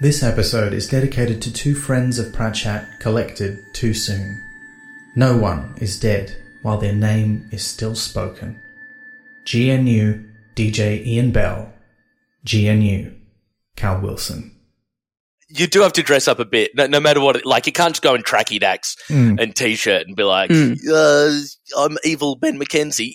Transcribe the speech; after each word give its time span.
This 0.00 0.22
episode 0.22 0.72
is 0.72 0.88
dedicated 0.88 1.42
to 1.42 1.52
two 1.52 1.74
friends 1.74 2.18
of 2.18 2.32
Pratchett 2.32 2.84
collected 3.00 3.58
too 3.74 3.92
soon. 3.92 4.42
No 5.14 5.36
one 5.36 5.74
is 5.78 6.00
dead 6.00 6.34
while 6.62 6.78
their 6.78 6.94
name 6.94 7.48
is 7.52 7.64
still 7.64 7.94
spoken. 7.94 8.60
GNU 9.52 10.24
DJ 10.54 11.04
Ian 11.04 11.32
Bell, 11.32 11.72
GNU 12.50 13.12
Cal 13.76 14.00
Wilson. 14.00 14.56
You 15.48 15.66
do 15.66 15.80
have 15.80 15.92
to 15.94 16.02
dress 16.02 16.28
up 16.28 16.38
a 16.38 16.44
bit, 16.44 16.70
no, 16.76 16.86
no 16.86 17.00
matter 17.00 17.20
what. 17.20 17.36
It, 17.36 17.44
like 17.44 17.66
you 17.66 17.72
can't 17.72 17.92
just 17.92 18.02
go 18.02 18.14
in 18.14 18.22
tracky 18.22 18.60
dacks 18.60 18.96
Mm. 19.08 19.40
and 19.40 19.54
t-shirt 19.56 20.06
and 20.06 20.14
be 20.14 20.22
like, 20.22 20.48
Mm. 20.50 20.78
uh, 20.88 21.80
"I'm 21.82 21.98
evil 22.04 22.36
Ben 22.36 22.56
McKenzie." 22.58 23.14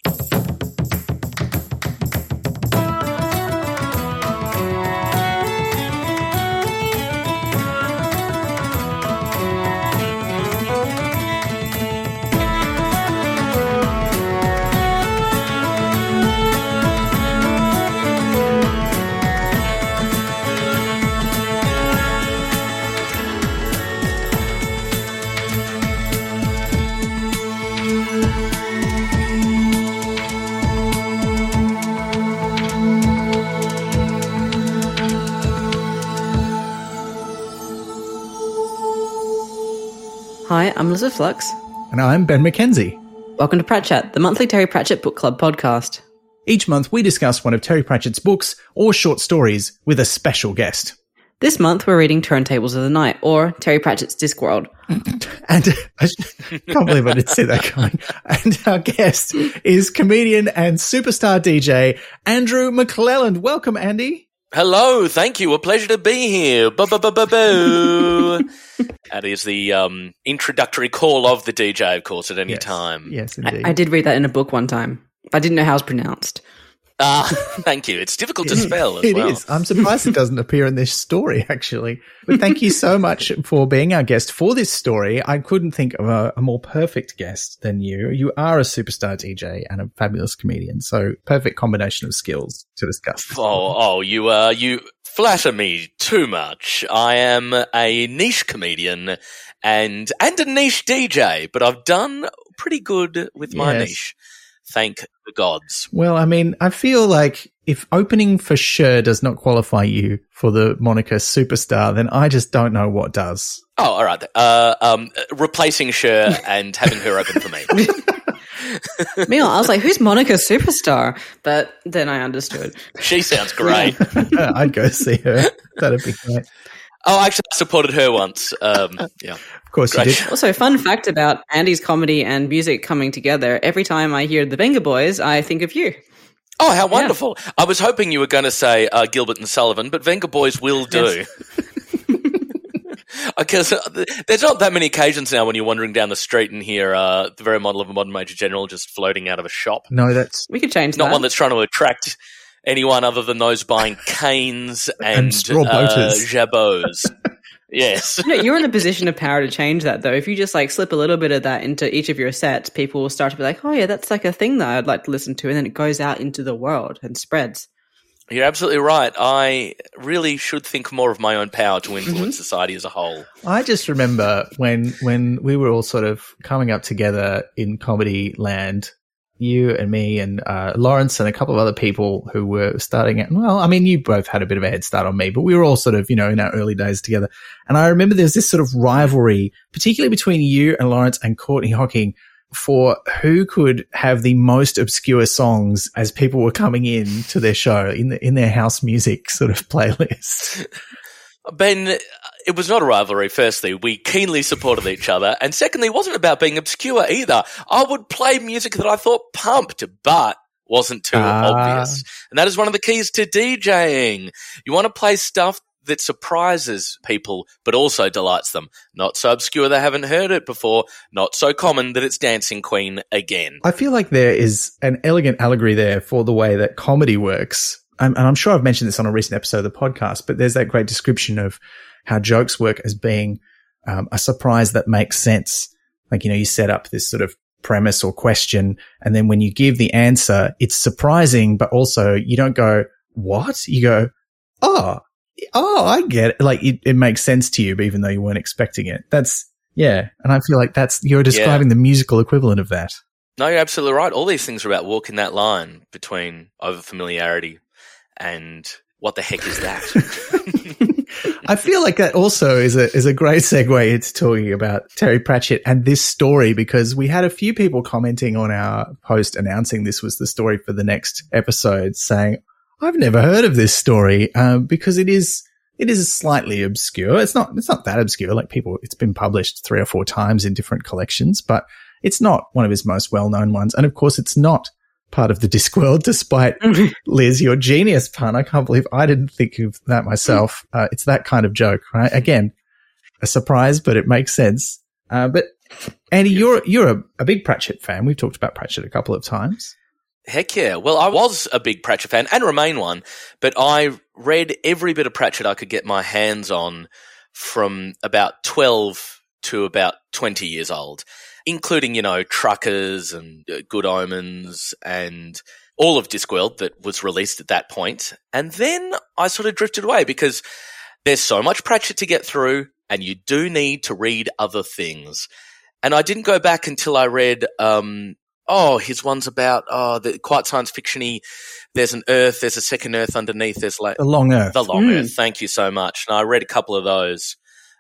I'm 40.78 40.88
Elizabeth 40.88 41.16
Flux. 41.16 41.52
And 41.92 42.02
I'm 42.02 42.26
Ben 42.26 42.44
McKenzie. 42.44 43.00
Welcome 43.38 43.60
to 43.60 43.66
Pratchat, 43.66 44.12
the 44.12 44.20
monthly 44.20 44.46
Terry 44.46 44.68
Pratchett 44.68 45.02
Book 45.02 45.16
Club 45.16 45.40
podcast. 45.40 46.02
Each 46.48 46.68
month 46.68 46.92
we 46.92 47.02
discuss 47.02 47.46
one 47.46 47.54
of 47.54 47.62
Terry 47.62 47.82
Pratchett's 47.82 48.20
books 48.20 48.58
or 48.76 48.92
short 48.92 49.22
stories 49.22 49.80
with 49.86 50.02
a 50.02 50.06
special 50.06 50.54
guest. 50.54 50.96
This 51.40 51.60
month 51.60 51.88
we're 51.88 51.98
reading 51.98 52.22
Turntables 52.22 52.76
of 52.76 52.84
the 52.84 52.90
Night, 52.90 53.18
or 53.22 53.54
Terry 53.60 53.80
Pratchett's 53.80 54.16
Discworld. 54.16 54.68
And 55.48 55.68
uh, 55.68 55.74
I 56.00 56.08
can't 56.68 56.88
believe 56.88 57.06
I 57.08 57.14
didn't 57.14 57.30
see 57.30 57.44
that 57.44 57.64
coming. 57.64 58.00
And 58.26 58.60
our 58.66 58.80
guest 58.80 59.36
is 59.64 59.92
comedian 59.92 60.48
and 60.50 60.78
superstar 60.78 61.40
DJ 61.40 62.00
Andrew 62.26 62.72
McClelland. 62.72 63.38
Welcome, 63.38 63.78
Andy. 63.78 64.25
Hello, 64.56 65.06
thank 65.10 65.42
you. 65.42 65.54
A 65.54 65.60
pleasure 65.60 65.90
to 65.90 65.98
be 65.98 66.30
here. 66.30 66.72
Boo. 66.72 66.86
that 69.12 69.26
is 69.26 69.44
the 69.44 69.74
um, 69.74 70.14
introductory 70.24 70.88
call 70.88 71.28
of 71.28 71.44
the 71.44 71.52
DJ, 71.52 71.98
of 71.98 72.06
course, 72.06 72.32
at 72.32 72.40
any 72.40 72.54
Yes. 72.54 72.64
time. 72.64 73.10
Yes, 73.12 73.38
I, 73.38 73.50
indeed. 73.50 73.66
I 73.68 73.74
did 73.74 73.90
read 73.90 74.06
that 74.06 74.16
in 74.16 74.24
a 74.24 74.30
book 74.30 74.54
one 74.54 74.66
time. 74.66 75.06
I 75.34 75.40
didn't 75.40 75.56
know 75.56 75.66
how 75.66 75.74
it's 75.74 75.84
pronounced. 75.84 76.40
Ah, 76.98 77.28
thank 77.62 77.88
you. 77.90 78.00
It's 78.00 78.16
difficult 78.16 78.48
to 78.48 78.56
spell 78.56 79.00
as 79.00 79.04
It 79.04 79.16
well. 79.16 79.28
is. 79.30 79.46
I'm 79.50 79.66
surprised 79.66 80.08
it 80.08 80.16
doesn't 80.16 80.40
appear 80.40 80.66
in 80.66 80.76
this 80.76 80.94
story, 80.94 81.46
actually. 81.50 82.00
But 82.26 82.40
thank 82.40 82.62
you 82.62 82.70
so 82.70 82.98
much 82.98 83.34
for 83.44 83.68
being 83.68 83.94
our 83.94 84.04
guest 84.04 84.32
for 84.32 84.56
this 84.56 84.72
story. 84.72 85.22
I 85.26 85.40
couldn't 85.40 85.74
think 85.74 85.94
of 85.96 86.08
a, 86.08 86.32
a 86.38 86.42
more 86.42 86.60
perfect 86.60 87.18
guest 87.18 87.62
than 87.64 87.82
you. 87.82 88.10
You 88.12 88.32
are 88.38 88.60
a 88.60 88.64
superstar 88.64 89.18
DJ 89.18 89.64
and 89.70 89.82
a 89.82 89.90
fabulous 89.98 90.36
comedian. 90.36 90.80
So 90.80 91.14
perfect 91.26 91.58
combination 91.58 92.08
of 92.08 92.16
skills 92.16 92.66
to 92.78 92.86
discuss. 92.86 93.26
Oh, 93.38 93.74
oh, 93.78 94.02
you, 94.02 94.30
uh, 94.30 94.50
you 94.56 94.80
flatter 95.04 95.52
me 95.52 95.90
too 96.00 96.28
much. 96.28 96.86
I 96.90 97.16
am 97.18 97.54
a 97.74 98.08
niche 98.08 98.48
comedian 98.48 99.18
and, 99.62 100.10
and 100.22 100.40
a 100.40 100.46
niche 100.46 100.86
DJ, 100.86 101.52
but 101.52 101.62
I've 101.62 101.84
done 101.84 102.26
pretty 102.58 102.80
good 102.80 103.30
with 103.36 103.54
my 103.54 103.74
Yes. 103.74 103.90
niche. 103.90 104.16
Thank 104.72 105.06
the 105.26 105.32
gods. 105.32 105.90
Well, 105.92 106.18
I 106.18 106.26
mean, 106.26 106.56
I 106.60 106.70
feel 106.70 107.08
like 107.08 107.52
if 107.66 107.86
opening 107.92 108.38
for 108.38 108.56
Cher 108.56 109.02
does 109.02 109.24
not 109.24 109.38
qualify 109.38 109.84
you 109.84 110.20
for 110.32 110.52
the 110.52 110.76
moniker 110.80 111.16
superstar, 111.16 111.94
then 111.96 112.10
I 112.10 112.30
just 112.30 112.52
don't 112.52 112.74
know 112.74 112.90
what 112.90 113.14
does. 113.14 113.64
Oh, 113.78 113.94
all 113.94 114.06
right. 114.06 114.24
Uh, 114.36 114.76
um, 114.82 115.12
replacing 115.32 115.92
Cher 115.92 116.38
and 116.48 116.76
having 116.76 117.00
her 117.00 117.18
open 117.20 117.42
for 117.42 117.50
me. 117.50 117.66
Meanwhile, 119.28 119.52
I 119.52 119.58
was 119.60 119.68
like, 119.68 119.82
who's 119.82 120.00
Monica 120.00 120.34
Superstar? 120.34 121.20
But 121.44 121.74
then 121.86 122.10
I 122.10 122.22
understood. 122.22 122.76
She 123.00 123.22
sounds 123.22 123.54
great. 123.54 123.96
I'd 124.38 124.74
go 124.74 124.88
see 124.88 125.18
her. 125.18 125.44
That'd 125.78 126.04
be 126.04 126.14
great. 126.26 126.46
Oh, 127.06 127.20
actually, 127.24 127.44
I 127.52 127.56
supported 127.56 127.92
her 127.94 128.12
once. 128.12 128.54
Um, 128.62 129.00
yeah. 129.22 129.34
Of 129.34 129.72
course 129.72 129.96
you 129.96 130.04
did. 130.06 130.30
Also, 130.30 130.52
fun 130.54 130.78
fact 130.78 131.08
about 131.08 131.44
Andy's 131.52 131.80
comedy 131.80 132.24
and 132.24 132.50
music 132.50 132.82
coming 132.84 133.12
together. 133.12 133.60
Every 133.62 133.84
time 133.84 134.14
I 134.14 134.26
hear 134.26 134.46
the 134.46 134.56
Venga 134.58 134.82
Boys, 134.82 135.20
I 135.20 135.42
think 135.42 135.62
of 135.62 135.76
you. 135.76 135.94
Oh, 136.60 136.74
how 136.74 136.88
wonderful! 136.88 137.38
I 137.58 137.66
was 137.66 137.80
hoping 137.80 138.14
you 138.14 138.22
were 138.22 138.28
going 138.28 138.46
to 138.46 138.52
say 138.52 138.88
uh, 138.88 139.06
Gilbert 139.08 139.38
and 139.40 139.48
Sullivan, 139.48 139.90
but 139.90 140.04
Venga 140.04 140.28
Boys 140.30 140.62
will 140.62 140.86
do. 140.86 141.26
Because 143.38 143.72
uh, 143.72 144.06
there's 144.28 144.42
not 144.42 144.60
that 144.60 144.74
many 144.74 144.88
occasions 144.88 145.32
now 145.32 145.46
when 145.46 145.56
you're 145.56 145.66
wandering 145.66 145.94
down 145.94 146.10
the 146.10 146.16
street 146.16 146.52
and 146.52 146.62
hear 146.62 146.94
uh, 146.94 147.30
the 147.36 147.44
very 147.44 147.60
model 147.60 147.82
of 147.82 147.90
a 147.90 147.94
modern 147.94 148.12
major 148.12 148.36
general 148.36 148.68
just 148.68 148.90
floating 148.90 149.30
out 149.30 149.40
of 149.40 149.46
a 149.46 149.50
shop. 149.50 149.86
No, 149.90 150.14
that's 150.14 150.48
We 150.50 150.60
could 150.60 150.72
change 150.72 150.98
Not 150.98 151.06
that. 151.06 151.12
one 151.14 151.22
that's 151.22 151.34
trying 151.34 151.52
to 151.52 151.60
attract 151.60 152.18
anyone 152.66 153.04
other 153.04 153.22
than 153.22 153.38
those 153.38 153.64
buying 153.64 153.98
canes 154.06 154.90
and, 155.04 155.34
straw 155.34 155.64
uh, 155.64 155.88
boaters. 155.88 156.26
jabots. 156.26 157.06
yes. 157.72 158.22
No, 158.26 158.36
you're 158.36 158.58
in 158.58 158.66
a 158.66 158.70
position 158.70 159.08
of 159.08 159.16
power 159.16 159.42
to 159.42 159.50
change 159.52 159.84
that, 159.84 160.02
though. 160.02 160.14
If 160.14 160.28
you 160.28 160.36
just 160.36 160.56
like 160.56 160.72
slip 160.72 160.92
a 160.92 160.96
little 160.96 161.18
bit 161.18 161.32
of 161.32 161.44
that 161.44 161.64
into 161.64 161.94
each 161.94 162.10
of 162.10 162.20
your 162.20 162.32
sets, 162.32 162.70
people 162.70 163.02
will 163.02 163.10
start 163.10 163.32
to 163.32 163.38
be 163.38 163.44
like, 163.44 163.64
"Oh 163.64 163.72
yeah, 163.72 163.86
that's 163.86 164.12
like 164.12 164.26
a 164.26 164.32
thing 164.32 164.58
that 164.60 164.70
I'd 164.70 164.88
like 164.88 165.06
to 165.06 165.12
listen 165.12 165.36
to," 165.36 165.48
and 165.48 165.58
then 165.58 165.66
it 165.66 165.74
goes 165.74 166.00
out 166.00 166.20
into 166.20 166.44
the 166.44 166.56
world 166.56 167.00
and 167.02 167.18
spreads. 167.18 167.68
You're 168.30 168.46
absolutely 168.46 168.80
right. 168.80 169.14
I 169.20 169.76
really 169.98 170.38
should 170.38 170.66
think 170.66 170.92
more 170.92 171.12
of 171.12 171.20
my 171.20 171.36
own 171.36 171.50
power 171.52 171.80
to 171.82 171.96
influence 171.96 172.36
society 172.38 172.74
as 172.74 172.84
a 172.84 172.90
whole. 172.90 173.24
I 173.46 173.62
just 173.62 173.88
remember 173.88 174.50
when 174.58 174.96
when 175.02 175.44
we 175.44 175.56
were 175.56 175.70
all 175.70 175.84
sort 175.84 176.06
of 176.06 176.34
coming 176.42 176.72
up 176.72 176.82
together 176.82 177.44
in 177.56 177.78
comedy 177.78 178.34
land, 178.38 178.90
you 179.38 179.72
and 179.72 179.92
me 179.92 180.20
and 180.20 180.42
uh, 180.46 180.74
Lawrence 180.76 181.20
and 181.20 181.28
a 181.28 181.34
couple 181.34 181.54
of 181.54 181.60
other 181.60 181.74
people 181.74 182.30
who 182.32 182.46
were 182.46 182.78
starting 182.80 183.20
out. 183.22 183.32
Well, 183.32 183.60
I 183.60 183.68
mean, 183.68 183.86
you 183.86 184.02
both 184.02 184.28
had 184.28 184.42
a 184.42 184.46
bit 184.46 184.58
of 184.58 184.64
a 184.64 184.70
head 184.70 184.84
start 184.84 185.06
on 185.06 185.18
me, 185.18 185.30
but 185.30 185.42
we 185.42 185.56
were 185.56 185.64
all 185.64 185.76
sort 185.76 185.96
of 185.96 186.10
you 186.10 186.16
know 186.16 186.30
in 186.30 186.40
our 186.40 186.52
early 186.52 186.76
days 186.76 187.02
together. 187.02 187.30
And 187.68 187.78
I 187.78 187.88
remember 187.88 188.16
there 188.16 188.24
was 188.24 188.34
this 188.34 188.50
sort 188.50 188.62
of 188.62 188.74
rivalry, 188.74 189.52
particularly 189.74 190.10
between 190.10 190.42
you 190.42 190.76
and 190.80 190.90
Lawrence 190.90 191.20
and 191.22 191.38
Courtney 191.38 191.72
Hocking. 191.72 192.14
For 192.54 192.96
who 193.22 193.46
could 193.46 193.86
have 193.92 194.22
the 194.22 194.36
most 194.36 194.78
obscure 194.78 195.26
songs 195.26 195.90
as 195.98 196.10
people 196.10 196.42
were 196.42 196.52
coming 196.52 196.86
in 196.86 197.24
to 197.24 197.42
their 197.42 197.56
show 197.56 197.90
in 197.90 198.10
the, 198.10 198.26
in 198.26 198.36
their 198.36 198.52
house 198.52 198.82
music 198.82 199.30
sort 199.30 199.52
of 199.52 199.68
playlist. 199.68 200.66
Ben, 201.54 201.98
it 202.48 202.56
was 202.56 202.70
not 202.70 202.82
a 202.82 202.86
rivalry, 202.86 203.30
firstly. 203.30 203.74
We 203.74 203.98
keenly 203.98 204.42
supported 204.42 204.88
each 204.88 205.10
other. 205.10 205.36
And 205.42 205.54
secondly, 205.54 205.88
it 205.88 205.94
wasn't 205.94 206.16
about 206.16 206.40
being 206.40 206.58
obscure 206.58 207.06
either. 207.10 207.44
I 207.70 207.84
would 207.84 208.10
play 208.10 208.40
music 208.40 208.74
that 208.76 208.88
I 208.88 208.96
thought 208.96 209.34
pumped, 209.34 209.84
but 210.04 210.38
wasn't 210.68 211.04
too 211.04 211.18
Ah. 211.18 211.52
obvious. 211.52 212.04
And 212.32 212.40
that 212.40 212.48
is 212.48 212.58
one 212.58 212.68
of 212.68 212.74
the 212.74 212.80
keys 212.80 213.12
to 213.12 213.26
DJing. 213.26 214.32
You 214.66 214.74
want 214.74 214.86
to 214.86 214.94
play 214.94 215.16
stuff 215.16 215.60
that 215.86 216.02
surprises 216.02 216.98
people, 217.06 217.46
but 217.64 217.76
also 217.76 218.10
delights 218.10 218.52
them. 218.52 218.70
Not 218.96 219.16
so 219.18 219.32
obscure 219.32 219.70
they 219.70 219.80
haven't 219.80 220.04
heard 220.04 220.32
it 220.32 220.46
before. 220.48 220.86
Not 221.12 221.36
so 221.36 221.54
common 221.54 221.94
that 221.94 222.04
it's 222.04 222.18
Dancing 222.18 222.64
Queen 222.64 223.02
again. 223.12 223.60
I 223.64 223.72
feel 223.72 223.92
like 223.92 224.10
there 224.10 224.34
is 224.34 224.72
an 224.82 225.00
elegant 225.04 225.40
allegory 225.40 225.76
there 225.76 226.02
for 226.02 226.24
the 226.24 226.34
way 226.34 226.56
that 226.56 226.76
comedy 226.76 227.18
works. 227.18 227.80
And 228.00 228.18
I'm 228.18 228.36
sure 228.36 228.54
I've 228.54 228.64
mentioned 228.64 228.88
this 228.88 229.00
on 229.00 229.06
a 229.06 229.12
recent 229.12 229.36
episode 229.36 229.60
of 229.60 229.64
the 229.64 229.72
podcast, 229.72 230.28
but 230.28 230.38
there's 230.38 230.56
that 230.56 230.68
great 230.68 230.88
description 230.88 231.40
of 231.40 231.60
how 232.04 232.20
jokes 232.20 232.60
work 232.60 232.82
as 232.84 232.94
being 232.94 233.40
um, 233.88 234.08
a 234.12 234.18
surprise 234.18 234.74
that 234.74 234.88
makes 234.88 235.18
sense. 235.18 235.74
Like, 236.12 236.24
you 236.24 236.30
know, 236.30 236.36
you 236.36 236.46
set 236.46 236.70
up 236.70 236.90
this 236.90 237.10
sort 237.10 237.22
of 237.22 237.36
premise 237.62 238.04
or 238.04 238.14
question. 238.14 238.78
And 239.02 239.16
then 239.16 239.28
when 239.28 239.42
you 239.42 239.52
give 239.52 239.78
the 239.78 239.94
answer, 239.94 240.54
it's 240.60 240.76
surprising, 240.76 241.58
but 241.58 241.72
also 241.72 242.14
you 242.14 242.38
don't 242.38 242.56
go, 242.56 242.86
what? 243.14 243.66
You 243.68 243.82
go, 243.82 244.10
oh, 244.62 245.00
oh, 245.54 245.86
I 245.86 246.06
get 246.08 246.32
it. 246.32 246.42
Like 246.42 246.62
it, 246.64 246.80
it 246.86 246.96
makes 246.96 247.22
sense 247.22 247.50
to 247.52 247.64
you, 247.64 247.76
even 247.78 248.02
though 248.02 248.10
you 248.10 248.22
weren't 248.22 248.38
expecting 248.38 248.88
it. 248.88 249.06
That's, 249.10 249.50
yeah. 249.74 250.10
And 250.24 250.32
I 250.32 250.42
feel 250.46 250.58
like 250.58 250.74
that's, 250.74 251.00
you're 251.04 251.24
describing 251.24 251.70
the 251.70 251.76
musical 251.76 252.20
equivalent 252.20 252.60
of 252.60 252.70
that. 252.70 252.92
No, 253.38 253.48
you're 253.48 253.58
absolutely 253.58 253.94
right. 253.94 254.14
All 254.14 254.26
these 254.26 254.46
things 254.46 254.64
are 254.64 254.70
about 254.70 254.86
walking 254.86 255.16
that 255.16 255.34
line 255.34 255.86
between 255.92 256.52
overfamiliarity 256.62 257.60
and 258.18 258.70
what 259.00 259.16
the 259.16 259.22
heck 259.22 259.46
is 259.46 259.60
that? 259.60 259.84
I 261.48 261.56
feel 261.56 261.82
like 261.84 261.98
that 261.98 262.16
also 262.16 262.58
is 262.58 262.76
a 262.76 262.94
is 262.96 263.06
a 263.06 263.14
great 263.14 263.44
segue 263.44 263.92
into 263.92 264.14
talking 264.14 264.52
about 264.52 264.90
Terry 264.96 265.20
Pratchett 265.20 265.62
and 265.66 265.86
this 265.86 266.02
story 266.02 266.54
because 266.54 266.96
we 266.96 267.08
had 267.08 267.24
a 267.24 267.30
few 267.30 267.54
people 267.54 267.84
commenting 267.84 268.36
on 268.36 268.52
our 268.52 268.96
post 269.04 269.36
announcing 269.36 269.84
this 269.84 270.02
was 270.02 270.18
the 270.18 270.28
story 270.28 270.58
for 270.58 270.74
the 270.74 270.84
next 270.84 271.24
episode, 271.32 271.96
saying, 271.96 272.38
"I've 272.82 272.96
never 272.96 273.22
heard 273.22 273.46
of 273.46 273.56
this 273.56 273.76
story 273.76 274.34
um, 274.34 274.66
because 274.66 274.98
it 274.98 275.08
is 275.08 275.44
it 275.78 275.90
is 275.90 276.14
slightly 276.14 276.64
obscure. 276.64 277.20
It's 277.20 277.36
not, 277.36 277.52
it's 277.58 277.70
not 277.70 277.86
that 277.86 278.00
obscure. 278.00 278.34
Like 278.34 278.50
people, 278.50 278.78
it's 278.82 278.96
been 278.96 279.14
published 279.14 279.66
three 279.66 279.82
or 279.82 279.86
four 279.86 280.06
times 280.06 280.46
in 280.46 280.54
different 280.54 280.86
collections, 280.86 281.42
but 281.42 281.66
it's 282.02 282.22
not 282.22 282.46
one 282.54 282.66
of 282.66 282.72
his 282.72 282.86
most 282.86 283.12
well 283.12 283.30
known 283.30 283.52
ones. 283.52 283.74
And 283.74 283.86
of 283.86 283.94
course, 283.94 284.18
it's 284.18 284.38
not 284.38 284.70
part 285.16 285.32
of 285.32 285.40
the 285.40 285.48
Discworld, 285.48 286.04
despite 286.04 286.58
Liz, 287.08 287.42
your 287.42 287.56
genius 287.56 288.10
pun. 288.10 288.36
I 288.36 288.44
can't 288.44 288.66
believe 288.66 288.86
I 288.92 289.06
didn't 289.06 289.32
think 289.32 289.58
of 289.60 289.80
that 289.88 290.04
myself. 290.04 290.66
Uh, 290.74 290.90
it's 290.92 291.06
that 291.06 291.24
kind 291.24 291.46
of 291.46 291.54
joke, 291.54 291.82
right? 291.94 292.12
Again, 292.14 292.52
a 293.22 293.28
surprise, 293.28 293.80
but 293.80 293.96
it 293.96 294.08
makes 294.08 294.34
sense. 294.34 294.82
Uh, 295.10 295.30
but 295.30 295.46
Andy, 296.12 296.32
you're 296.32 296.62
you're 296.66 296.90
a, 296.90 297.04
a, 297.20 297.26
big 297.26 297.46
Pratchett 297.46 297.82
fan. 297.82 298.06
We've 298.06 298.18
talked 298.18 298.36
about 298.36 298.56
Pratchett 298.56 298.86
a 298.86 298.90
couple 298.90 299.16
of 299.16 299.24
times. 299.24 299.76
Heck 300.28 300.56
yeah! 300.56 300.76
Well, 300.76 300.98
I 300.98 301.08
was 301.08 301.48
a 301.54 301.60
big 301.60 301.82
Pratchett 301.82 302.12
fan 302.12 302.28
and 302.32 302.44
remain 302.44 302.78
one, 302.78 303.02
but 303.40 303.54
I 303.58 303.92
read 304.18 304.58
every 304.64 304.94
bit 304.94 305.08
of 305.08 305.14
Pratchett 305.14 305.46
I 305.46 305.54
could 305.54 305.70
get 305.70 305.86
my 305.86 306.02
hands 306.02 306.52
on 306.52 306.90
from 307.32 307.94
about 308.04 308.44
twelve 308.44 309.22
to 309.44 309.64
about 309.64 309.96
twenty 310.12 310.48
years 310.48 310.72
old, 310.72 311.06
including 311.46 311.96
you 311.96 312.02
know 312.02 312.24
Truckers 312.24 313.14
and 313.14 313.48
uh, 313.50 313.62
Good 313.68 313.86
Omens 313.86 314.74
and 314.84 315.42
all 315.78 315.98
of 315.98 316.08
Discworld 316.08 316.58
that 316.58 316.84
was 316.84 317.04
released 317.04 317.40
at 317.40 317.48
that 317.48 317.70
point, 317.70 318.14
and 318.34 318.52
then 318.52 318.94
I 319.18 319.28
sort 319.28 319.48
of 319.48 319.56
drifted 319.56 319.84
away 319.84 320.04
because 320.04 320.42
there's 321.06 321.22
so 321.22 321.44
much 321.44 321.64
Pratchett 321.64 321.98
to 321.98 322.06
get 322.06 322.26
through 322.26 322.68
and 322.90 323.04
you 323.04 323.16
do 323.16 323.50
need 323.50 323.84
to 323.84 323.94
read 323.94 324.30
other 324.38 324.64
things. 324.64 325.28
And 325.84 325.94
I 325.94 326.02
didn't 326.02 326.24
go 326.24 326.40
back 326.40 326.68
until 326.68 326.98
I 326.98 327.08
read, 327.08 327.46
um, 327.60 328.16
oh, 328.48 328.78
his 328.78 329.04
one's 329.04 329.28
about, 329.28 329.66
oh, 329.70 330.00
the 330.00 330.18
quite 330.20 330.48
science 330.48 330.72
fictiony. 330.72 331.20
There's 331.74 331.94
an 331.94 332.04
Earth, 332.10 332.42
there's 332.42 332.58
a 332.58 332.62
second 332.62 332.96
Earth 332.96 333.16
underneath. 333.16 333.58
There's 333.58 333.80
like 333.80 333.98
the 333.98 334.06
Long 334.06 334.34
Earth. 334.34 334.54
The 334.54 334.64
Long 334.64 334.86
mm. 334.86 335.02
Earth. 335.02 335.14
Thank 335.14 335.42
you 335.42 335.48
so 335.48 335.72
much. 335.72 336.06
And 336.08 336.18
I 336.18 336.22
read 336.22 336.44
a 336.44 336.48
couple 336.48 336.76
of 336.76 336.84
those, 336.84 337.38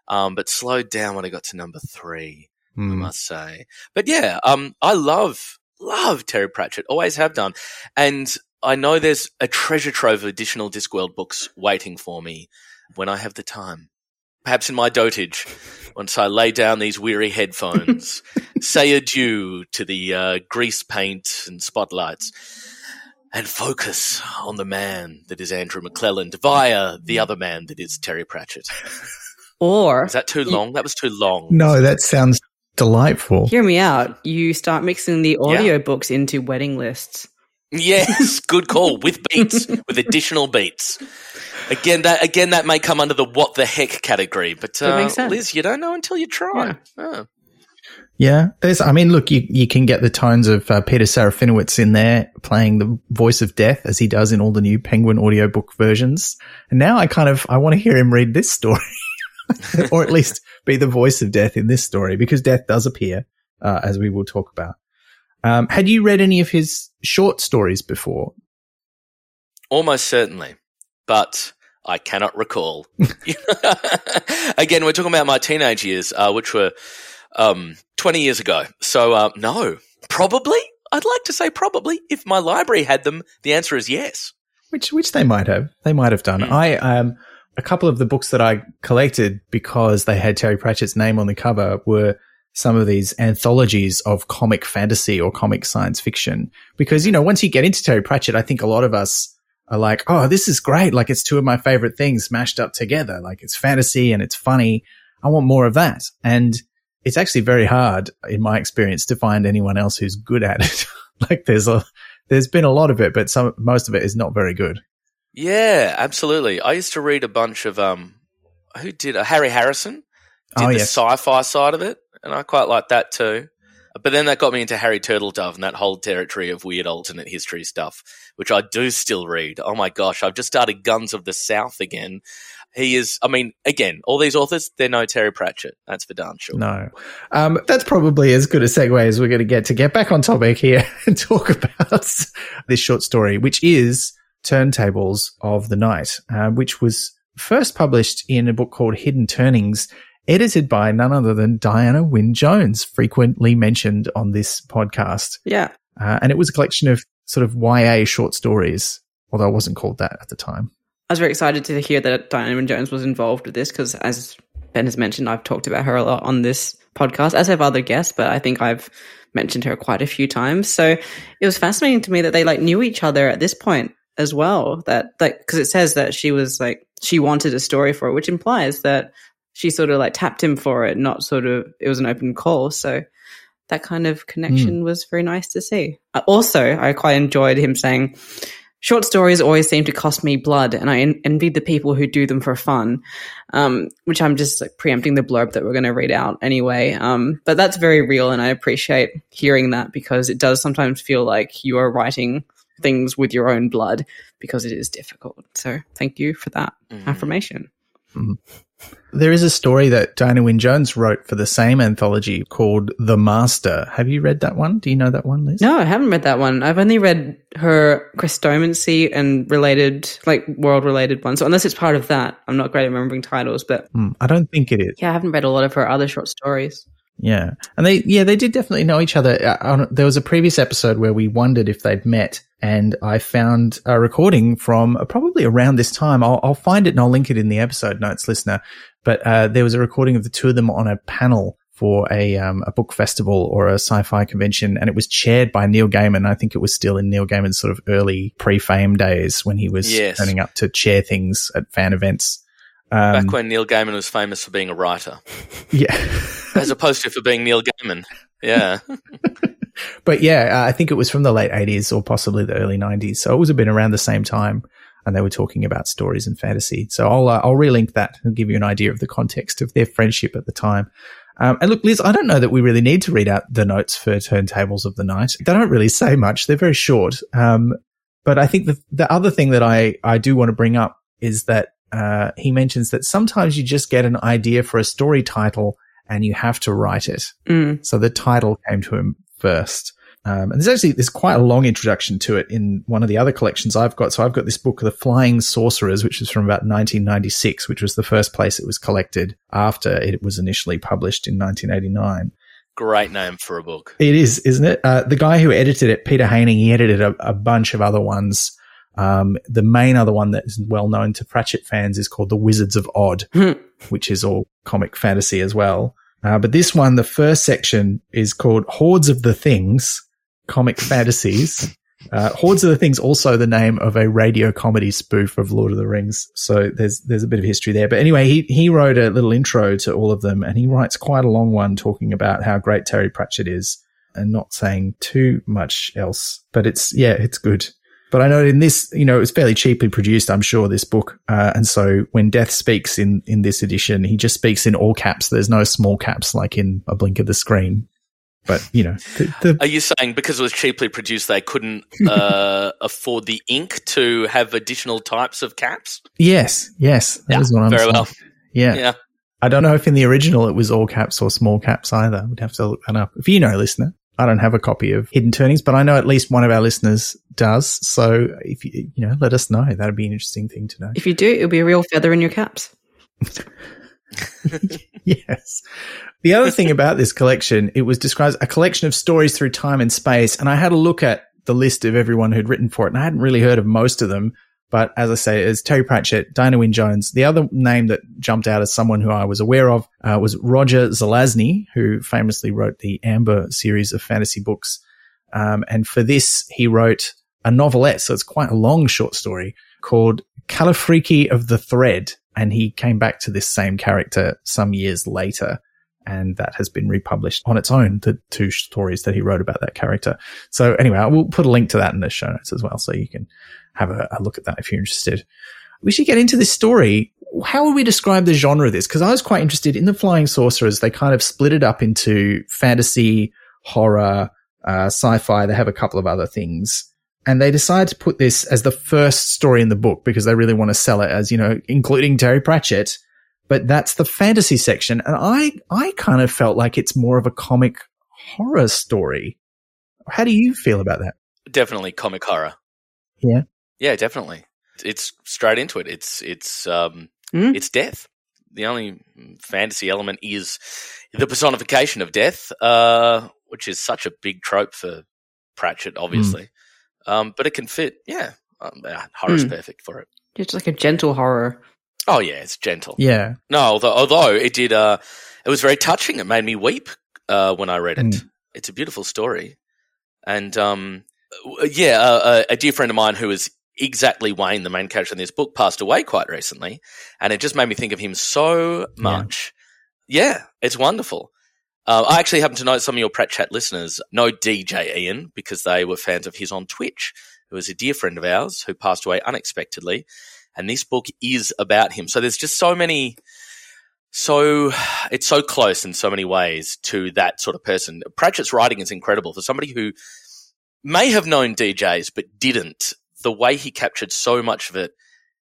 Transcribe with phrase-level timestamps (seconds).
[0.07, 2.49] um, but slowed down when I got to number three.
[2.77, 2.91] Mm.
[2.91, 3.65] I must say.
[3.93, 6.85] But yeah, um, I love love Terry Pratchett.
[6.89, 7.53] Always have done,
[7.95, 8.33] and
[8.63, 12.49] I know there's a treasure trove of additional Discworld books waiting for me
[12.95, 13.89] when I have the time
[14.45, 15.45] perhaps in my dotage,
[15.95, 18.23] once I lay down these weary headphones,
[18.61, 22.31] say adieu to the uh, grease paint and spotlights,
[23.33, 27.97] and focus on the man that is Andrew McClelland via the other man that is
[27.97, 28.67] Terry Pratchett.
[29.61, 30.73] Or is that too long?
[30.73, 31.47] That was too long.
[31.49, 32.41] No, that sounds
[32.75, 33.47] delightful.
[33.47, 34.25] Hear me out.
[34.25, 36.15] You start mixing the audiobooks yeah.
[36.15, 37.27] into wedding lists.
[37.71, 38.97] Yes, good call.
[38.97, 40.99] With beats, with additional beats.
[41.69, 45.55] Again, that again that may come under the what the heck category, but uh, Liz,
[45.55, 46.67] you don't know until you try.
[46.67, 46.75] Yeah.
[46.97, 47.27] Oh.
[48.17, 48.47] yeah.
[48.61, 48.81] there's.
[48.81, 52.31] I mean, look, you you can get the tones of uh, Peter Serafinowicz in there
[52.43, 56.37] playing the voice of death as he does in all the new Penguin audiobook versions.
[56.69, 58.79] And now I kind of I want to hear him read this story,
[59.91, 63.25] or at least be the voice of death in this story because death does appear,
[63.61, 64.75] uh, as we will talk about.
[65.43, 68.33] Um, had you read any of his short stories before?
[69.69, 70.55] Almost certainly,
[71.05, 71.53] but
[71.85, 72.87] I cannot recall.
[74.57, 76.71] Again, we're talking about my teenage years, uh, which were
[77.35, 78.65] um, 20 years ago.
[78.81, 79.77] So, uh, no,
[80.09, 80.59] probably.
[80.91, 81.99] I'd like to say probably.
[82.09, 84.33] If my library had them, the answer is yes.
[84.69, 85.69] Which, which they might have.
[85.83, 86.41] They might have done.
[86.41, 86.51] Mm.
[86.51, 87.17] I, um,
[87.57, 91.27] a couple of the books that I collected because they had Terry Pratchett's name on
[91.27, 92.17] the cover were
[92.53, 96.49] some of these anthologies of comic fantasy or comic science fiction.
[96.77, 99.35] Because, you know, once you get into Terry Pratchett, I think a lot of us
[99.67, 100.93] are like, oh, this is great.
[100.93, 103.19] Like it's two of my favorite things mashed up together.
[103.21, 104.83] Like it's fantasy and it's funny.
[105.21, 106.03] I want more of that.
[106.23, 106.55] And
[107.03, 110.85] it's actually very hard in my experience to find anyone else who's good at it.
[111.29, 111.83] like there's a,
[112.29, 114.79] there's been a lot of it, but some, most of it is not very good.
[115.35, 116.61] Yeah, absolutely.
[116.61, 118.15] I used to read a bunch of, um,
[118.81, 120.03] who did, uh, Harry Harrison
[120.55, 120.89] did oh, the yes.
[120.89, 121.97] sci-fi side of it.
[122.23, 123.49] And I quite like that too.
[124.01, 127.29] But then that got me into Harry Turtledove and that whole territory of weird alternate
[127.29, 128.03] history stuff,
[128.35, 129.59] which I do still read.
[129.63, 132.21] Oh my gosh, I've just started Guns of the South again.
[132.73, 135.75] He is, I mean, again, all these authors, they're no Terry Pratchett.
[135.87, 136.57] That's for darn sure.
[136.57, 136.89] No.
[137.31, 140.11] Um, that's probably as good a segue as we're going to get to get back
[140.11, 142.25] on topic here and talk about
[142.67, 144.11] this short story, which is
[144.45, 149.87] Turntables of the Night, uh, which was first published in a book called Hidden Turnings
[150.27, 155.39] edited by none other than Diana Wynne Jones, frequently mentioned on this podcast.
[155.45, 155.69] Yeah.
[155.99, 158.99] Uh, and it was a collection of sort of YA short stories,
[159.31, 160.71] although it wasn't called that at the time.
[161.09, 163.93] I was very excited to hear that Diana Wynne Jones was involved with this because,
[163.95, 164.35] as
[164.73, 167.81] Ben has mentioned, I've talked about her a lot on this podcast, as have other
[167.81, 168.89] guests, but I think I've
[169.33, 170.67] mentioned her quite a few times.
[170.67, 170.97] So
[171.41, 174.33] it was fascinating to me that they like knew each other at this point as
[174.33, 174.83] well.
[174.85, 178.13] That like because it says that she was like she wanted a story for it,
[178.13, 179.13] which implies that
[179.55, 182.33] she sort of like tapped him for it, not sort of, it was an open
[182.33, 182.71] call.
[182.71, 183.03] So
[183.69, 184.83] that kind of connection mm.
[184.83, 185.97] was very nice to see.
[186.13, 188.17] Uh, also, I quite enjoyed him saying,
[188.81, 192.05] short stories always seem to cost me blood and I en- envied the people who
[192.05, 193.01] do them for fun.
[193.53, 196.91] Um, which I'm just like preempting the blurb that we're going to read out anyway.
[196.91, 201.23] Um, but that's very real and I appreciate hearing that because it does sometimes feel
[201.23, 202.43] like you are writing
[202.81, 204.05] things with your own blood
[204.39, 205.45] because it is difficult.
[205.55, 207.05] So thank you for that mm.
[207.05, 207.69] affirmation.
[208.15, 208.37] Mm.
[209.13, 213.17] There is a story that Diana Wynne Jones wrote for the same anthology called The
[213.17, 213.89] Master.
[213.93, 214.79] Have you read that one?
[214.79, 215.61] Do you know that one, Liz?
[215.61, 216.63] No, I haven't read that one.
[216.63, 221.39] I've only read her Chrestomanci and related, like world related ones.
[221.39, 223.91] So unless it's part of that, I'm not great at remembering titles, but.
[223.93, 224.95] Mm, I don't think it is.
[224.97, 226.85] Yeah, I haven't read a lot of her other short stories.
[227.17, 227.51] Yeah.
[227.77, 229.57] And they, yeah, they did definitely know each other.
[229.61, 233.79] Uh, there was a previous episode where we wondered if they'd met and I found
[233.85, 236.23] a recording from probably around this time.
[236.23, 238.61] I'll, I'll, find it and I'll link it in the episode notes, listener.
[239.03, 242.07] But uh, there was a recording of the two of them on a panel for
[242.11, 245.89] a um, a book festival or a sci-fi convention, and it was chaired by Neil
[245.89, 246.25] Gaiman.
[246.25, 249.69] I think it was still in Neil Gaiman's sort of early pre-fame days when he
[249.69, 250.17] was yes.
[250.17, 252.41] turning up to chair things at fan events.
[252.91, 255.19] Um, Back when Neil Gaiman was famous for being a writer,
[255.71, 255.95] yeah,
[256.55, 258.05] as opposed to for being Neil Gaiman,
[258.41, 258.79] yeah.
[260.03, 262.77] but yeah, uh, I think it was from the late '80s or possibly the early
[262.77, 264.63] '90s, so it was a bit around the same time
[265.05, 266.87] and they were talking about stories and fantasy.
[266.89, 269.73] So I'll uh, I'll relink that and give you an idea of the context of
[269.73, 270.89] their friendship at the time.
[271.37, 273.65] Um, and look, Liz, I don't know that we really need to read out the
[273.65, 275.33] notes for Turntables of the Night.
[275.45, 276.47] They don't really say much.
[276.47, 277.19] They're very short.
[277.33, 277.73] Um,
[278.23, 280.97] but I think the, the other thing that I, I do want to bring up
[281.19, 285.23] is that, uh, he mentions that sometimes you just get an idea for a story
[285.23, 285.77] title
[286.07, 287.23] and you have to write it.
[287.47, 287.85] Mm.
[287.85, 289.93] So the title came to him first.
[290.25, 293.17] Um, and there's actually there's quite a long introduction to it in one of the
[293.17, 294.11] other collections I've got.
[294.11, 297.93] So I've got this book, The Flying Sorcerers, which is from about 1996, which was
[297.93, 302.31] the first place it was collected after it was initially published in 1989.
[302.75, 303.95] Great name for a book.
[303.99, 304.81] It is, isn't it?
[304.83, 308.01] Uh, the guy who edited it, Peter Haining, he edited a, a bunch of other
[308.01, 308.51] ones.
[308.97, 312.35] Um, the main other one that is well known to Pratchett fans is called The
[312.35, 313.53] Wizards of Odd, hmm.
[313.89, 315.95] which is all comic fantasy as well.
[316.25, 320.03] Uh, but this one, the first section is called Hordes of the Things,
[320.47, 321.77] comic fantasies.
[322.11, 325.71] Uh, Hordes of the Things also the name of a radio comedy spoof of Lord
[325.71, 326.27] of the Rings.
[326.33, 327.87] So there's there's a bit of history there.
[327.87, 330.97] But anyway, he he wrote a little intro to all of them, and he writes
[330.97, 333.77] quite a long one talking about how great Terry Pratchett is,
[334.15, 336.43] and not saying too much else.
[336.51, 337.69] But it's yeah, it's good.
[338.15, 340.85] But I know in this, you know, it was fairly cheaply produced, I'm sure, this
[340.85, 341.19] book.
[341.27, 344.93] Uh, and so when Death speaks in, in this edition, he just speaks in all
[344.93, 345.27] caps.
[345.27, 347.89] There's no small caps like in a blink of the screen.
[348.47, 351.83] But you know, the, the are you saying because it was cheaply produced, they couldn't
[352.07, 356.01] uh, afford the ink to have additional types of caps?
[356.17, 357.93] Yes, yes, that yeah, is what I'm very saying.
[357.93, 358.07] well.
[358.53, 358.93] Yeah, yeah.
[359.41, 362.25] I don't know if in the original it was all caps or small caps either.
[362.29, 363.11] We'd have to look that up.
[363.17, 365.97] If you know, listener, I don't have a copy of Hidden Turnings, but I know
[365.97, 367.67] at least one of our listeners does.
[367.85, 369.65] So if you, you know, let us know.
[369.65, 370.91] That'd be an interesting thing to know.
[370.95, 372.75] If you do, it'll be a real feather in your caps.
[375.03, 375.63] yes.
[376.21, 379.51] The other thing about this collection, it was described as a collection of stories through
[379.51, 380.37] time and space.
[380.37, 382.97] And I had a look at the list of everyone who'd written for it, and
[382.97, 384.33] I hadn't really heard of most of them.
[384.71, 387.11] But as I say, it's Terry Pratchett, Diana Wynne Jones.
[387.11, 390.37] The other name that jumped out as someone who I was aware of uh, was
[390.37, 394.79] Roger Zelazny, who famously wrote the Amber series of fantasy books.
[395.33, 398.01] Um, and for this, he wrote a novelette.
[398.01, 402.13] So it's quite a long short story called Kalifriki of the Thread.
[402.35, 405.59] And he came back to this same character some years later
[406.05, 409.61] and that has been republished on its own, the two stories that he wrote about
[409.61, 410.17] that character.
[410.49, 412.77] So anyway, I will put a link to that in the show notes as well,
[412.77, 413.27] so you can
[413.73, 415.25] have a, a look at that if you're interested.
[415.81, 417.13] We should get into this story.
[417.43, 418.87] How would we describe the genre of this?
[418.87, 420.79] Because I was quite interested in the Flying Sorcerers.
[420.79, 423.33] They kind of split it up into fantasy,
[423.63, 424.29] horror,
[424.65, 425.45] uh, sci-fi.
[425.45, 426.91] They have a couple of other things.
[427.27, 430.35] And they decided to put this as the first story in the book because they
[430.35, 432.97] really want to sell it as, you know, including Terry Pratchett
[433.47, 435.01] but that's the fantasy section.
[435.05, 437.77] And I, I kind of felt like it's more of a comic
[438.09, 439.37] horror story.
[440.09, 441.15] How do you feel about that?
[441.49, 442.53] Definitely comic horror.
[443.21, 443.43] Yeah.
[443.79, 444.45] Yeah, definitely.
[444.83, 445.87] It's straight into it.
[445.87, 447.55] It's, it's, um, mm.
[447.55, 448.07] it's death.
[448.51, 449.01] The only
[449.41, 450.59] fantasy element is
[451.13, 455.03] the personification of death, uh, which is such a big trope for
[455.55, 456.49] Pratchett, obviously.
[457.07, 457.11] Mm.
[457.11, 457.97] Um, but it can fit.
[458.07, 458.31] Yeah.
[458.61, 458.81] Um,
[459.13, 459.49] horror's mm.
[459.49, 460.07] perfect for it.
[460.35, 461.61] It's like a gentle horror.
[462.07, 462.95] Oh yeah, it's gentle.
[462.97, 463.35] Yeah.
[463.49, 464.97] No, although, although it did, uh,
[465.45, 466.19] it was very touching.
[466.19, 466.89] It made me weep
[467.27, 468.05] uh, when I read it.
[468.05, 468.29] Mm.
[468.53, 469.57] It's a beautiful story,
[470.25, 471.03] and um,
[471.63, 475.17] yeah, uh, a dear friend of mine who is exactly Wayne, the main character in
[475.17, 476.79] this book, passed away quite recently,
[477.19, 479.53] and it just made me think of him so much.
[480.07, 481.31] Yeah, yeah it's wonderful.
[481.87, 485.63] Uh, I actually happen to know some of your Pratchat listeners know DJ Ian because
[485.63, 487.13] they were fans of his on Twitch,
[487.49, 490.05] who was a dear friend of ours who passed away unexpectedly
[490.55, 492.07] and this book is about him.
[492.07, 493.17] So there's just so many,
[494.11, 494.71] so
[495.11, 498.01] it's so close in so many ways to that sort of person.
[498.15, 499.91] Pratchett's writing is incredible for somebody who
[500.83, 502.93] may have known DJs but didn't.
[503.23, 504.91] The way he captured so much of it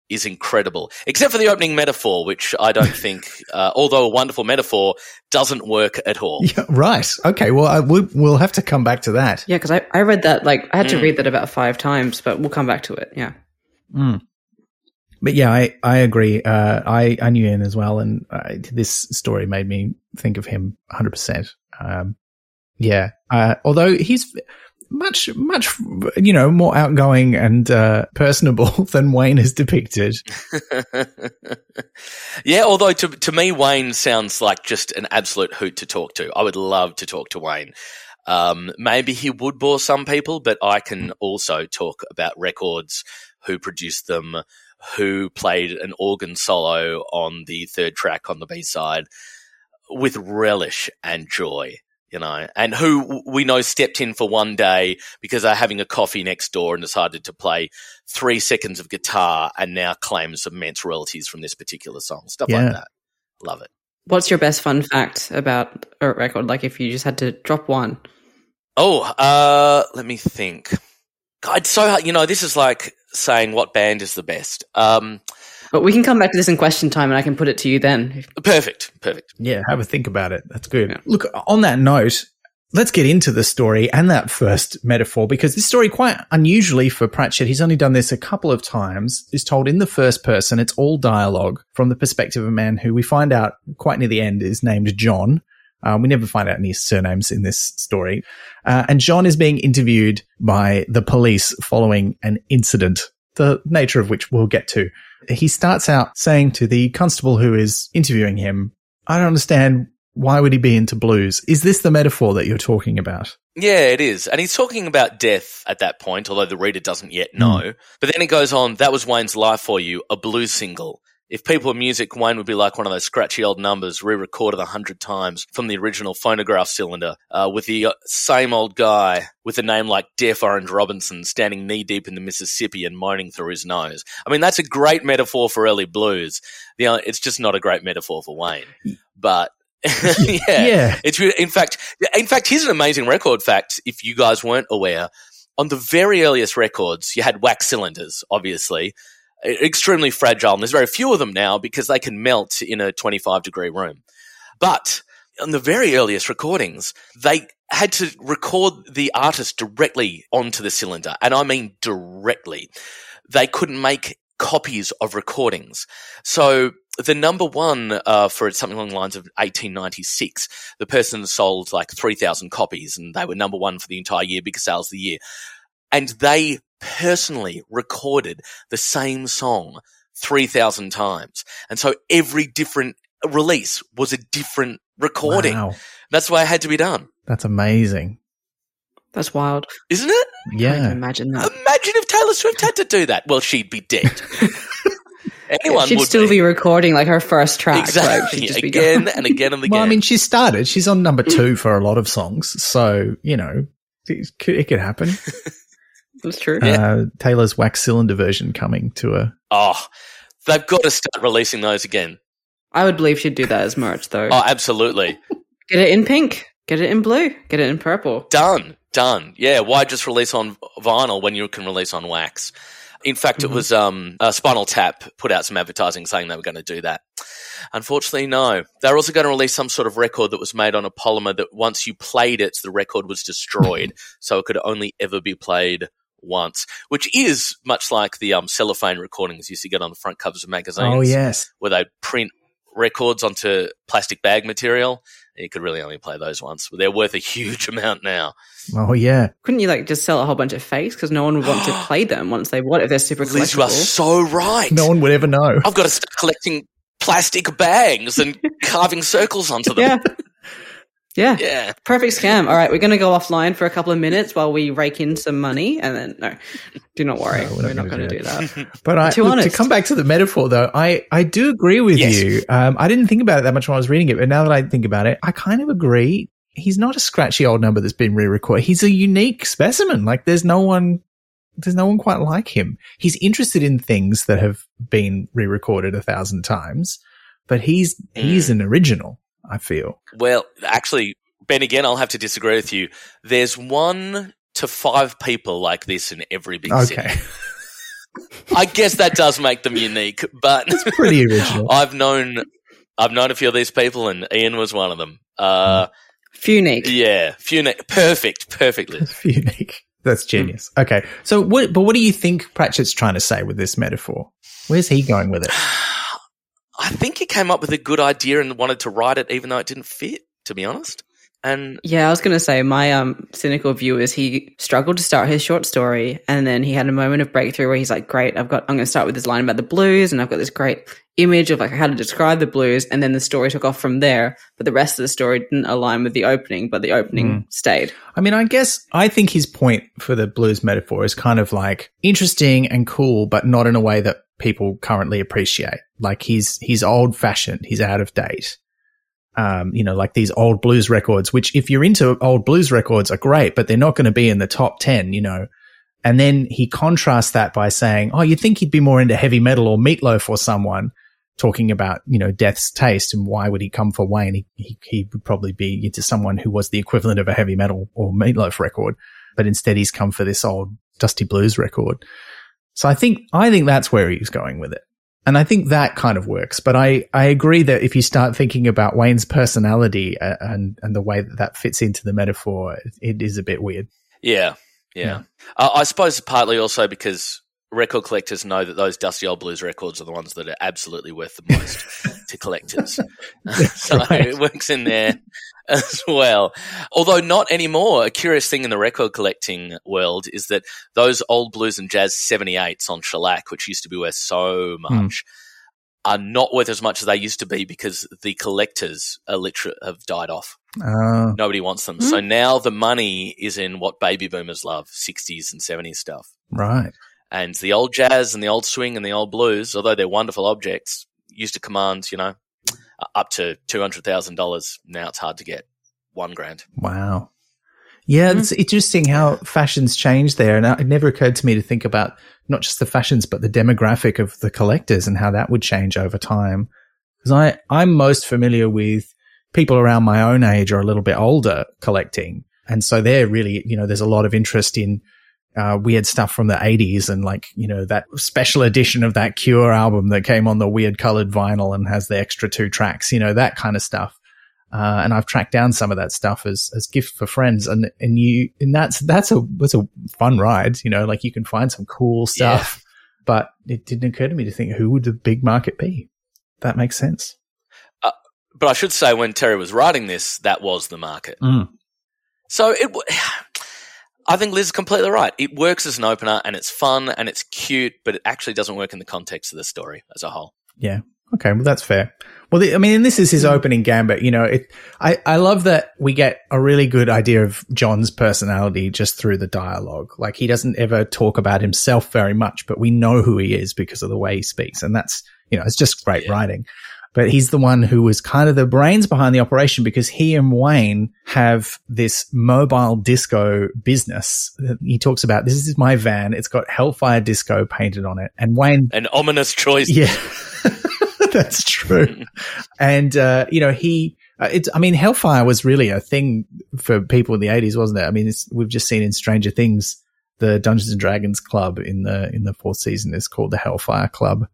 [0.08, 4.44] is incredible, except for the opening metaphor, which I don't think, uh, although a wonderful
[4.44, 4.94] metaphor,
[5.30, 6.40] doesn't work at all.
[6.44, 7.10] Yeah, right.
[7.24, 7.50] Okay.
[7.50, 9.44] Well, I, we'll, we'll have to come back to that.
[9.48, 11.02] Yeah, because I, I read that, like, I had to mm.
[11.02, 13.12] read that about five times, but we'll come back to it.
[13.16, 13.32] Yeah.
[13.92, 14.22] Mm
[15.22, 16.42] but yeah, I, I agree.
[16.42, 17.98] Uh, I, I knew Ian as well.
[17.98, 21.48] And uh, this story made me think of him 100%.
[21.80, 22.16] Um,
[22.76, 23.10] yeah.
[23.30, 24.34] Uh, although he's,
[24.90, 25.68] much, much,
[26.16, 30.16] you know, more outgoing and uh, personable than Wayne is depicted.
[32.44, 36.32] yeah, although to to me, Wayne sounds like just an absolute hoot to talk to.
[36.34, 37.72] I would love to talk to Wayne.
[38.26, 43.04] Um, maybe he would bore some people, but I can also talk about records,
[43.44, 44.36] who produced them,
[44.96, 49.04] who played an organ solo on the third track on the B side
[49.90, 51.76] with relish and joy
[52.12, 55.84] you know, and who we know stepped in for one day because they're having a
[55.84, 57.68] coffee next door and decided to play
[58.08, 62.22] three seconds of guitar and now claims immense royalties from this particular song.
[62.28, 62.62] Stuff yeah.
[62.62, 62.88] like that.
[63.44, 63.68] Love it.
[64.06, 66.46] What's your best fun fact about a record?
[66.46, 67.98] Like if you just had to drop one.
[68.76, 70.72] Oh, uh, let me think.
[71.42, 72.06] God, so hard.
[72.06, 74.64] You know, this is like saying what band is the best.
[74.74, 75.20] Um,
[75.72, 77.58] but we can come back to this in question time and I can put it
[77.58, 78.24] to you then.
[78.42, 78.92] Perfect.
[79.00, 79.34] Perfect.
[79.38, 80.44] Yeah, have a think about it.
[80.48, 80.90] That's good.
[80.90, 81.00] Yeah.
[81.06, 82.24] Look, on that note,
[82.72, 87.08] let's get into the story and that first metaphor because this story, quite unusually for
[87.08, 90.58] Pratchett, he's only done this a couple of times, is told in the first person.
[90.58, 94.08] It's all dialogue from the perspective of a man who we find out quite near
[94.08, 95.42] the end is named John.
[95.82, 98.22] Um, we never find out any surnames in this story.
[98.66, 103.00] Uh, and John is being interviewed by the police following an incident,
[103.36, 104.90] the nature of which we'll get to.
[105.28, 108.72] He starts out saying to the constable who is interviewing him,
[109.06, 109.86] I don't understand.
[110.14, 111.44] Why would he be into blues?
[111.46, 113.36] Is this the metaphor that you're talking about?
[113.54, 114.26] Yeah, it is.
[114.26, 117.60] And he's talking about death at that point, although the reader doesn't yet know.
[117.60, 117.74] Mm.
[118.00, 121.02] But then he goes on, that was Wayne's life for you, a blues single.
[121.28, 124.60] If people were music, Wayne would be like one of those scratchy old numbers re-recorded
[124.60, 129.26] a hundred times from the original phonograph cylinder, uh, with the uh, same old guy
[129.44, 133.32] with a name like Deaf Orange Robinson standing knee deep in the Mississippi and moaning
[133.32, 134.04] through his nose.
[134.24, 136.40] I mean, that's a great metaphor for early blues.
[136.78, 138.64] The, uh, it's just not a great metaphor for Wayne,
[139.16, 139.50] but.
[140.18, 140.40] yeah.
[140.48, 141.00] yeah.
[141.04, 141.78] It's in fact,
[142.18, 143.80] in fact, here's an amazing record fact.
[143.84, 145.10] If you guys weren't aware,
[145.58, 148.94] on the very earliest records, you had wax cylinders, obviously,
[149.44, 150.54] extremely fragile.
[150.54, 153.70] And there's very few of them now because they can melt in a 25 degree
[153.70, 154.02] room.
[154.58, 155.02] But
[155.40, 161.14] on the very earliest recordings, they had to record the artist directly onto the cylinder.
[161.20, 162.70] And I mean directly.
[163.28, 165.86] They couldn't make copies of recordings.
[166.24, 166.72] So
[167.04, 171.90] the number one uh, for something along the lines of 1896, the person sold like
[171.90, 174.98] 3,000 copies and they were number one for the entire year, biggest sales of the
[174.98, 175.18] year.
[175.92, 179.80] And they personally recorded the same song
[180.16, 181.44] 3,000 times.
[181.68, 182.96] And so every different
[183.28, 185.54] release was a different recording.
[185.54, 185.74] Wow.
[186.10, 187.08] That's why it had to be done.
[187.26, 188.18] That's amazing.
[189.12, 189.66] That's wild.
[189.88, 190.28] Isn't it?
[190.52, 190.92] Yeah.
[190.92, 191.50] imagine that.
[191.50, 193.24] Imagine if Taylor Swift had to do that.
[193.26, 194.20] Well, she'd be dead.
[195.48, 196.36] Anyone she'd still be.
[196.36, 196.40] be.
[196.40, 197.80] recording like her first track.
[197.80, 198.48] Exactly.
[198.48, 199.70] Like, again and again and again.
[199.70, 200.66] Well, I mean, she started.
[200.66, 202.60] She's on number two for a lot of songs.
[202.62, 203.66] So, you know,
[204.06, 205.10] it could, it could happen.
[206.22, 206.58] That's true.
[206.60, 209.34] Uh, Taylor's wax cylinder version coming to a.
[209.50, 209.86] Oh,
[210.46, 212.18] they've got to start releasing those again.
[212.72, 214.28] I would believe she'd do that as merch, though.
[214.30, 215.18] Oh, absolutely.
[215.68, 216.46] Get it in pink.
[216.68, 217.30] Get it in blue.
[217.48, 218.26] Get it in purple.
[218.30, 218.76] Done.
[218.92, 219.34] Done.
[219.36, 219.60] Yeah.
[219.60, 222.52] Why just release on vinyl when you can release on wax?
[223.04, 223.52] In fact, mm-hmm.
[223.52, 226.80] it was um, Spinal Tap put out some advertising saying they were going to do
[226.82, 227.02] that.
[227.72, 228.64] Unfortunately, no.
[228.82, 231.36] They're also going to release some sort of record that was made on a polymer
[231.36, 235.34] that once you played it, the record was destroyed, so it could only ever be
[235.34, 235.88] played
[236.26, 239.96] once, which is much like the um, cellophane recordings you used to get on the
[239.96, 240.94] front covers of magazines.
[240.94, 241.50] Oh, yes.
[241.58, 242.30] Where they print
[242.76, 245.02] records onto plastic bag material.
[245.36, 248.34] You could really only play those once, but they're worth a huge amount now.
[248.74, 249.30] Oh yeah!
[249.42, 251.64] Couldn't you like just sell a whole bunch of fakes because no one would want
[251.64, 253.56] to play them once they what if they're super collectible?
[253.56, 254.70] you are so right.
[254.72, 255.60] No one would ever know.
[255.64, 256.66] I've got to start collecting
[257.00, 260.00] plastic bags and carving circles onto them.
[260.04, 260.14] Yeah.
[261.16, 261.36] Yeah.
[261.40, 261.72] Yeah.
[261.84, 262.48] Perfect scam.
[262.48, 265.00] All right, we're going to go offline for a couple of minutes while we rake
[265.00, 266.36] in some money, and then no,
[266.94, 268.80] do not worry, no, we're, we're, not, going to do that.
[268.84, 271.98] But I, look, to come back to the metaphor, though, I I do agree with
[271.98, 272.22] yes.
[272.22, 272.42] you.
[272.48, 274.44] Um, I didn't think about it that much when I was reading it, but now
[274.44, 276.30] that I think about it, I kind of agree.
[276.50, 278.64] He's not a scratchy old number that's been re-recorded.
[278.64, 280.04] He's a unique specimen.
[280.04, 281.02] Like there's no one
[281.56, 282.78] there's no one quite like him.
[282.98, 286.98] He's interested in things that have been re-recorded a thousand times,
[287.46, 288.52] but he's he's mm.
[288.52, 289.18] an original.
[289.50, 290.00] I feel.
[290.16, 291.14] Well, actually,
[291.46, 292.88] Ben, again, I'll have to disagree with you.
[293.22, 296.84] There's one to five people like this in every big okay.
[296.84, 297.20] city.
[298.56, 301.66] I guess that does make them unique, but it's pretty original.
[301.70, 302.44] I've known,
[302.96, 305.20] I've known a few of these people, and Ian was one of them.
[305.38, 305.88] Uh,
[306.34, 306.86] Funique.
[306.86, 307.86] Yeah, Funique.
[307.88, 309.00] Perfect, perfectly.
[309.06, 309.74] Funique.
[310.02, 310.70] That's genius.
[310.78, 311.72] Okay, so what?
[311.72, 314.30] But what do you think Pratchett's trying to say with this metaphor?
[314.68, 315.50] Where's he going with it?
[316.86, 319.50] I think he came up with a good idea and wanted to write it, even
[319.50, 320.22] though it didn't fit.
[320.44, 321.02] To be honest,
[321.42, 325.02] And Yeah, I was going to say my um, cynical view is he struggled to
[325.02, 328.06] start his short story, and then he had a moment of breakthrough where he's like,
[328.06, 328.62] "Great, I've got.
[328.68, 330.88] I'm going to start with this line about the blues, and I've got this great
[331.16, 333.98] image of like how to describe the blues." And then the story took off from
[333.98, 337.46] there, but the rest of the story didn't align with the opening, but the opening
[337.50, 337.92] stayed.
[338.14, 341.52] I mean, I guess I think his point for the blues metaphor is kind of
[341.52, 345.80] like interesting and cool, but not in a way that people currently appreciate.
[345.98, 348.58] Like he's he's old fashioned, he's out of date.
[349.36, 353.10] Um, you know, like these old blues records, which if you're into old blues records
[353.10, 355.46] are great, but they're not going to be in the top 10, you know.
[356.04, 359.40] And then he contrasts that by saying, Oh, you'd think he'd be more into heavy
[359.40, 360.90] metal or meatloaf or someone
[361.36, 364.34] talking about, you know, death's taste and why would he come for Wayne?
[364.34, 367.56] He, he, he would probably be into someone who was the equivalent of a heavy
[367.56, 368.96] metal or meatloaf record,
[369.36, 372.04] but instead he's come for this old dusty blues record.
[372.76, 374.82] So I think, I think that's where he's going with it.
[375.26, 376.60] And I think that kind of works.
[376.60, 380.94] But I, I agree that if you start thinking about Wayne's personality uh, and, and
[380.94, 383.88] the way that that fits into the metaphor, it, it is a bit weird.
[384.22, 384.54] yeah,
[384.94, 385.04] yeah.
[385.04, 385.22] Yeah.
[385.56, 387.42] Uh, I suppose partly also because
[387.76, 391.12] record collectors know that those dusty old blues records are the ones that are absolutely
[391.12, 391.84] worth the most
[392.28, 392.98] to collectors.
[393.74, 394.26] so Right.
[394.26, 395.14] it works in there
[395.68, 396.52] as well.
[396.92, 398.04] Although not anymore.
[398.06, 402.14] A curious thing in the record collecting world is that those old blues and jazz
[402.14, 405.24] 78s on shellac, which used to be worth so much,
[406.04, 409.76] are not worth as much as they used to be because the collectors are literally
[409.84, 410.56] have died off.
[410.80, 412.00] Uh, Nobody wants them.
[412.00, 416.28] So now the money is in what baby boomers love, 60s and 70s stuff.
[416.50, 416.92] right.
[417.30, 420.46] And the old jazz and the old swing and the old blues, although they're wonderful
[420.46, 422.34] objects, used to command, you know,
[423.14, 424.78] up to $200,000.
[424.86, 425.66] Now it's hard to get
[426.12, 426.64] one grand.
[426.76, 427.30] Wow.
[428.06, 428.38] Yeah, Mhm.
[428.38, 430.56] it's interesting how fashions change there.
[430.56, 432.12] And it never occurred to me to think about
[432.48, 435.96] not just the fashions, but the demographic of the collectors and how that would change
[435.96, 436.68] over time.
[437.18, 439.12] Because I, I'm most familiar with
[439.52, 442.44] people around my own age or a little bit older collecting.
[442.68, 445.00] And so they're really, you know, there's a lot of interest in
[445.56, 449.36] uh, weird stuff from the 80s and like, you know, that special edition of that
[449.36, 453.10] Cure album that came on the weird colored vinyl and has the extra two tracks,
[453.12, 454.18] you know, that kind of stuff.
[454.72, 457.66] Uh, and I've tracked down some of that stuff as, as gift for friends.
[457.66, 459.88] And, and you, and that's, that's a, that's a
[460.18, 462.82] fun ride, you know, like you can find some cool stuff,
[463.24, 466.10] but it didn't occur to me to think who would the big market be?
[466.60, 467.36] That makes sense.
[468.58, 471.38] But I should say, when Terry was writing this, that was the market.
[471.42, 471.68] Mm.
[472.48, 472.90] So it,
[474.28, 475.32] I think Liz is completely right.
[475.38, 478.76] It works as an opener and it's fun and it's cute, but it actually doesn't
[478.76, 480.54] work in the context of the story as a whole.
[480.76, 481.00] Yeah.
[481.34, 481.52] Okay.
[481.52, 482.14] Well, that's fair.
[482.50, 483.48] Well, the, I mean, this is his hmm.
[483.48, 484.22] opening gambit.
[484.22, 488.10] You know, it, I, I love that we get a really good idea of John's
[488.10, 490.12] personality just through the dialogue.
[490.18, 493.74] Like he doesn't ever talk about himself very much, but we know who he is
[493.74, 494.82] because of the way he speaks.
[494.82, 496.32] And that's, you know, it's just great Yeah.
[496.32, 496.66] writing.
[497.16, 500.34] But he's the one who was kind of the brains behind the operation because he
[500.34, 504.54] and Wayne have this mobile disco business.
[504.84, 506.34] He talks about this is my van.
[506.34, 508.32] It's got Hellfire Disco painted on it.
[508.36, 509.88] And Wayne An ominous choice.
[509.88, 510.14] yeah,
[511.32, 512.24] that's true.
[512.78, 514.18] And uh, you know, he.
[514.38, 514.68] Uh, it's.
[514.74, 516.44] I mean, Hellfire was really a thing
[516.76, 518.02] for people in the eighties, wasn't it?
[518.02, 520.02] I mean, it's, we've just seen in Stranger Things,
[520.38, 524.08] the Dungeons and Dragons club in the in the fourth season is called the Hellfire
[524.08, 524.46] Club.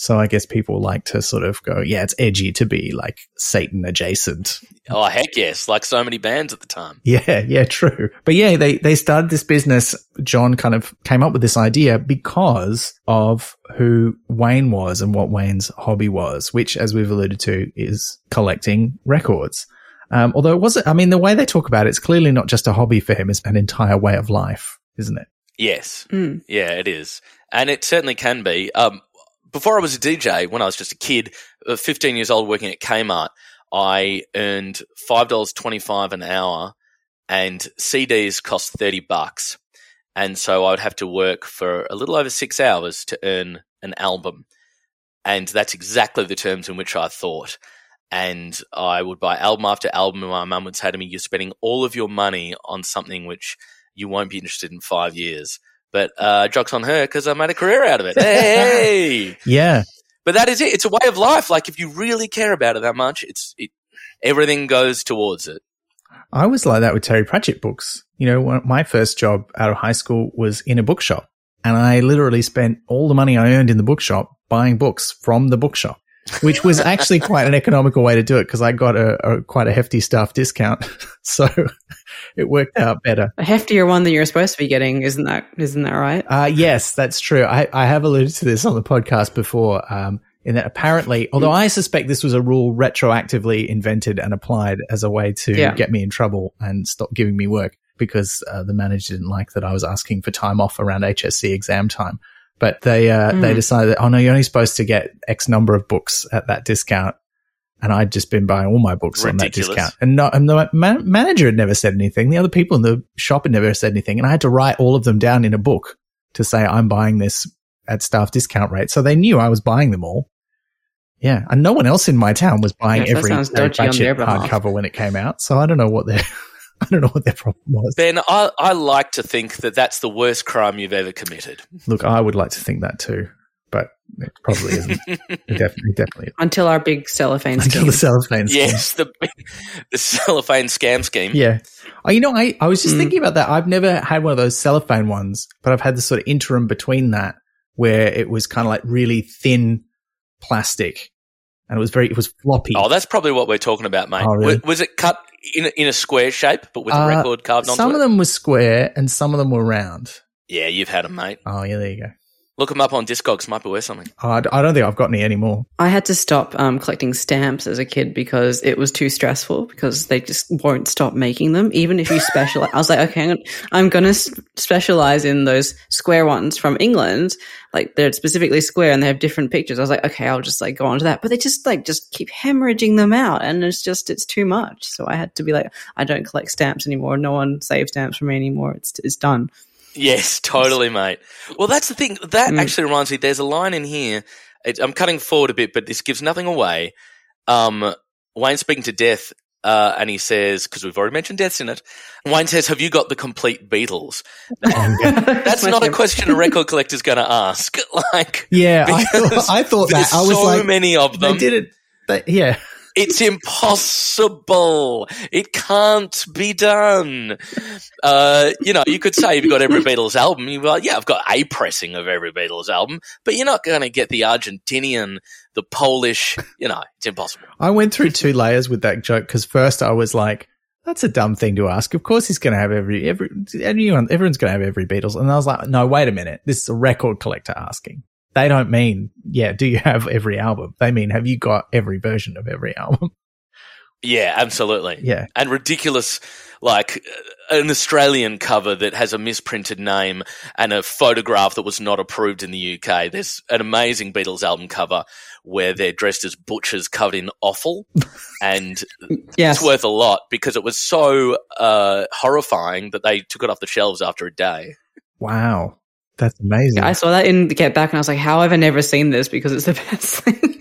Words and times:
So 0.00 0.20
I 0.20 0.28
guess 0.28 0.46
people 0.46 0.80
like 0.80 1.04
to 1.06 1.20
sort 1.20 1.42
of 1.42 1.60
go, 1.64 1.80
yeah, 1.84 2.04
it's 2.04 2.14
edgy 2.20 2.52
to 2.52 2.64
be 2.64 2.92
like 2.92 3.18
Satan 3.36 3.84
adjacent. 3.84 4.60
Oh, 4.88 5.02
heck 5.02 5.34
yes. 5.34 5.66
Like 5.66 5.84
so 5.84 6.04
many 6.04 6.18
bands 6.18 6.52
at 6.52 6.60
the 6.60 6.68
time. 6.68 7.00
Yeah, 7.02 7.40
yeah, 7.40 7.64
true. 7.64 8.08
But 8.24 8.36
yeah, 8.36 8.56
they, 8.56 8.78
they 8.78 8.94
started 8.94 9.28
this 9.28 9.42
business. 9.42 9.96
John 10.22 10.54
kind 10.54 10.76
of 10.76 10.94
came 11.02 11.24
up 11.24 11.32
with 11.32 11.42
this 11.42 11.56
idea 11.56 11.98
because 11.98 12.94
of 13.08 13.56
who 13.76 14.16
Wayne 14.28 14.70
was 14.70 15.02
and 15.02 15.12
what 15.16 15.30
Wayne's 15.30 15.72
hobby 15.76 16.08
was, 16.08 16.54
which, 16.54 16.76
as 16.76 16.94
we've 16.94 17.10
alluded 17.10 17.40
to, 17.40 17.72
is 17.74 18.20
collecting 18.30 19.00
records. 19.04 19.66
Um, 20.12 20.32
although 20.36 20.52
it 20.52 20.60
wasn't, 20.60 20.86
I 20.86 20.92
mean, 20.92 21.10
the 21.10 21.18
way 21.18 21.34
they 21.34 21.44
talk 21.44 21.66
about 21.66 21.86
it, 21.86 21.90
it's 21.90 21.98
clearly 21.98 22.30
not 22.30 22.46
just 22.46 22.68
a 22.68 22.72
hobby 22.72 23.00
for 23.00 23.14
him, 23.14 23.30
it's 23.30 23.42
an 23.44 23.56
entire 23.56 23.98
way 23.98 24.14
of 24.14 24.30
life, 24.30 24.78
isn't 24.96 25.18
it? 25.18 25.26
Yes. 25.58 26.06
Mm. 26.10 26.42
Yeah, 26.46 26.70
it 26.70 26.86
is. 26.86 27.20
And 27.50 27.68
it 27.68 27.82
certainly 27.82 28.14
can 28.14 28.44
be. 28.44 28.72
Um, 28.74 29.00
before 29.50 29.78
I 29.78 29.82
was 29.82 29.96
a 29.96 30.00
DJ, 30.00 30.50
when 30.50 30.62
I 30.62 30.66
was 30.66 30.76
just 30.76 30.92
a 30.92 30.98
kid, 30.98 31.34
uh, 31.66 31.76
15 31.76 32.16
years 32.16 32.30
old 32.30 32.48
working 32.48 32.70
at 32.70 32.80
Kmart, 32.80 33.30
I 33.72 34.22
earned 34.34 34.80
$5.25 35.08 36.12
an 36.12 36.22
hour 36.22 36.74
and 37.28 37.60
CDs 37.78 38.42
cost 38.42 38.72
30 38.72 39.00
bucks. 39.00 39.58
And 40.16 40.36
so 40.36 40.64
I 40.64 40.70
would 40.70 40.80
have 40.80 40.96
to 40.96 41.06
work 41.06 41.44
for 41.44 41.86
a 41.90 41.94
little 41.94 42.16
over 42.16 42.30
six 42.30 42.58
hours 42.58 43.04
to 43.06 43.18
earn 43.22 43.62
an 43.82 43.94
album. 43.98 44.46
And 45.24 45.46
that's 45.46 45.74
exactly 45.74 46.24
the 46.24 46.34
terms 46.34 46.68
in 46.68 46.76
which 46.76 46.96
I 46.96 47.08
thought. 47.08 47.58
And 48.10 48.58
I 48.72 49.02
would 49.02 49.20
buy 49.20 49.36
album 49.36 49.66
after 49.66 49.90
album, 49.92 50.22
and 50.22 50.32
my 50.32 50.46
mum 50.46 50.64
would 50.64 50.76
say 50.76 50.90
to 50.90 50.96
me, 50.96 51.04
You're 51.04 51.18
spending 51.18 51.52
all 51.60 51.84
of 51.84 51.94
your 51.94 52.08
money 52.08 52.54
on 52.64 52.82
something 52.82 53.26
which 53.26 53.58
you 53.94 54.08
won't 54.08 54.30
be 54.30 54.38
interested 54.38 54.72
in 54.72 54.80
five 54.80 55.14
years. 55.14 55.60
But 55.92 56.12
uh, 56.18 56.48
jokes 56.48 56.72
on 56.74 56.82
her 56.82 57.04
because 57.04 57.26
I 57.26 57.34
made 57.34 57.50
a 57.50 57.54
career 57.54 57.84
out 57.84 58.00
of 58.00 58.06
it. 58.06 58.18
Hey! 58.18 59.36
Yeah. 59.46 59.84
but 60.24 60.34
that 60.34 60.48
is 60.48 60.60
it. 60.60 60.74
It's 60.74 60.84
a 60.84 60.90
way 60.90 61.06
of 61.06 61.16
life. 61.16 61.50
Like 61.50 61.68
if 61.68 61.78
you 61.78 61.88
really 61.90 62.28
care 62.28 62.52
about 62.52 62.76
it 62.76 62.82
that 62.82 62.96
much, 62.96 63.22
it's 63.22 63.54
it, 63.56 63.70
everything 64.22 64.66
goes 64.66 65.02
towards 65.04 65.48
it. 65.48 65.62
I 66.32 66.46
was 66.46 66.66
like 66.66 66.82
that 66.82 66.92
with 66.94 67.02
Terry 67.02 67.24
Pratchett 67.24 67.62
books. 67.62 68.04
You 68.18 68.26
know, 68.26 68.60
my 68.64 68.82
first 68.82 69.18
job 69.18 69.50
out 69.56 69.70
of 69.70 69.76
high 69.76 69.92
school 69.92 70.30
was 70.34 70.60
in 70.62 70.78
a 70.78 70.82
bookshop 70.82 71.30
and 71.64 71.76
I 71.76 72.00
literally 72.00 72.42
spent 72.42 72.78
all 72.86 73.08
the 73.08 73.14
money 73.14 73.36
I 73.36 73.52
earned 73.52 73.70
in 73.70 73.76
the 73.76 73.82
bookshop 73.82 74.36
buying 74.48 74.78
books 74.78 75.12
from 75.12 75.48
the 75.48 75.56
bookshop, 75.56 76.00
which 76.42 76.64
was 76.64 76.80
actually 76.80 77.20
quite 77.20 77.46
an 77.46 77.54
economical 77.54 78.02
way 78.02 78.14
to 78.16 78.22
do 78.22 78.38
it 78.38 78.44
because 78.44 78.62
I 78.62 78.72
got 78.72 78.96
a, 78.96 79.14
a 79.26 79.42
quite 79.42 79.68
a 79.68 79.72
hefty 79.72 80.00
staff 80.00 80.32
discount. 80.32 80.84
so 81.22 81.48
it 82.38 82.48
worked 82.48 82.78
out 82.78 83.02
better. 83.02 83.32
A 83.36 83.42
heftier 83.42 83.86
one 83.86 84.04
than 84.04 84.12
you're 84.14 84.24
supposed 84.24 84.54
to 84.54 84.58
be 84.58 84.68
getting, 84.68 85.02
isn't 85.02 85.24
that? 85.24 85.46
Isn't 85.58 85.82
that 85.82 85.92
right? 85.92 86.24
Uh, 86.26 86.50
yes, 86.52 86.94
that's 86.94 87.20
true. 87.20 87.44
I, 87.44 87.68
I 87.72 87.84
have 87.86 88.04
alluded 88.04 88.34
to 88.36 88.44
this 88.44 88.64
on 88.64 88.74
the 88.74 88.82
podcast 88.82 89.34
before. 89.34 89.82
Um, 89.92 90.20
in 90.44 90.54
that 90.54 90.64
apparently, 90.66 91.28
although 91.32 91.50
I 91.50 91.66
suspect 91.66 92.08
this 92.08 92.24
was 92.24 92.32
a 92.32 92.40
rule 92.40 92.74
retroactively 92.74 93.66
invented 93.66 94.18
and 94.18 94.32
applied 94.32 94.78
as 94.88 95.02
a 95.02 95.10
way 95.10 95.32
to 95.32 95.52
Yeah. 95.54 95.74
get 95.74 95.90
me 95.90 96.02
in 96.02 96.08
trouble 96.10 96.54
and 96.58 96.86
stop 96.88 97.12
giving 97.12 97.36
me 97.36 97.46
work 97.46 97.76
because 97.98 98.42
uh, 98.50 98.62
the 98.62 98.72
manager 98.72 99.12
didn't 99.14 99.28
like 99.28 99.50
that 99.52 99.64
I 99.64 99.72
was 99.72 99.84
asking 99.84 100.22
for 100.22 100.30
time 100.30 100.60
off 100.60 100.78
around 100.78 101.02
HSC 101.02 101.52
exam 101.52 101.88
time. 101.88 102.18
But 102.60 102.80
they 102.80 103.10
uh, 103.10 103.32
they 103.32 103.52
Mm. 103.52 103.56
decided, 103.56 103.90
that, 103.90 104.02
oh 104.02 104.08
no, 104.08 104.16
you're 104.18 104.30
only 104.30 104.42
supposed 104.42 104.76
to 104.76 104.84
get 104.84 105.10
X 105.26 105.48
number 105.48 105.74
of 105.74 105.86
books 105.86 106.26
at 106.32 106.46
that 106.46 106.64
discount. 106.64 107.14
And 107.80 107.92
I'd 107.92 108.10
just 108.10 108.30
been 108.30 108.44
buying 108.46 108.66
all 108.66 108.80
my 108.80 108.96
books 108.96 109.24
on 109.24 109.36
that 109.36 109.52
discount. 109.52 109.94
And, 110.00 110.16
no, 110.16 110.28
and 110.28 110.48
the 110.48 110.68
ma- 110.72 110.98
manager 110.98 111.46
had 111.46 111.56
never 111.56 111.74
said 111.74 111.94
anything. 111.94 112.28
The 112.30 112.38
other 112.38 112.48
people 112.48 112.76
in 112.76 112.82
the 112.82 113.04
shop 113.16 113.44
had 113.44 113.52
never 113.52 113.72
said 113.72 113.92
anything. 113.92 114.18
And 114.18 114.26
I 114.26 114.30
had 114.32 114.40
to 114.40 114.48
write 114.48 114.80
all 114.80 114.96
of 114.96 115.04
them 115.04 115.18
down 115.20 115.44
in 115.44 115.54
a 115.54 115.58
book 115.58 115.96
to 116.34 116.42
say 116.42 116.64
I'm 116.64 116.88
buying 116.88 117.18
this 117.18 117.48
at 117.86 118.02
staff 118.02 118.32
discount 118.32 118.72
rate. 118.72 118.90
So 118.90 119.00
they 119.00 119.14
knew 119.14 119.38
I 119.38 119.48
was 119.48 119.60
buying 119.60 119.92
them 119.92 120.02
all. 120.02 120.28
Yeah. 121.20 121.44
And 121.50 121.62
no 121.62 121.72
one 121.72 121.86
else 121.86 122.08
in 122.08 122.16
my 122.16 122.32
town 122.32 122.60
was 122.60 122.72
buying 122.72 123.06
Yes, 123.06 123.16
every 123.16 123.30
sounds 123.30 123.50
Terry 123.50 123.68
dodgy 123.70 123.80
on 123.80 123.86
their 123.98 124.14
Pratchett 124.14 124.16
behalf. 124.16 124.62
hardcover 124.62 124.72
when 124.72 124.84
it 124.84 124.92
came 124.92 125.16
out. 125.16 125.40
So 125.40 125.58
I 125.58 125.66
don't 125.66 125.78
know 125.78 125.88
what 125.88 126.06
their, 126.06 126.20
I 126.80 126.86
don't 126.90 127.00
know 127.00 127.08
what 127.08 127.24
their 127.24 127.34
problem 127.34 127.62
was. 127.68 127.94
Ben, 127.96 128.18
I, 128.28 128.50
I 128.58 128.72
like 128.72 129.12
to 129.12 129.22
think 129.22 129.56
that 129.58 129.74
that's 129.74 130.00
the 130.00 130.08
worst 130.08 130.46
crime 130.46 130.78
you've 130.78 130.92
ever 130.92 131.12
committed. 131.12 131.60
Look, 131.86 132.04
I 132.04 132.20
would 132.20 132.34
like 132.34 132.50
to 132.50 132.60
think 132.60 132.82
that 132.82 132.98
too, 132.98 133.28
but 133.28 133.37
it 134.18 134.32
probably 134.42 134.72
isn't. 134.72 135.00
it 135.06 135.46
definitely, 135.46 135.92
definitely 135.94 136.32
Until 136.38 136.66
our 136.66 136.80
big 136.80 137.08
cellophane 137.08 137.54
until 137.60 137.70
scheme. 137.70 137.86
the 137.86 137.92
cellophane 137.92 138.48
scheme. 138.48 138.58
yes, 138.66 138.94
the 138.94 139.12
the 139.92 139.98
cellophane 139.98 140.66
scam 140.66 141.04
scheme. 141.04 141.32
Yeah. 141.34 141.58
Oh, 142.04 142.10
you 142.10 142.20
know, 142.20 142.34
I, 142.34 142.56
I 142.60 142.66
was 142.68 142.82
just 142.82 142.94
Mm. 142.94 142.98
thinking 142.98 143.18
about 143.18 143.34
that. 143.34 143.48
I've 143.48 143.68
never 143.68 143.96
had 144.00 144.22
one 144.24 144.30
of 144.32 144.36
those 144.36 144.56
cellophane 144.58 145.08
ones, 145.08 145.46
but 145.62 145.72
I've 145.72 145.80
had 145.80 145.96
the 145.96 146.00
sort 146.02 146.20
of 146.20 146.26
interim 146.26 146.66
between 146.66 147.10
that 147.12 147.36
where 147.74 148.08
it 148.08 148.28
was 148.28 148.46
kind 148.46 148.66
of 148.66 148.70
like 148.70 148.80
really 148.84 149.20
thin 149.22 149.84
plastic 150.40 151.10
and 151.68 151.76
it 151.76 151.80
was 151.80 151.90
very, 151.90 152.06
it 152.10 152.16
was 152.16 152.28
floppy. 152.42 152.72
Oh, 152.76 152.88
that's 152.88 153.04
probably 153.06 153.32
what 153.32 153.46
we're 153.48 153.58
talking 153.58 153.86
about, 153.86 154.08
mate. 154.08 154.24
Oh, 154.24 154.34
really? 154.34 154.54
was, 154.56 154.62
was 154.62 154.80
it 154.80 154.96
cut 154.96 155.18
in 155.54 155.66
a, 155.66 155.68
in 155.76 155.86
a 155.88 155.92
square 155.92 156.30
shape, 156.30 156.66
but 156.72 156.84
with 156.84 156.94
a 156.94 156.98
Uh, 157.02 157.08
record 157.08 157.44
carved 157.44 157.68
onto 157.68 157.76
some 157.76 157.90
it? 157.90 157.94
of 157.94 158.00
them 158.00 158.16
were 158.18 158.24
square 158.24 158.92
and 158.96 159.10
some 159.10 159.34
of 159.34 159.38
them 159.38 159.50
were 159.50 159.64
round. 159.64 160.12
yeah, 160.48 160.66
you've 160.66 160.88
had 160.88 161.04
them, 161.04 161.14
mate. 161.14 161.38
Oh, 161.46 161.62
yeah, 161.62 161.76
there 161.76 161.90
you 161.90 162.02
go. 162.02 162.10
Look 162.58 162.70
them 162.70 162.80
up 162.80 162.92
on 162.92 163.06
Discogs. 163.06 163.48
Might 163.48 163.62
be 163.62 163.70
worth 163.70 163.84
something. 163.84 164.08
I, 164.18 164.28
I 164.28 164.40
d- 164.40 164.48
I 164.52 164.62
don't 164.62 164.74
think 164.74 164.84
I've 164.84 164.96
got 164.96 165.10
any 165.10 165.22
anymore. 165.22 165.64
I 165.78 165.88
had 165.88 166.04
to 166.06 166.14
stop 166.14 166.58
um, 166.58 166.80
collecting 166.80 167.14
stamps 167.14 167.68
as 167.68 167.78
a 167.78 167.84
kid 167.84 168.12
because 168.14 168.60
it 168.64 168.76
was 168.76 168.90
too 168.90 169.08
stressful 169.10 169.66
because 169.66 170.08
they 170.08 170.20
just 170.20 170.46
won't 170.50 170.88
stop 170.88 171.14
making 171.14 171.52
them. 171.52 171.70
Even 171.72 172.00
if 172.00 172.10
you 172.10 172.18
specialize, 172.18 172.70
I 172.74 172.76
was 172.76 172.90
like, 172.90 173.10
okay, 173.10 173.22
I'm 173.22 173.28
gonna, 173.28 173.42
I'm 173.70 173.88
gonna 173.88 174.08
s- 174.08 174.34
specialize 174.56 175.24
in 175.24 175.44
those 175.44 175.74
square 175.88 176.26
ones 176.26 176.58
from 176.58 176.76
England. 176.80 177.36
Like 177.72 177.94
they're 177.94 178.12
specifically 178.12 178.60
square 178.60 178.90
and 178.90 179.02
they 179.02 179.06
have 179.06 179.20
different 179.20 179.52
pictures. 179.52 179.78
I 179.78 179.82
was 179.82 179.90
like, 179.90 180.04
okay, 180.04 180.26
I'll 180.26 180.40
just 180.40 180.60
like 180.60 180.76
go 180.76 180.86
on 180.86 180.98
to 180.98 181.04
that. 181.04 181.22
But 181.22 181.28
they 181.30 181.36
just 181.36 181.64
like 181.64 181.84
just 181.84 182.10
keep 182.10 182.28
hemorrhaging 182.28 182.96
them 182.96 183.12
out, 183.12 183.44
and 183.44 183.62
it's 183.62 183.82
just 183.84 184.10
it's 184.10 184.26
too 184.26 184.44
much. 184.44 184.84
So 184.84 185.06
I 185.06 185.14
had 185.14 185.32
to 185.36 185.44
be 185.44 185.52
like, 185.52 185.72
I 185.96 186.02
don't 186.02 186.24
collect 186.24 186.50
stamps 186.50 186.88
anymore. 186.88 187.18
No 187.18 187.30
one 187.30 187.60
saves 187.60 187.92
stamps 187.92 188.16
for 188.16 188.24
me 188.24 188.34
anymore. 188.34 188.72
It's 188.72 188.98
it's 189.04 189.14
done. 189.16 189.48
Yes, 189.94 190.40
totally, 190.42 190.88
mate. 190.88 191.18
Well, 191.58 191.68
that's 191.68 191.88
the 191.88 191.94
thing. 191.94 192.18
That 192.30 192.52
Mm. 192.52 192.58
actually 192.60 192.84
reminds 192.84 193.10
me. 193.10 193.16
There's 193.16 193.38
a 193.38 193.44
line 193.44 193.74
in 193.74 193.84
here. 193.84 194.24
It, 194.64 194.78
I'm 194.80 194.92
cutting 194.92 195.18
forward 195.18 195.50
a 195.50 195.54
bit, 195.54 195.72
but 195.72 195.86
this 195.86 196.02
gives 196.02 196.20
nothing 196.22 196.46
away. 196.46 196.94
Um, 197.46 197.94
Wayne 198.34 198.56
speaking 198.56 198.82
to 198.84 198.92
Death, 198.92 199.32
uh, 199.64 199.94
and 199.98 200.08
he 200.10 200.18
says, 200.18 200.64
because 200.64 200.84
we've 200.84 200.96
already 200.98 201.14
mentioned 201.14 201.38
Death's 201.38 201.60
in 201.60 201.68
it. 201.68 201.82
Wayne 202.26 202.46
says, 202.46 202.66
"Have 202.68 202.80
you 202.80 202.90
got 202.90 203.08
the 203.08 203.16
complete 203.16 203.68
Beatles?" 203.70 204.22
Oh. 204.64 204.96
That's 205.44 205.64
not 205.64 205.82
a 205.86 205.90
question 205.90 206.30
a 206.30 206.34
record 206.34 206.66
collector's 206.66 207.02
going 207.02 207.18
to 207.18 207.30
ask. 207.30 207.78
Like, 208.12 208.46
Yeah, 208.50 208.86
I 208.88 209.04
thought, 209.04 209.50
I 209.50 209.62
thought 209.62 209.90
that. 209.90 210.12
I 210.12 210.20
was 210.20 210.30
so 210.36 210.42
like, 210.44 210.66
many 210.66 210.96
of 210.96 211.18
them. 211.18 211.32
they 211.32 211.38
did 211.38 211.52
it. 211.54 211.70
They, 212.08 212.22
yeah. 212.26 212.58
It's 212.98 213.20
impossible. 213.20 215.08
It 215.30 215.52
can't 215.52 216.24
be 216.32 216.52
done. 216.52 217.38
Uh, 218.02 218.50
you 218.60 218.72
know, 218.72 218.82
you 218.88 218.98
could 218.98 219.14
say 219.14 219.36
you've 219.36 219.48
got 219.48 219.62
every 219.62 219.82
Beatles 219.82 220.16
album. 220.16 220.48
You'd 220.48 220.64
like, 220.64 220.82
yeah, 220.82 220.96
I've 220.96 221.06
got 221.06 221.22
a 221.30 221.44
pressing 221.44 221.94
of 221.94 222.08
every 222.08 222.32
Beatles 222.32 222.68
album, 222.68 222.98
but 223.24 223.36
you're 223.36 223.46
not 223.46 223.62
going 223.62 223.82
to 223.82 223.88
get 223.88 224.08
the 224.08 224.22
Argentinian, 224.22 225.18
the 225.54 225.62
Polish. 225.62 226.36
You 226.58 226.66
know, 226.66 226.82
it's 226.96 227.06
impossible. 227.06 227.46
I 227.60 227.70
went 227.70 227.94
through 227.94 228.10
two 228.10 228.32
layers 228.32 228.68
with 228.68 228.82
that 228.82 229.04
joke 229.04 229.28
because 229.28 229.44
first 229.44 229.80
I 229.80 229.92
was 229.92 230.12
like, 230.12 230.48
"That's 230.84 231.04
a 231.04 231.08
dumb 231.08 231.36
thing 231.36 231.54
to 231.56 231.68
ask." 231.68 231.94
Of 231.94 232.02
course, 232.02 232.26
he's 232.26 232.38
going 232.38 232.52
to 232.52 232.58
have 232.58 232.72
every 232.72 233.08
every 233.08 233.30
everyone 233.62 234.08
everyone's 234.10 234.38
going 234.38 234.48
to 234.48 234.58
have 234.58 234.66
every 234.66 234.86
Beatles, 234.86 235.14
and 235.14 235.30
I 235.30 235.36
was 235.36 235.46
like, 235.46 235.68
"No, 235.68 235.86
wait 235.86 236.08
a 236.08 236.12
minute. 236.12 236.40
This 236.46 236.62
is 236.62 236.68
a 236.68 236.74
record 236.74 237.20
collector 237.20 237.54
asking. 237.56 238.02
They 238.42 238.48
don't 238.48 238.70
mean, 238.70 239.10
yeah, 239.28 239.52
do 239.52 239.66
you 239.66 239.78
have 239.78 240.06
every 240.08 240.38
album? 240.38 240.74
They 240.78 240.92
mean, 240.92 241.10
have 241.10 241.26
you 241.26 241.38
got 241.38 241.64
every 241.72 241.98
version 241.98 242.36
of 242.36 242.46
every 242.48 242.76
album? 242.76 243.10
Yeah, 244.00 244.32
absolutely. 244.36 245.00
yeah, 245.02 245.26
And 245.34 245.50
ridiculous, 245.50 246.20
like 246.62 247.04
uh, 247.50 247.56
an 247.56 247.68
Australian 247.68 248.38
cover 248.38 248.76
that 248.76 248.94
has 248.94 249.12
a 249.12 249.18
misprinted 249.18 249.80
name 249.80 250.22
and 250.54 250.72
a 250.72 250.84
photograph 250.84 251.56
that 251.56 251.62
was 251.62 251.80
not 251.80 251.98
approved 251.98 252.44
in 252.44 252.52
the 252.52 252.74
UK. 252.80 253.10
There's 253.10 253.42
an 253.50 253.60
amazing 253.60 254.12
Beatles 254.12 254.44
album 254.44 254.68
cover 254.68 255.02
where 255.42 255.74
they're 255.74 255.90
dressed 255.92 256.24
as 256.24 256.36
butchers 256.36 256.86
covered 256.86 257.16
in 257.16 257.30
offal 257.42 257.86
and 258.40 258.80
Yes. 259.36 259.56
it's 259.56 259.66
worth 259.66 259.82
a 259.82 259.88
lot 259.88 260.20
because 260.30 260.54
it 260.54 260.62
was 260.62 260.78
so 260.78 261.36
uh, 261.58 262.04
horrifying 262.12 262.90
that 262.90 263.02
they 263.02 263.18
took 263.22 263.42
it 263.42 263.50
off 263.50 263.58
the 263.58 263.66
shelves 263.66 264.00
after 264.00 264.26
a 264.26 264.32
day. 264.32 264.76
wow, 265.18 265.76
that's 266.18 266.38
amazing. 266.40 266.82
I 266.82 266.92
saw 266.92 267.10
that 267.10 267.26
in 267.26 267.48
Get 267.48 267.74
Back 267.74 267.90
and 267.90 267.98
I 267.98 268.00
was 268.00 268.08
like, 268.08 268.18
how 268.18 268.42
have 268.42 268.52
I 268.52 268.56
never 268.56 268.82
seen 268.82 269.10
this? 269.10 269.28
Because 269.28 269.52
it's 269.52 269.66
the 269.66 269.72
best 269.90 270.20
thing. 270.20 270.58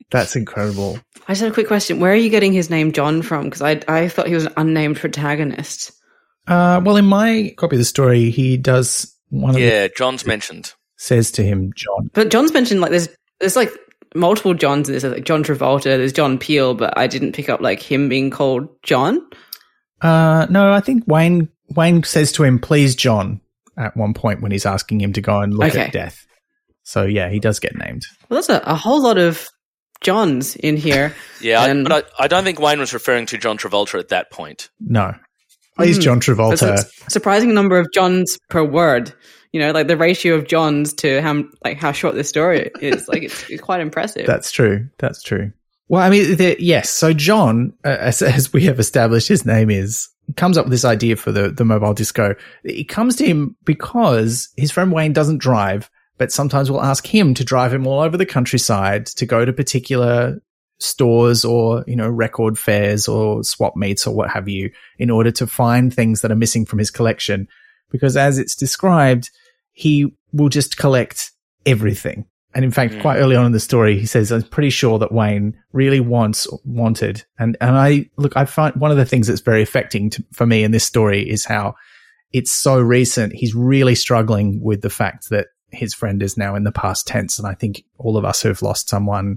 that's 0.10 0.36
incredible. 0.36 0.98
I 1.28 1.32
just 1.32 1.40
had 1.40 1.50
a 1.50 1.54
quick 1.54 1.66
question. 1.66 2.00
Where 2.00 2.12
are 2.12 2.16
you 2.16 2.30
getting 2.30 2.52
his 2.52 2.70
name 2.70 2.92
John 2.92 3.22
from? 3.22 3.44
Because 3.44 3.62
I, 3.62 3.80
I 3.88 4.08
thought 4.08 4.28
he 4.28 4.34
was 4.34 4.46
an 4.46 4.52
unnamed 4.56 4.96
protagonist. 4.96 5.92
Uh, 6.46 6.80
well, 6.84 6.96
in 6.96 7.06
my 7.06 7.54
copy 7.56 7.76
of 7.76 7.78
the 7.80 7.84
story, 7.84 8.30
he 8.30 8.56
does 8.56 9.12
one 9.30 9.50
of 9.50 9.56
the 9.56 9.62
yeah, 9.62 9.88
John's 9.96 10.26
mentioned. 10.26 10.72
says 10.96 11.32
to 11.32 11.42
him, 11.42 11.72
John. 11.74 12.10
But 12.12 12.30
John's 12.30 12.52
mentioned 12.52 12.80
like 12.80 12.90
there's 12.90 13.08
there's 13.40 13.56
like 13.56 13.70
multiple 14.14 14.54
Johns 14.54 14.88
in 14.88 14.94
this. 14.94 15.02
Like 15.02 15.24
John 15.24 15.42
Travolta, 15.42 15.84
there's 15.84 16.12
John 16.12 16.38
Peel, 16.38 16.74
but 16.74 16.96
I 16.96 17.08
didn't 17.08 17.32
pick 17.32 17.48
up 17.48 17.60
like 17.60 17.82
him 17.82 18.08
being 18.08 18.30
called 18.30 18.68
John. 18.82 19.20
Uh, 20.00 20.46
no, 20.50 20.72
I 20.72 20.80
think 20.80 21.04
Wayne 21.06 21.48
Wayne 21.74 22.02
says 22.04 22.32
to 22.32 22.44
him, 22.44 22.58
"Please, 22.58 22.94
John," 22.94 23.40
at 23.76 23.96
one 23.96 24.14
point 24.14 24.42
when 24.42 24.52
he's 24.52 24.66
asking 24.66 25.00
him 25.00 25.12
to 25.14 25.20
go 25.20 25.40
and 25.40 25.52
look 25.54 25.70
Okay. 25.72 25.82
at 25.86 25.92
death. 25.92 26.24
So 26.82 27.02
yeah, 27.04 27.28
he 27.30 27.40
does 27.40 27.58
get 27.58 27.76
named. 27.76 28.02
Well, 28.28 28.36
that's 28.40 28.48
a, 28.48 28.62
a 28.64 28.74
whole 28.74 29.02
lot 29.02 29.18
of 29.18 29.48
Johns 30.00 30.56
in 30.56 30.76
here. 30.76 31.14
Yeah, 31.42 31.60
I, 31.60 31.68
And- 31.68 31.86
but 31.88 32.06
I, 32.18 32.24
I 32.24 32.28
don't 32.28 32.44
think 32.44 32.58
Wayne 32.60 32.78
was 32.78 32.94
referring 32.94 33.26
to 33.26 33.38
John 33.38 33.58
Travolta 33.58 33.98
at 33.98 34.08
that 34.08 34.30
point. 34.30 34.70
No, 34.80 35.14
please, 35.76 35.98
Mm. 35.98 36.02
John 36.02 36.18
There's 36.18 36.38
Travolta. 36.60 37.06
a 37.06 37.10
surprising 37.10 37.52
number 37.54 37.78
of 37.78 37.88
Johns 37.92 38.38
per 38.48 38.64
word. 38.64 39.12
You 39.52 39.60
know, 39.60 39.70
like 39.72 39.86
the 39.86 39.96
ratio 39.96 40.34
of 40.34 40.46
Johns 40.46 40.92
to 40.94 41.20
how 41.22 41.44
like 41.64 41.78
how 41.78 41.92
short 41.92 42.14
this 42.14 42.28
story 42.28 42.70
is. 42.80 43.08
Like 43.08 43.22
it's, 43.22 43.48
it's 43.50 43.62
quite 43.62 43.80
impressive. 43.80 44.26
That's 44.26 44.50
true. 44.52 44.88
That's 44.98 45.22
true. 45.22 45.52
Well, 45.88 46.02
I 46.02 46.10
mean, 46.10 46.36
the, 46.36 46.56
yes. 46.58 46.90
So 46.90 47.12
John, 47.12 47.72
uh, 47.84 47.88
as, 47.88 48.20
as 48.22 48.52
we 48.52 48.64
have 48.64 48.78
established, 48.80 49.28
his 49.28 49.46
name 49.46 49.70
is 49.70 50.08
comes 50.36 50.58
up 50.58 50.66
with 50.66 50.72
this 50.72 50.84
idea 50.84 51.16
for 51.16 51.30
the 51.30 51.50
the 51.50 51.64
mobile 51.64 51.94
disco. 51.94 52.34
It 52.64 52.88
comes 52.88 53.16
to 53.16 53.26
him 53.26 53.56
because 53.64 54.48
his 54.56 54.70
friend 54.70 54.92
Wayne 54.92 55.12
doesn't 55.12 55.38
drive, 55.38 55.90
but 56.18 56.32
sometimes 56.32 56.70
will 56.70 56.82
ask 56.82 57.06
him 57.06 57.34
to 57.34 57.44
drive 57.44 57.72
him 57.72 57.86
all 57.86 58.00
over 58.00 58.16
the 58.16 58.26
countryside 58.26 59.06
to 59.06 59.26
go 59.26 59.44
to 59.44 59.52
particular 59.52 60.40
stores 60.78 61.44
or 61.44 61.84
you 61.86 61.96
know 61.96 62.08
record 62.08 62.58
fairs 62.58 63.08
or 63.08 63.42
swap 63.42 63.76
meets 63.76 64.06
or 64.06 64.14
what 64.14 64.30
have 64.30 64.48
you 64.48 64.70
in 64.98 65.10
order 65.10 65.30
to 65.30 65.46
find 65.46 65.94
things 65.94 66.20
that 66.20 66.32
are 66.32 66.36
missing 66.36 66.66
from 66.66 66.78
his 66.78 66.90
collection. 66.90 67.48
Because 67.90 68.16
as 68.16 68.38
it's 68.38 68.56
described, 68.56 69.30
he 69.72 70.12
will 70.32 70.48
just 70.48 70.76
collect 70.76 71.30
everything. 71.64 72.26
And 72.56 72.64
in 72.64 72.70
fact, 72.70 72.94
Mm. 72.94 73.02
quite 73.02 73.18
early 73.18 73.36
on 73.36 73.44
in 73.44 73.52
the 73.52 73.60
story, 73.60 73.98
he 73.98 74.06
says, 74.06 74.32
I'm 74.32 74.42
pretty 74.44 74.70
sure 74.70 74.98
that 74.98 75.12
Wayne 75.12 75.54
really 75.72 76.00
wants, 76.00 76.48
wanted. 76.64 77.22
And, 77.38 77.54
and 77.60 77.76
I 77.76 78.08
look, 78.16 78.34
I 78.34 78.46
find 78.46 78.74
one 78.76 78.90
of 78.90 78.96
the 78.96 79.04
things 79.04 79.26
that's 79.26 79.42
very 79.42 79.60
affecting 79.62 80.08
to, 80.10 80.24
for 80.32 80.46
me 80.46 80.64
in 80.64 80.70
this 80.70 80.84
story 80.84 81.28
is 81.28 81.44
how 81.44 81.74
it's 82.32 82.50
so 82.50 82.80
recent. 82.80 83.34
He's 83.34 83.54
really 83.54 83.94
struggling 83.94 84.60
with 84.62 84.80
the 84.80 84.88
fact 84.88 85.28
that 85.28 85.48
his 85.70 85.92
friend 85.92 86.22
is 86.22 86.38
now 86.38 86.54
in 86.54 86.64
the 86.64 86.72
past 86.72 87.06
tense. 87.06 87.38
And 87.38 87.46
I 87.46 87.52
think 87.54 87.84
all 87.98 88.16
of 88.16 88.24
us 88.24 88.40
who've 88.40 88.62
lost 88.62 88.88
someone 88.88 89.36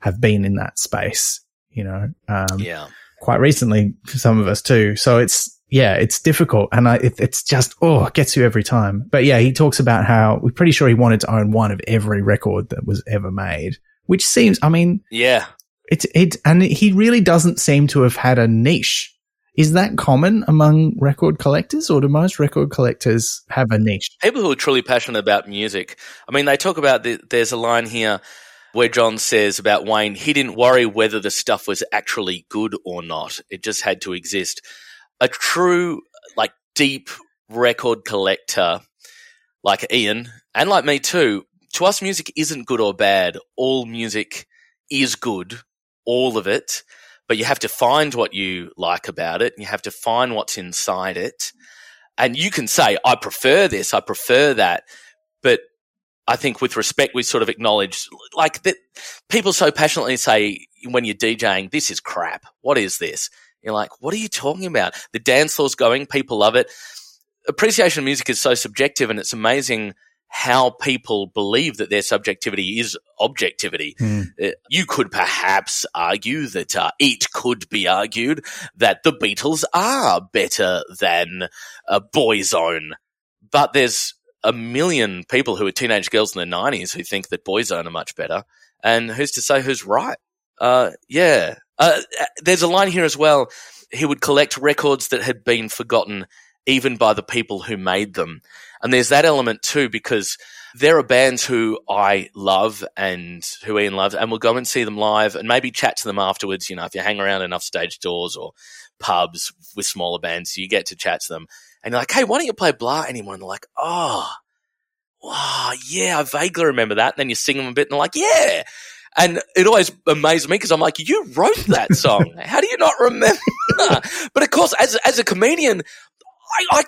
have 0.00 0.20
been 0.20 0.44
in 0.44 0.56
that 0.56 0.78
space, 0.78 1.40
you 1.70 1.84
know, 1.84 2.08
um, 2.26 2.58
Yeah. 2.58 2.88
quite 3.20 3.38
recently 3.38 3.94
for 4.06 4.18
some 4.18 4.40
of 4.40 4.48
us 4.48 4.60
too. 4.60 4.96
So 4.96 5.18
it's, 5.18 5.55
yeah, 5.68 5.94
it's 5.94 6.20
difficult 6.20 6.68
and 6.72 6.88
I, 6.88 6.96
it, 6.96 7.14
it's 7.18 7.42
just, 7.42 7.74
oh, 7.82 8.04
it 8.06 8.14
gets 8.14 8.36
you 8.36 8.44
every 8.44 8.62
time. 8.62 9.04
But 9.10 9.24
yeah, 9.24 9.38
he 9.38 9.52
talks 9.52 9.80
about 9.80 10.04
how 10.04 10.38
we're 10.42 10.52
pretty 10.52 10.72
sure 10.72 10.88
he 10.88 10.94
wanted 10.94 11.20
to 11.20 11.34
own 11.34 11.50
one 11.50 11.72
of 11.72 11.80
every 11.88 12.22
record 12.22 12.68
that 12.70 12.86
was 12.86 13.02
ever 13.08 13.30
made, 13.30 13.78
which 14.04 14.24
seems, 14.24 14.58
I 14.62 14.68
mean, 14.68 15.02
Yeah. 15.10 15.46
it's, 15.86 16.06
it, 16.14 16.36
and 16.44 16.62
he 16.62 16.92
really 16.92 17.20
doesn't 17.20 17.58
seem 17.60 17.86
to 17.88 18.02
have 18.02 18.16
had 18.16 18.38
a 18.38 18.46
niche 18.46 19.12
Is 19.56 19.72
that 19.72 19.96
common 19.96 20.44
among 20.48 20.96
record 21.00 21.38
collectors 21.38 21.88
or 21.88 22.00
do 22.02 22.08
most 22.08 22.38
record 22.38 22.70
collectors 22.70 23.42
have 23.48 23.70
a 23.70 23.78
niche? 23.78 24.10
People 24.22 24.42
who 24.42 24.52
are 24.52 24.56
truly 24.56 24.82
passionate 24.82 25.18
about 25.18 25.48
music. 25.48 25.98
I 26.28 26.32
mean, 26.32 26.44
they 26.44 26.58
talk 26.58 26.76
about 26.76 27.02
the, 27.04 27.18
there's 27.30 27.52
a 27.52 27.56
line 27.56 27.86
here 27.86 28.20
where 28.72 28.88
John 28.90 29.16
says 29.16 29.58
about 29.58 29.86
Wayne, 29.86 30.14
he 30.14 30.34
didn't 30.34 30.56
worry 30.56 30.84
whether 30.84 31.20
the 31.20 31.30
stuff 31.30 31.66
was 31.66 31.82
actually 31.90 32.44
good 32.50 32.76
or 32.84 33.02
not. 33.02 33.40
It 33.48 33.62
just 33.62 33.82
had 33.82 34.02
to 34.02 34.12
exist. 34.12 34.60
A 35.20 35.28
true, 35.28 36.02
like, 36.36 36.52
deep 36.74 37.08
record 37.48 38.04
collector 38.04 38.80
like 39.62 39.92
Ian 39.92 40.28
and 40.54 40.68
like 40.68 40.84
me 40.84 40.98
too, 40.98 41.44
to 41.74 41.84
us, 41.84 42.02
music 42.02 42.32
isn't 42.36 42.66
good 42.66 42.80
or 42.80 42.94
bad. 42.94 43.38
All 43.56 43.86
music 43.86 44.46
is 44.90 45.16
good, 45.16 45.60
all 46.04 46.38
of 46.38 46.46
it 46.46 46.82
but 47.28 47.38
you 47.38 47.44
have 47.44 47.58
to 47.60 47.68
find 47.68 48.14
what 48.14 48.34
you 48.34 48.70
like 48.76 49.08
about 49.08 49.42
it 49.42 49.52
and 49.54 49.62
you 49.62 49.68
have 49.68 49.82
to 49.82 49.90
find 49.90 50.34
what's 50.34 50.58
inside 50.58 51.16
it. 51.16 51.52
And 52.18 52.36
you 52.36 52.50
can 52.50 52.66
say, 52.66 52.96
I 53.04 53.16
prefer 53.16 53.68
this, 53.68 53.92
I 53.92 54.00
prefer 54.00 54.54
that. 54.54 54.84
But 55.42 55.60
I 56.26 56.36
think 56.36 56.60
with 56.60 56.76
respect, 56.76 57.14
we 57.14 57.22
sort 57.22 57.42
of 57.42 57.48
acknowledge 57.48 58.08
like 58.34 58.62
that 58.62 58.76
people 59.28 59.52
so 59.52 59.70
passionately 59.70 60.16
say 60.16 60.66
when 60.84 61.04
you're 61.04 61.14
DJing, 61.14 61.70
this 61.70 61.90
is 61.90 62.00
crap. 62.00 62.44
What 62.60 62.78
is 62.78 62.98
this? 62.98 63.28
You're 63.66 63.74
like, 63.74 64.00
what 64.00 64.14
are 64.14 64.18
you 64.18 64.28
talking 64.28 64.64
about? 64.64 64.94
The 65.12 65.18
dance 65.18 65.56
floor's 65.56 65.74
going, 65.74 66.06
people 66.06 66.38
love 66.38 66.54
it. 66.54 66.70
Appreciation 67.48 68.00
of 68.00 68.04
music 68.04 68.30
is 68.30 68.40
so 68.40 68.54
subjective 68.54 69.10
and 69.10 69.18
it's 69.18 69.32
amazing 69.32 69.94
how 70.28 70.70
people 70.70 71.26
believe 71.26 71.76
that 71.76 71.90
their 71.90 72.02
subjectivity 72.02 72.78
is 72.78 72.96
objectivity. 73.20 73.94
Mm. 74.00 74.52
you 74.68 74.84
could 74.86 75.10
perhaps 75.10 75.86
argue 75.94 76.46
that 76.46 76.76
uh, 76.76 76.90
it 76.98 77.30
could 77.32 77.68
be 77.68 77.88
argued 77.88 78.44
that 78.76 79.02
the 79.02 79.12
Beatles 79.12 79.64
are 79.74 80.20
better 80.32 80.82
than 81.00 81.48
uh, 81.88 82.00
Boyzone, 82.14 82.90
but 83.50 83.72
there's 83.72 84.14
a 84.44 84.52
million 84.52 85.24
people 85.28 85.56
who 85.56 85.66
are 85.66 85.72
teenage 85.72 86.10
girls 86.10 86.36
in 86.36 86.48
the 86.48 86.56
90s 86.56 86.94
who 86.94 87.02
think 87.02 87.28
that 87.28 87.44
Boyzone 87.44 87.86
are 87.86 87.90
much 87.90 88.14
better. 88.14 88.44
And 88.82 89.10
who's 89.10 89.32
to 89.32 89.42
say 89.42 89.60
who's 89.60 89.84
right? 89.84 90.18
Uh, 90.60 90.90
yeah. 91.08 91.56
Uh, 91.78 92.00
there's 92.42 92.62
a 92.62 92.68
line 92.68 92.88
here 92.90 93.04
as 93.04 93.16
well. 93.16 93.50
He 93.90 94.04
would 94.04 94.20
collect 94.20 94.56
records 94.56 95.08
that 95.08 95.22
had 95.22 95.44
been 95.44 95.68
forgotten 95.68 96.26
even 96.66 96.96
by 96.96 97.12
the 97.14 97.22
people 97.22 97.60
who 97.60 97.76
made 97.76 98.14
them. 98.14 98.42
And 98.82 98.92
there's 98.92 99.10
that 99.10 99.24
element 99.24 99.62
too, 99.62 99.88
because 99.88 100.36
there 100.74 100.98
are 100.98 101.02
bands 101.02 101.44
who 101.44 101.78
I 101.88 102.28
love 102.34 102.84
and 102.96 103.48
who 103.64 103.78
Ian 103.78 103.94
loves, 103.94 104.14
and 104.14 104.30
we'll 104.30 104.38
go 104.38 104.56
and 104.56 104.66
see 104.66 104.84
them 104.84 104.98
live 104.98 105.36
and 105.36 105.48
maybe 105.48 105.70
chat 105.70 105.96
to 105.98 106.08
them 106.08 106.18
afterwards. 106.18 106.68
You 106.68 106.76
know, 106.76 106.84
if 106.84 106.94
you 106.94 107.00
hang 107.00 107.20
around 107.20 107.42
enough 107.42 107.62
stage 107.62 107.98
doors 108.00 108.36
or 108.36 108.52
pubs 108.98 109.52
with 109.76 109.86
smaller 109.86 110.18
bands, 110.18 110.56
you 110.56 110.68
get 110.68 110.86
to 110.86 110.96
chat 110.96 111.20
to 111.22 111.32
them. 111.32 111.46
And 111.82 111.92
you're 111.92 112.00
like, 112.00 112.10
hey, 112.10 112.24
why 112.24 112.38
don't 112.38 112.46
you 112.46 112.52
play 112.52 112.72
blah 112.72 113.04
anymore? 113.08 113.34
And 113.34 113.42
they're 113.42 113.48
like, 113.48 113.66
oh, 113.78 114.28
wow, 115.22 115.72
yeah, 115.88 116.18
I 116.18 116.22
vaguely 116.24 116.66
remember 116.66 116.96
that. 116.96 117.14
And 117.14 117.18
then 117.18 117.28
you 117.28 117.36
sing 117.36 117.56
them 117.56 117.68
a 117.68 117.72
bit 117.72 117.86
and 117.86 117.92
they're 117.92 117.98
like, 117.98 118.16
yeah. 118.16 118.64
And 119.16 119.40
it 119.56 119.66
always 119.66 119.90
amazes 120.06 120.48
me 120.48 120.56
because 120.56 120.72
I'm 120.72 120.80
like, 120.80 120.98
you 120.98 121.24
wrote 121.34 121.56
that 121.68 121.94
song. 121.94 122.34
How 122.38 122.60
do 122.60 122.68
you 122.68 122.76
not 122.76 122.94
remember? 123.00 123.40
but 124.34 124.42
of 124.42 124.50
course, 124.50 124.74
as, 124.78 124.96
as 125.04 125.18
a 125.18 125.24
comedian, 125.24 125.82
I, 126.52 126.66
I, 126.70 126.84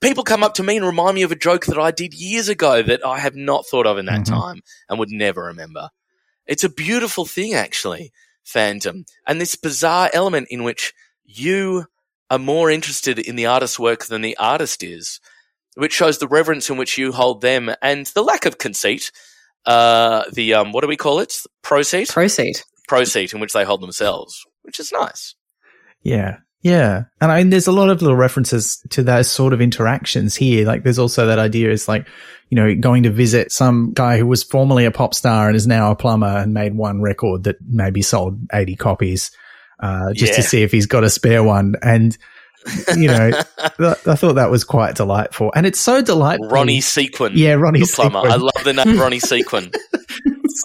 people 0.00 0.22
come 0.22 0.44
up 0.44 0.54
to 0.54 0.62
me 0.62 0.76
and 0.76 0.86
remind 0.86 1.14
me 1.14 1.22
of 1.22 1.32
a 1.32 1.36
joke 1.36 1.66
that 1.66 1.78
I 1.78 1.90
did 1.90 2.14
years 2.14 2.48
ago 2.48 2.82
that 2.82 3.04
I 3.04 3.18
have 3.18 3.34
not 3.34 3.66
thought 3.66 3.86
of 3.86 3.98
in 3.98 4.06
that 4.06 4.22
mm-hmm. 4.22 4.34
time 4.34 4.62
and 4.88 4.98
would 4.98 5.10
never 5.10 5.44
remember. 5.44 5.90
It's 6.46 6.64
a 6.64 6.68
beautiful 6.68 7.24
thing, 7.24 7.54
actually, 7.54 8.12
fandom. 8.46 9.06
And 9.26 9.40
this 9.40 9.56
bizarre 9.56 10.10
element 10.12 10.48
in 10.50 10.62
which 10.62 10.92
you 11.24 11.86
are 12.30 12.38
more 12.38 12.70
interested 12.70 13.18
in 13.18 13.36
the 13.36 13.46
artist's 13.46 13.78
work 13.78 14.06
than 14.06 14.22
the 14.22 14.36
artist 14.36 14.82
is, 14.82 15.20
which 15.74 15.92
shows 15.92 16.18
the 16.18 16.28
reverence 16.28 16.70
in 16.70 16.76
which 16.76 16.98
you 16.98 17.12
hold 17.12 17.40
them 17.40 17.74
and 17.82 18.06
the 18.06 18.22
lack 18.22 18.46
of 18.46 18.58
conceit. 18.58 19.10
Uh, 19.66 20.24
the, 20.32 20.54
um, 20.54 20.72
what 20.72 20.82
do 20.82 20.88
we 20.88 20.96
call 20.96 21.20
it? 21.20 21.34
Proceed? 21.62 22.08
Proceed. 22.08 22.60
Proceed 22.88 23.32
in 23.32 23.40
which 23.40 23.52
they 23.52 23.64
hold 23.64 23.80
themselves, 23.80 24.44
which 24.62 24.78
is 24.78 24.92
nice. 24.92 25.34
Yeah. 26.02 26.38
Yeah. 26.62 27.04
And 27.20 27.30
I 27.30 27.38
mean, 27.38 27.50
there's 27.50 27.66
a 27.66 27.72
lot 27.72 27.90
of 27.90 28.00
little 28.00 28.16
references 28.16 28.82
to 28.90 29.02
those 29.02 29.30
sort 29.30 29.52
of 29.52 29.60
interactions 29.60 30.34
here. 30.34 30.66
Like 30.66 30.82
there's 30.82 30.98
also 30.98 31.26
that 31.26 31.38
idea 31.38 31.70
is 31.70 31.88
like, 31.88 32.06
you 32.48 32.56
know, 32.56 32.74
going 32.74 33.02
to 33.02 33.10
visit 33.10 33.52
some 33.52 33.92
guy 33.92 34.18
who 34.18 34.26
was 34.26 34.42
formerly 34.42 34.86
a 34.86 34.90
pop 34.90 35.14
star 35.14 35.46
and 35.46 35.56
is 35.56 35.66
now 35.66 35.90
a 35.90 35.96
plumber 35.96 36.26
and 36.26 36.54
made 36.54 36.74
one 36.74 37.02
record 37.02 37.44
that 37.44 37.56
maybe 37.68 38.00
sold 38.00 38.38
80 38.52 38.76
copies, 38.76 39.30
uh, 39.80 40.14
just 40.14 40.32
yeah. 40.32 40.36
to 40.36 40.42
see 40.42 40.62
if 40.62 40.72
he's 40.72 40.86
got 40.86 41.04
a 41.04 41.10
spare 41.10 41.42
one. 41.42 41.74
And, 41.82 42.16
you 42.96 43.08
know, 43.08 43.30
th- 43.78 44.06
I 44.06 44.14
thought 44.14 44.34
that 44.34 44.50
was 44.50 44.64
quite 44.64 44.96
delightful. 44.96 45.52
And 45.54 45.66
it's 45.66 45.80
so 45.80 46.02
delightful. 46.02 46.48
Ronnie 46.48 46.80
Sequin. 46.80 47.32
Yeah, 47.34 47.54
Ronnie 47.54 47.80
the 47.80 47.92
plumber. 47.94 48.20
Sequin. 48.20 48.32
I 48.32 48.36
love 48.36 48.64
the 48.64 48.72
name 48.72 48.98
Ronnie 48.98 49.20
Sequin. 49.20 49.70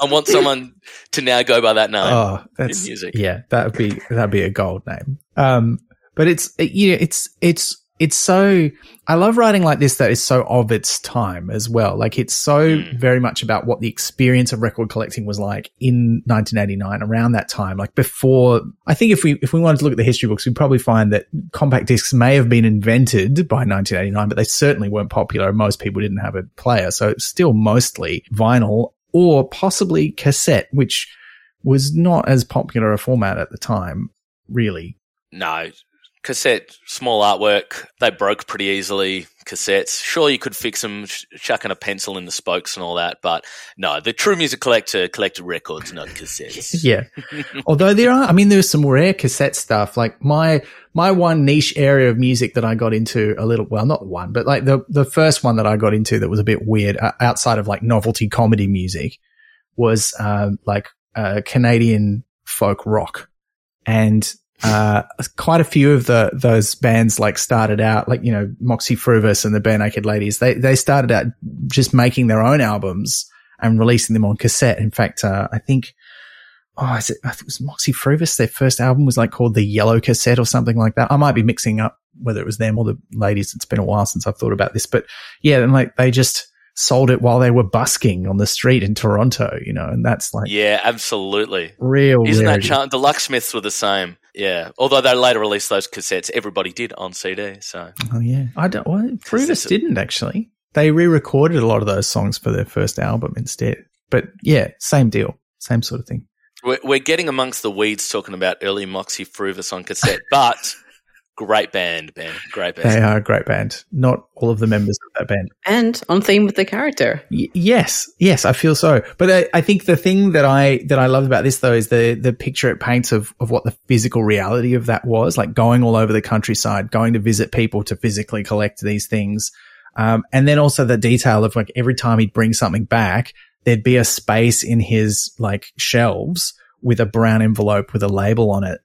I 0.02 0.06
want 0.06 0.28
someone 0.28 0.74
to 1.12 1.22
now 1.22 1.44
go 1.44 1.62
by 1.62 1.74
that 1.74 1.92
name. 1.92 2.02
Oh, 2.04 2.44
that's 2.58 2.86
music. 2.86 3.16
Yeah, 3.16 3.42
that 3.50 3.66
would 3.66 3.78
be 3.78 4.00
that'd 4.10 4.32
be 4.32 4.44
a 4.44 4.50
gold 4.50 4.84
name. 4.88 5.20
Um, 5.36 5.80
but 6.16 6.28
it's, 6.28 6.54
you 6.60 6.92
know, 6.92 6.98
it's, 7.00 7.30
it's, 7.42 7.82
it's 8.00 8.16
so, 8.16 8.70
I 9.08 9.16
love 9.16 9.38
writing 9.38 9.62
like 9.64 9.80
this 9.80 9.98
that 9.98 10.10
is 10.10 10.24
so 10.24 10.44
of 10.44 10.72
its 10.72 11.00
time 11.02 11.50
as 11.50 11.68
well. 11.70 11.98
Like 11.98 12.18
it's 12.18 12.34
so 12.34 12.78
mm. 12.78 12.98
very 12.98 13.20
much 13.20 13.44
about 13.44 13.66
what 13.68 13.82
the 13.82 13.90
experience 13.90 14.54
of 14.54 14.62
record 14.62 14.90
collecting 14.90 15.26
was 15.26 15.38
like 15.38 15.72
in 15.82 16.24
1989 16.26 17.04
around 17.04 17.34
that 17.34 17.50
time. 17.50 17.76
Like 17.78 17.96
before, 17.96 18.62
I 18.88 18.94
think 18.94 19.12
if 19.12 19.24
we, 19.24 19.34
if 19.42 19.52
we 19.52 19.60
wanted 19.60 19.80
to 19.80 19.84
look 19.84 19.92
at 19.92 19.98
the 19.98 20.04
history 20.04 20.30
books, 20.30 20.46
we'd 20.46 20.56
probably 20.56 20.80
find 20.80 21.12
that 21.12 21.28
compact 21.52 21.88
discs 21.88 22.14
may 22.14 22.36
have 22.36 22.48
been 22.48 22.64
invented 22.64 23.48
by 23.50 23.66
1989, 23.66 24.30
but 24.30 24.38
they 24.38 24.46
certainly 24.46 24.88
weren't 24.88 25.10
popular. 25.10 25.52
Most 25.52 25.80
people 25.80 26.02
didn't 26.02 26.18
have 26.18 26.36
a 26.36 26.44
player. 26.56 26.92
So 26.92 27.10
it's 27.10 27.26
still 27.26 27.52
mostly 27.54 28.24
vinyl 28.34 28.94
or 29.12 29.48
possibly 29.50 30.12
cassette, 30.12 30.70
which 30.72 31.14
was 31.64 31.94
not 31.94 32.30
as 32.30 32.46
popular 32.46 32.94
a 32.94 32.98
format 32.98 33.38
at 33.38 33.50
the 33.50 33.58
time, 33.58 34.10
really. 34.48 34.98
No, 35.32 35.70
cassette, 36.24 36.78
small 36.86 37.24
artwork. 37.24 37.86
They 38.00 38.10
broke 38.10 38.48
pretty 38.48 38.66
easily. 38.66 39.28
Cassettes. 39.46 40.04
Sure, 40.04 40.30
you 40.30 40.38
could 40.38 40.56
fix 40.56 40.82
them, 40.82 41.06
sh- 41.06 41.26
chucking 41.38 41.72
a 41.72 41.76
pencil 41.76 42.18
in 42.18 42.26
the 42.26 42.32
spokes 42.32 42.76
and 42.76 42.84
all 42.84 42.96
that, 42.96 43.18
but 43.24 43.46
no, 43.78 44.00
the 44.00 44.14
true 44.14 44.36
music 44.36 44.60
collector 44.60 45.08
collected 45.08 45.44
records, 45.44 45.92
not 45.92 46.08
cassettes. 46.10 46.76
yeah. 46.84 47.06
Although 47.66 47.96
there 47.96 48.12
are, 48.12 48.26
I 48.26 48.32
mean, 48.32 48.50
there's 48.50 48.70
some 48.70 48.86
rare 48.86 49.14
cassette 49.14 49.56
stuff. 49.56 49.98
Like 49.98 50.24
my 50.24 50.62
my 50.94 51.12
one 51.12 51.46
niche 51.46 51.74
area 51.76 52.10
of 52.10 52.18
music 52.18 52.54
that 52.54 52.66
I 52.66 52.76
got 52.76 52.94
into 52.94 53.34
a 53.40 53.46
little, 53.46 53.66
well, 53.66 53.86
not 53.86 54.06
one, 54.06 54.34
but 54.34 54.46
like 54.46 54.66
the 54.66 54.86
the 54.88 55.06
first 55.06 55.44
one 55.44 55.56
that 55.56 55.66
I 55.66 55.78
got 55.78 55.96
into 55.96 56.20
that 56.20 56.30
was 56.30 56.40
a 56.40 56.44
bit 56.44 56.68
weird 56.68 56.98
uh, 56.98 57.14
outside 57.20 57.58
of 57.58 57.68
like 57.68 57.82
novelty 57.82 58.28
comedy 58.30 58.68
music 58.68 59.18
was 59.76 60.14
uh, 60.20 60.52
like 60.66 60.90
uh, 61.16 61.42
Canadian 61.46 62.24
folk 62.46 62.86
rock. 62.86 63.30
And 63.86 64.32
uh, 64.64 65.04
quite 65.38 65.62
a 65.62 65.66
few 65.66 65.94
of 65.94 66.06
the 66.06 66.32
those 66.34 66.76
bands 66.76 67.20
like 67.20 67.38
started 67.38 67.80
out 67.80 68.10
like 68.10 68.24
you 68.24 68.32
know 68.32 68.54
Moxy 68.60 68.96
Früvous 68.96 69.46
and 69.46 69.56
the 69.56 69.62
Barenaked 69.62 70.06
Ladies. 70.06 70.40
They 70.40 70.54
they 70.54 70.76
started 70.76 71.12
out 71.12 71.28
just 71.68 71.94
making 71.94 72.28
their 72.28 72.42
own 72.42 72.62
albums 72.62 73.30
and 73.62 73.80
releasing 73.80 74.14
them 74.14 74.26
on 74.26 74.38
cassette. 74.38 74.80
In 74.80 74.92
fact, 74.92 75.24
uh, 75.24 75.48
I 75.52 75.60
think 75.60 75.94
oh, 76.78 76.96
is 76.96 77.10
it? 77.10 77.18
I 77.24 77.30
think 77.30 77.42
it 77.42 77.46
was 77.46 77.62
Moxy 77.62 77.94
Früvous. 77.94 78.38
Their 78.38 78.48
first 78.48 78.80
album 78.80 79.06
was 79.06 79.18
like 79.18 79.32
called 79.32 79.54
the 79.54 79.66
Yellow 79.66 80.00
Cassette 80.00 80.40
or 80.40 80.46
something 80.46 80.78
like 80.78 80.96
that. 80.96 81.12
I 81.12 81.18
might 81.18 81.36
be 81.36 81.44
mixing 81.44 81.80
up 81.80 82.00
whether 82.22 82.42
it 82.42 82.46
was 82.46 82.58
them 82.58 82.78
or 82.78 82.86
the 82.86 82.98
ladies. 83.14 83.54
It's 83.54 83.66
been 83.66 83.80
a 83.80 83.86
while 83.86 84.06
since 84.06 84.28
I've 84.28 84.38
thought 84.38 84.54
about 84.54 84.74
this, 84.74 84.86
but 84.86 85.06
yeah, 85.42 85.60
and 85.60 85.74
like 85.74 85.96
they 85.96 86.12
just 86.12 86.48
sold 86.76 87.12
it 87.12 87.22
while 87.22 87.40
they 87.40 87.52
were 87.52 87.64
busking 87.64 88.28
on 88.28 88.38
the 88.38 88.48
street 88.48 88.84
in 88.84 88.96
Toronto, 88.96 89.58
you 89.66 89.74
know, 89.74 89.88
and 89.88 90.06
that's 90.06 90.34
like 90.34 90.50
yeah, 90.50 90.80
absolutely 90.84 91.74
real. 91.78 92.24
Isn't 92.26 92.46
rarity. 92.46 92.68
that 92.68 92.76
char- 92.76 92.88
the 92.88 93.00
Lucksmiths 93.00 93.54
were 93.54 93.62
the 93.62 93.72
same? 93.72 94.18
Yeah, 94.40 94.72
although 94.78 95.02
they 95.02 95.14
later 95.14 95.40
released 95.40 95.68
those 95.68 95.86
cassettes, 95.86 96.32
everybody 96.34 96.72
did 96.72 96.94
on 96.94 97.12
CD. 97.12 97.58
So, 97.60 97.92
oh 98.14 98.22
yeah, 98.22 98.48
I 98.56 98.70
don't. 98.70 98.88
Well, 98.88 99.10
Früvous 99.18 99.68
didn't 99.68 99.98
actually. 99.98 100.50
They 100.74 100.92
re-recorded 100.92 101.62
a 101.62 101.68
lot 101.68 101.82
of 101.82 101.88
those 101.88 102.08
songs 102.08 102.38
for 102.38 102.52
their 102.52 102.64
first 102.64 103.00
album 103.00 103.34
instead. 103.36 103.84
But 104.10 104.30
yeah, 104.42 104.70
same 104.80 105.10
deal, 105.10 105.38
same 105.58 105.82
sort 105.82 106.00
of 106.00 106.08
thing. 106.08 106.26
We're, 106.64 106.80
we're 106.86 107.00
getting 107.00 107.28
amongst 107.28 107.64
the 107.64 107.72
weeds 107.72 108.08
talking 108.08 108.34
about 108.34 108.58
early 108.62 108.86
Moxy 108.86 109.26
Früvous 109.26 109.74
on 109.74 109.84
cassette, 109.84 110.22
but 110.32 110.74
Great 111.40 111.72
band, 111.72 112.14
Ben. 112.16 112.34
Great 112.52 112.76
band. 112.76 112.90
They 112.90 113.02
are 113.02 113.16
a 113.16 113.22
great 113.22 113.46
band. 113.46 113.86
Not 113.94 114.28
all 114.36 114.50
of 114.50 114.60
the 114.60 114.68
members 114.68 115.00
of 115.08 115.14
that 115.18 115.30
band. 115.30 115.50
And 115.66 116.02
on 116.10 116.22
theme 116.22 116.44
with 116.44 116.58
the 116.58 116.66
character. 116.66 117.24
Y- 117.32 117.48
yes, 117.54 118.12
yes, 118.20 118.44
I 118.44 118.52
feel 118.52 118.76
so. 118.76 119.02
But 119.18 119.32
I, 119.32 119.50
I, 119.54 119.62
think 119.62 119.86
the 119.86 119.96
thing 119.96 120.34
that 120.34 120.44
I 120.44 120.82
that 120.88 121.00
I 121.00 121.06
love 121.06 121.26
about 121.26 121.46
this 121.46 121.60
though 121.60 121.72
is 121.72 121.88
the 121.88 122.16
the 122.16 122.34
picture 122.34 122.70
it 122.70 122.82
paints 122.82 123.14
of 123.14 123.34
of 123.40 123.52
what 123.52 123.64
the 123.64 123.72
physical 123.88 124.22
reality 124.22 124.74
of 124.74 124.88
that 124.88 125.06
was, 125.06 125.38
like 125.38 125.54
going 125.54 125.82
all 125.82 125.96
over 125.96 126.12
the 126.12 126.22
countryside, 126.22 126.92
going 126.92 127.14
to 127.14 127.20
visit 127.20 127.54
people 127.54 127.86
to 127.86 127.96
physically 127.96 128.44
collect 128.44 128.82
these 128.82 129.08
things. 129.08 129.54
Um, 129.96 130.24
and 130.34 130.46
then 130.46 130.60
also 130.60 130.84
the 130.84 130.98
detail 130.98 131.46
of 131.46 131.56
like 131.56 131.72
every 131.74 131.96
time 131.96 132.20
he'd 132.20 132.34
bring 132.34 132.52
something 132.52 132.84
back, 132.84 133.34
there'd 133.64 133.82
be 133.82 133.96
a 133.96 134.04
space 134.04 134.62
in 134.62 134.82
his 134.82 135.34
like 135.40 135.68
shelves 135.78 136.54
with 136.82 137.00
a 137.00 137.06
brown 137.06 137.42
envelope 137.42 137.94
with 137.94 138.04
a 138.04 138.10
label 138.10 138.52
on 138.52 138.66
it 138.66 138.82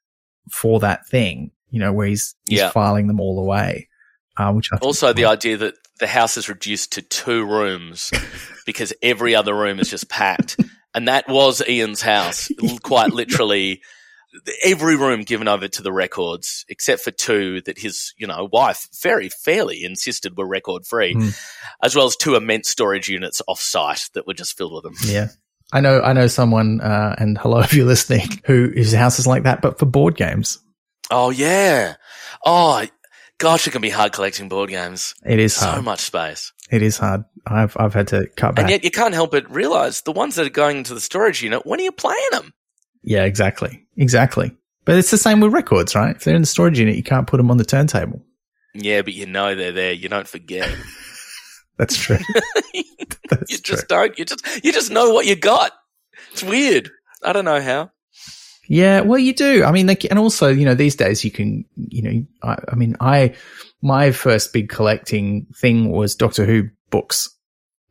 for 0.52 0.78
that 0.78 1.08
thing 1.08 1.50
you 1.74 1.80
know, 1.80 1.92
where 1.92 2.06
he's, 2.06 2.34
he's 2.48 2.60
Yeah. 2.60 2.70
filing 2.70 3.08
them 3.08 3.20
all 3.20 3.38
away. 3.40 3.88
Uh, 4.36 4.52
which 4.52 4.68
I 4.72 4.76
Also, 4.78 5.12
the 5.12 5.26
idea 5.26 5.56
that 5.58 5.74
the 6.00 6.06
house 6.06 6.36
is 6.36 6.48
reduced 6.48 6.92
to 6.92 7.02
two 7.02 7.44
rooms 7.44 8.10
because 8.66 8.92
every 9.02 9.34
other 9.34 9.54
room 9.54 9.78
is 9.80 9.90
just 9.90 10.08
packed. 10.08 10.58
And 10.94 11.08
that 11.08 11.28
was 11.28 11.60
Ian's 11.68 12.00
house, 12.02 12.48
quite 12.82 13.12
literally. 13.12 13.82
Every 14.64 14.96
room 14.96 15.22
given 15.22 15.46
over 15.46 15.68
to 15.68 15.82
the 15.82 15.92
records, 15.92 16.64
except 16.68 17.02
for 17.02 17.12
two 17.12 17.60
that 17.62 17.78
his, 17.78 18.12
you 18.18 18.26
know, 18.26 18.48
wife 18.52 18.88
very 19.00 19.28
fairly 19.28 19.84
insisted 19.84 20.36
were 20.36 20.46
record 20.46 20.84
free, 20.86 21.12
Hmm. 21.14 21.28
as 21.82 21.94
well 21.94 22.06
as 22.06 22.16
two 22.16 22.34
immense 22.34 22.68
storage 22.68 23.08
units 23.08 23.40
off 23.46 23.60
site 23.60 24.08
that 24.14 24.26
were 24.26 24.34
just 24.34 24.56
filled 24.56 24.72
with 24.74 24.82
them. 24.82 24.94
Yeah. 25.08 25.28
I 25.72 25.80
know, 25.80 26.00
I 26.00 26.12
know 26.12 26.26
someone, 26.26 26.80
uh, 26.80 27.14
and 27.18 27.38
hello 27.38 27.60
if 27.60 27.74
you're 27.74 27.86
listening, 27.86 28.28
who 28.44 28.70
his 28.74 28.92
house 28.92 29.20
is 29.20 29.26
like 29.28 29.44
that, 29.44 29.62
but 29.62 29.78
for 29.78 29.86
board 29.86 30.16
games. 30.16 30.58
Oh 31.10 31.30
yeah. 31.30 31.96
Oh 32.44 32.84
gosh, 33.38 33.66
it 33.66 33.70
can 33.70 33.82
be 33.82 33.90
hard 33.90 34.12
collecting 34.12 34.48
board 34.48 34.70
games. 34.70 35.14
It 35.24 35.38
is 35.38 35.54
So 35.54 35.82
much 35.82 36.00
space. 36.00 36.52
It 36.70 36.82
is 36.82 36.96
hard. 36.98 37.24
I've, 37.46 37.76
I've 37.78 37.92
had 37.92 38.08
to 38.08 38.26
cut 38.36 38.54
back. 38.54 38.62
And 38.62 38.70
yet 38.70 38.84
you 38.84 38.90
can't 38.90 39.12
help 39.14 39.32
but 39.32 39.50
realize 39.50 40.00
the 40.02 40.12
ones 40.12 40.36
that 40.36 40.46
are 40.46 40.50
going 40.50 40.78
into 40.78 40.94
the 40.94 41.00
storage 41.00 41.42
unit, 41.42 41.66
when 41.66 41.78
are 41.78 41.82
you 41.82 41.92
playing 41.92 42.28
them? 42.32 42.52
yeah, 43.02 43.24
exactly. 43.24 43.84
Exactly. 43.98 44.56
But 44.86 44.96
it's 44.96 45.10
the 45.10 45.18
same 45.18 45.40
with 45.40 45.52
records, 45.52 45.94
right? 45.94 46.16
If 46.16 46.24
they're 46.24 46.34
in 46.34 46.42
the 46.42 46.46
storage 46.46 46.78
unit, 46.78 46.96
you 46.96 47.02
can't 47.02 47.26
put 47.26 47.36
them 47.36 47.50
on 47.50 47.58
the 47.58 47.64
turntable. 47.64 48.22
Yeah, 48.74 49.02
but 49.02 49.12
you 49.12 49.26
know 49.26 49.54
they're 49.54 49.72
there. 49.72 49.92
You 49.92 50.08
don't 50.08 50.26
forget. 50.26 50.68
That's 51.76 51.96
true. 51.96 52.18
That's 53.28 53.50
you 53.50 53.58
true. 53.58 53.76
just 53.76 53.88
don't. 53.88 54.18
You 54.18 54.24
just 54.24 54.64
you 54.64 54.72
just 54.72 54.90
know 54.90 55.10
what 55.12 55.26
you 55.26 55.36
got. 55.36 55.72
It's 56.32 56.42
weird. 56.42 56.90
I 57.22 57.32
don't 57.32 57.44
know 57.44 57.60
how. 57.60 57.90
Yeah, 58.68 59.00
well, 59.00 59.18
you 59.18 59.34
do. 59.34 59.64
I 59.64 59.72
mean, 59.72 59.86
like, 59.86 60.04
and 60.04 60.18
also, 60.18 60.48
you 60.48 60.64
know, 60.64 60.74
these 60.74 60.96
days 60.96 61.24
you 61.24 61.30
can, 61.30 61.64
you 61.76 62.02
know, 62.02 62.26
I, 62.42 62.56
I 62.72 62.74
mean, 62.74 62.96
I, 63.00 63.34
my 63.82 64.10
first 64.10 64.52
big 64.52 64.68
collecting 64.68 65.46
thing 65.56 65.90
was 65.90 66.14
Doctor 66.14 66.44
Who 66.46 66.70
books. 66.90 67.30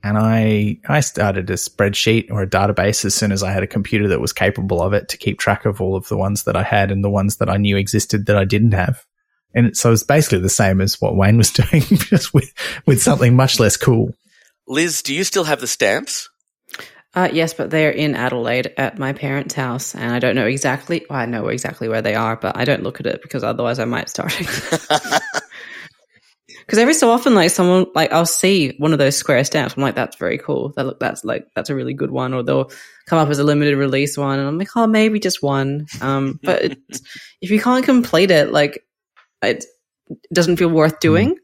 And 0.05 0.17
I, 0.17 0.80
I 0.89 0.99
started 0.99 1.49
a 1.49 1.53
spreadsheet 1.53 2.30
or 2.30 2.41
a 2.41 2.49
database 2.49 3.05
as 3.05 3.15
soon 3.15 3.32
as 3.32 3.41
I 3.41 3.51
had 3.51 3.63
a 3.63 3.67
computer 3.67 4.09
that 4.09 4.19
was 4.19 4.34
capable 4.34 4.82
of 4.82 4.91
it 4.91 5.07
to 5.09 5.17
keep 5.17 5.39
track 5.39 5.65
of 5.65 5.80
all 5.80 5.95
of 5.95 6.09
the 6.09 6.17
ones 6.17 6.43
that 6.43 6.57
I 6.57 6.63
had 6.63 6.91
and 6.91 7.03
the 7.03 7.09
ones 7.09 7.38
that 7.38 7.49
I 7.49 7.55
knew 7.55 7.78
existed 7.78 8.26
that 8.26 8.36
I 8.36 8.43
didn't 8.43 8.74
have. 8.74 9.05
And 9.53 9.78
so 9.78 9.93
it's 9.93 10.03
basically 10.03 10.39
the 10.39 10.49
same 10.49 10.82
as 10.82 10.99
what 10.99 11.15
Wayne 11.15 11.38
was 11.38 11.51
doing, 11.53 11.84
just 11.84 12.34
with, 12.34 12.51
with 12.86 13.01
something 13.01 13.36
much 13.36 13.59
less 13.59 13.78
cool. 13.78 14.13
Liz, 14.67 15.03
do 15.03 15.13
you 15.13 15.24
still 15.24 15.43
have 15.45 15.61
the 15.61 15.67
stamps? 15.67 16.30
Uh, 17.16 17.30
yes, 17.32 17.53
but 17.53 17.70
they're 17.70 17.91
in 17.91 18.16
Adelaide 18.16 18.74
at 18.78 18.97
my 18.97 19.14
parents' 19.14 19.53
house, 19.53 19.93
and 19.93 20.11
I 20.11 20.18
don't 20.18 20.36
know 20.36 20.47
exactly. 20.47 21.05
Well, 21.09 21.20
I 21.20 21.28
know 21.28 21.47
exactly 21.47 21.88
where 21.88 22.01
they 22.01 22.16
are, 22.16 22.36
but 22.36 22.57
I 22.57 22.66
don't 22.66 22.82
look 22.82 22.99
at 22.99 23.05
it 23.05 23.22
because 23.22 23.43
otherwise 23.43 23.78
I 23.78 23.86
might 23.86 24.09
start. 24.09 24.36
Because 24.36 25.20
every 26.80 26.95
so 26.95 27.11
often, 27.11 27.36
like 27.36 27.51
someone, 27.51 27.86
like 27.93 28.11
I'll 28.11 28.26
see 28.26 28.74
one 28.80 28.93
of 28.93 28.99
those 28.99 29.16
square 29.16 29.43
stamps. 29.43 29.76
I'm 29.78 29.84
like, 29.84 29.93
that's 29.93 30.18
very 30.18 30.39
cool. 30.39 30.74
That 30.76 30.86
look, 30.88 30.99
that's 30.99 31.24
like 31.24 31.45
that's 31.55 31.70
a 31.70 31.76
really 31.76 31.93
good 31.93 32.09
one. 32.09 32.34
Or 32.34 32.41
they'll 32.41 32.72
come 33.05 33.20
up 33.20 33.30
as 33.30 33.38
a 33.38 33.43
limited 33.43 33.78
release 33.78 34.18
one, 34.18 34.39
and 34.39 34.47
I'm 34.47 34.57
like, 34.57 34.70
oh, 34.76 34.88
maybe 34.88 35.20
just 35.20 35.43
one. 35.43 35.86
Um, 36.01 36.39
but 36.43 36.64
it's, 36.64 37.01
if 37.41 37.51
you 37.51 37.61
can't 37.61 37.86
complete 37.86 38.32
it, 38.32 38.51
like 38.51 38.84
it 39.43 39.66
doesn't 40.34 40.57
feel 40.57 40.70
worth 40.70 40.99
doing. 40.99 41.38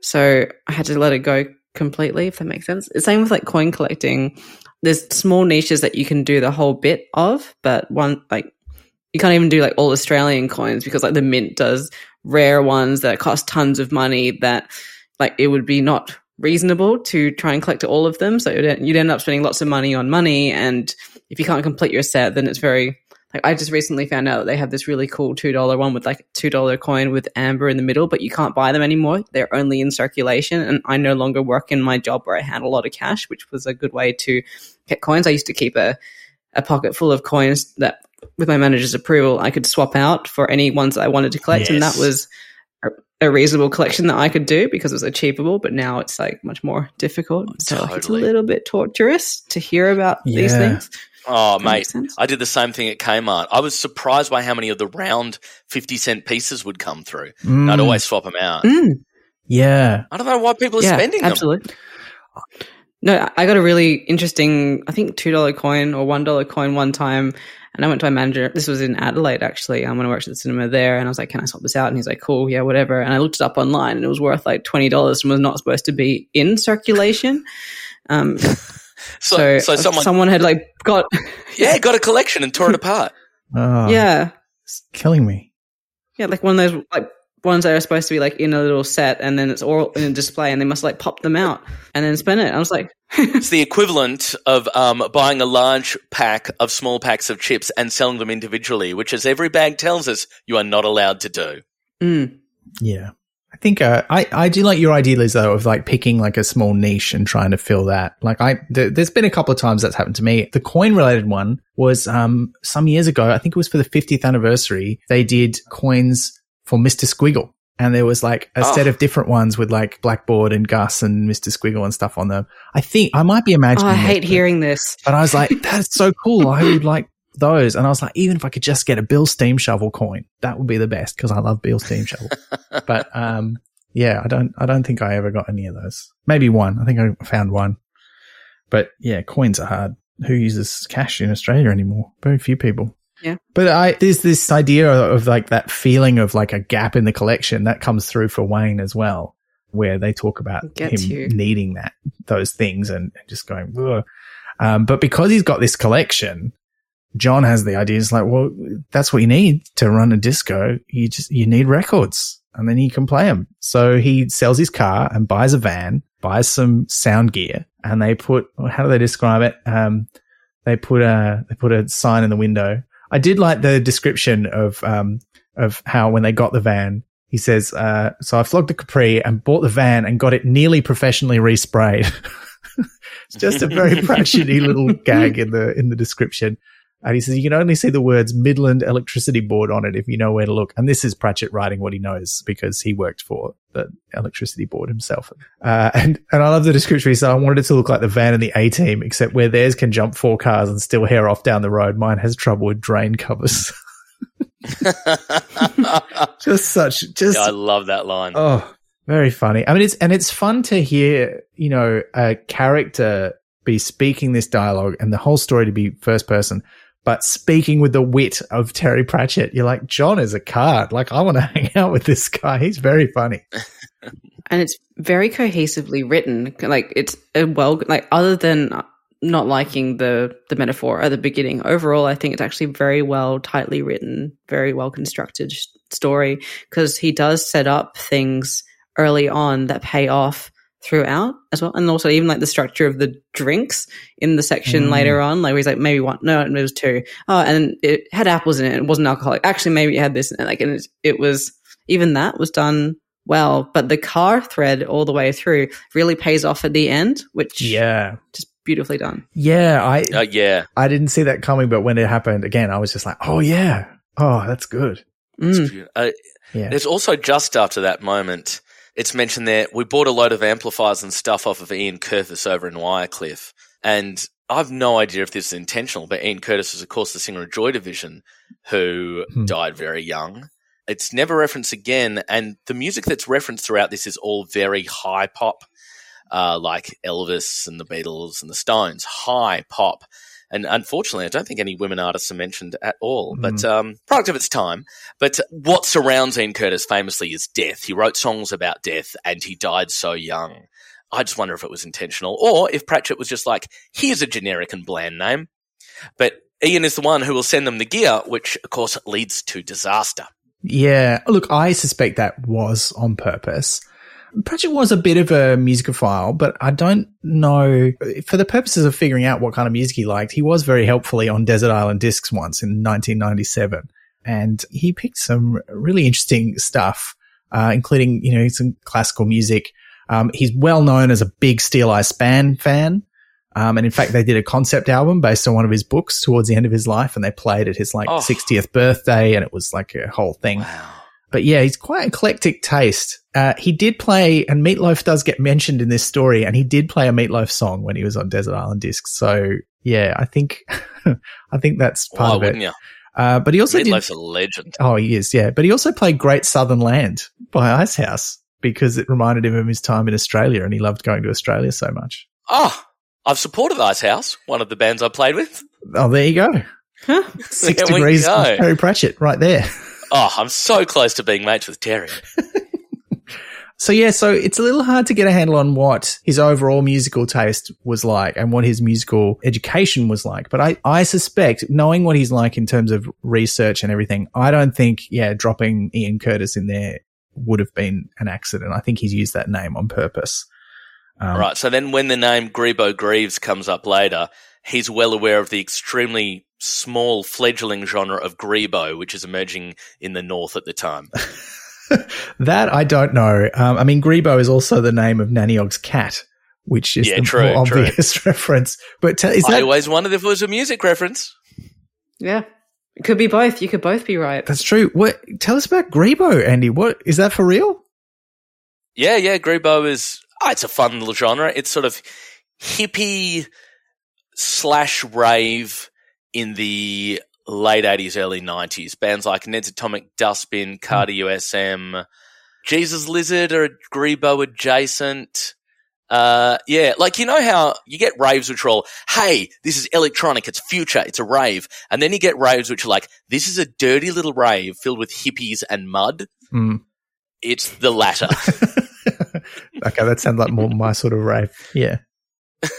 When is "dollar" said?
25.50-25.76, 26.50-26.76, 65.30-65.52, 66.24-66.44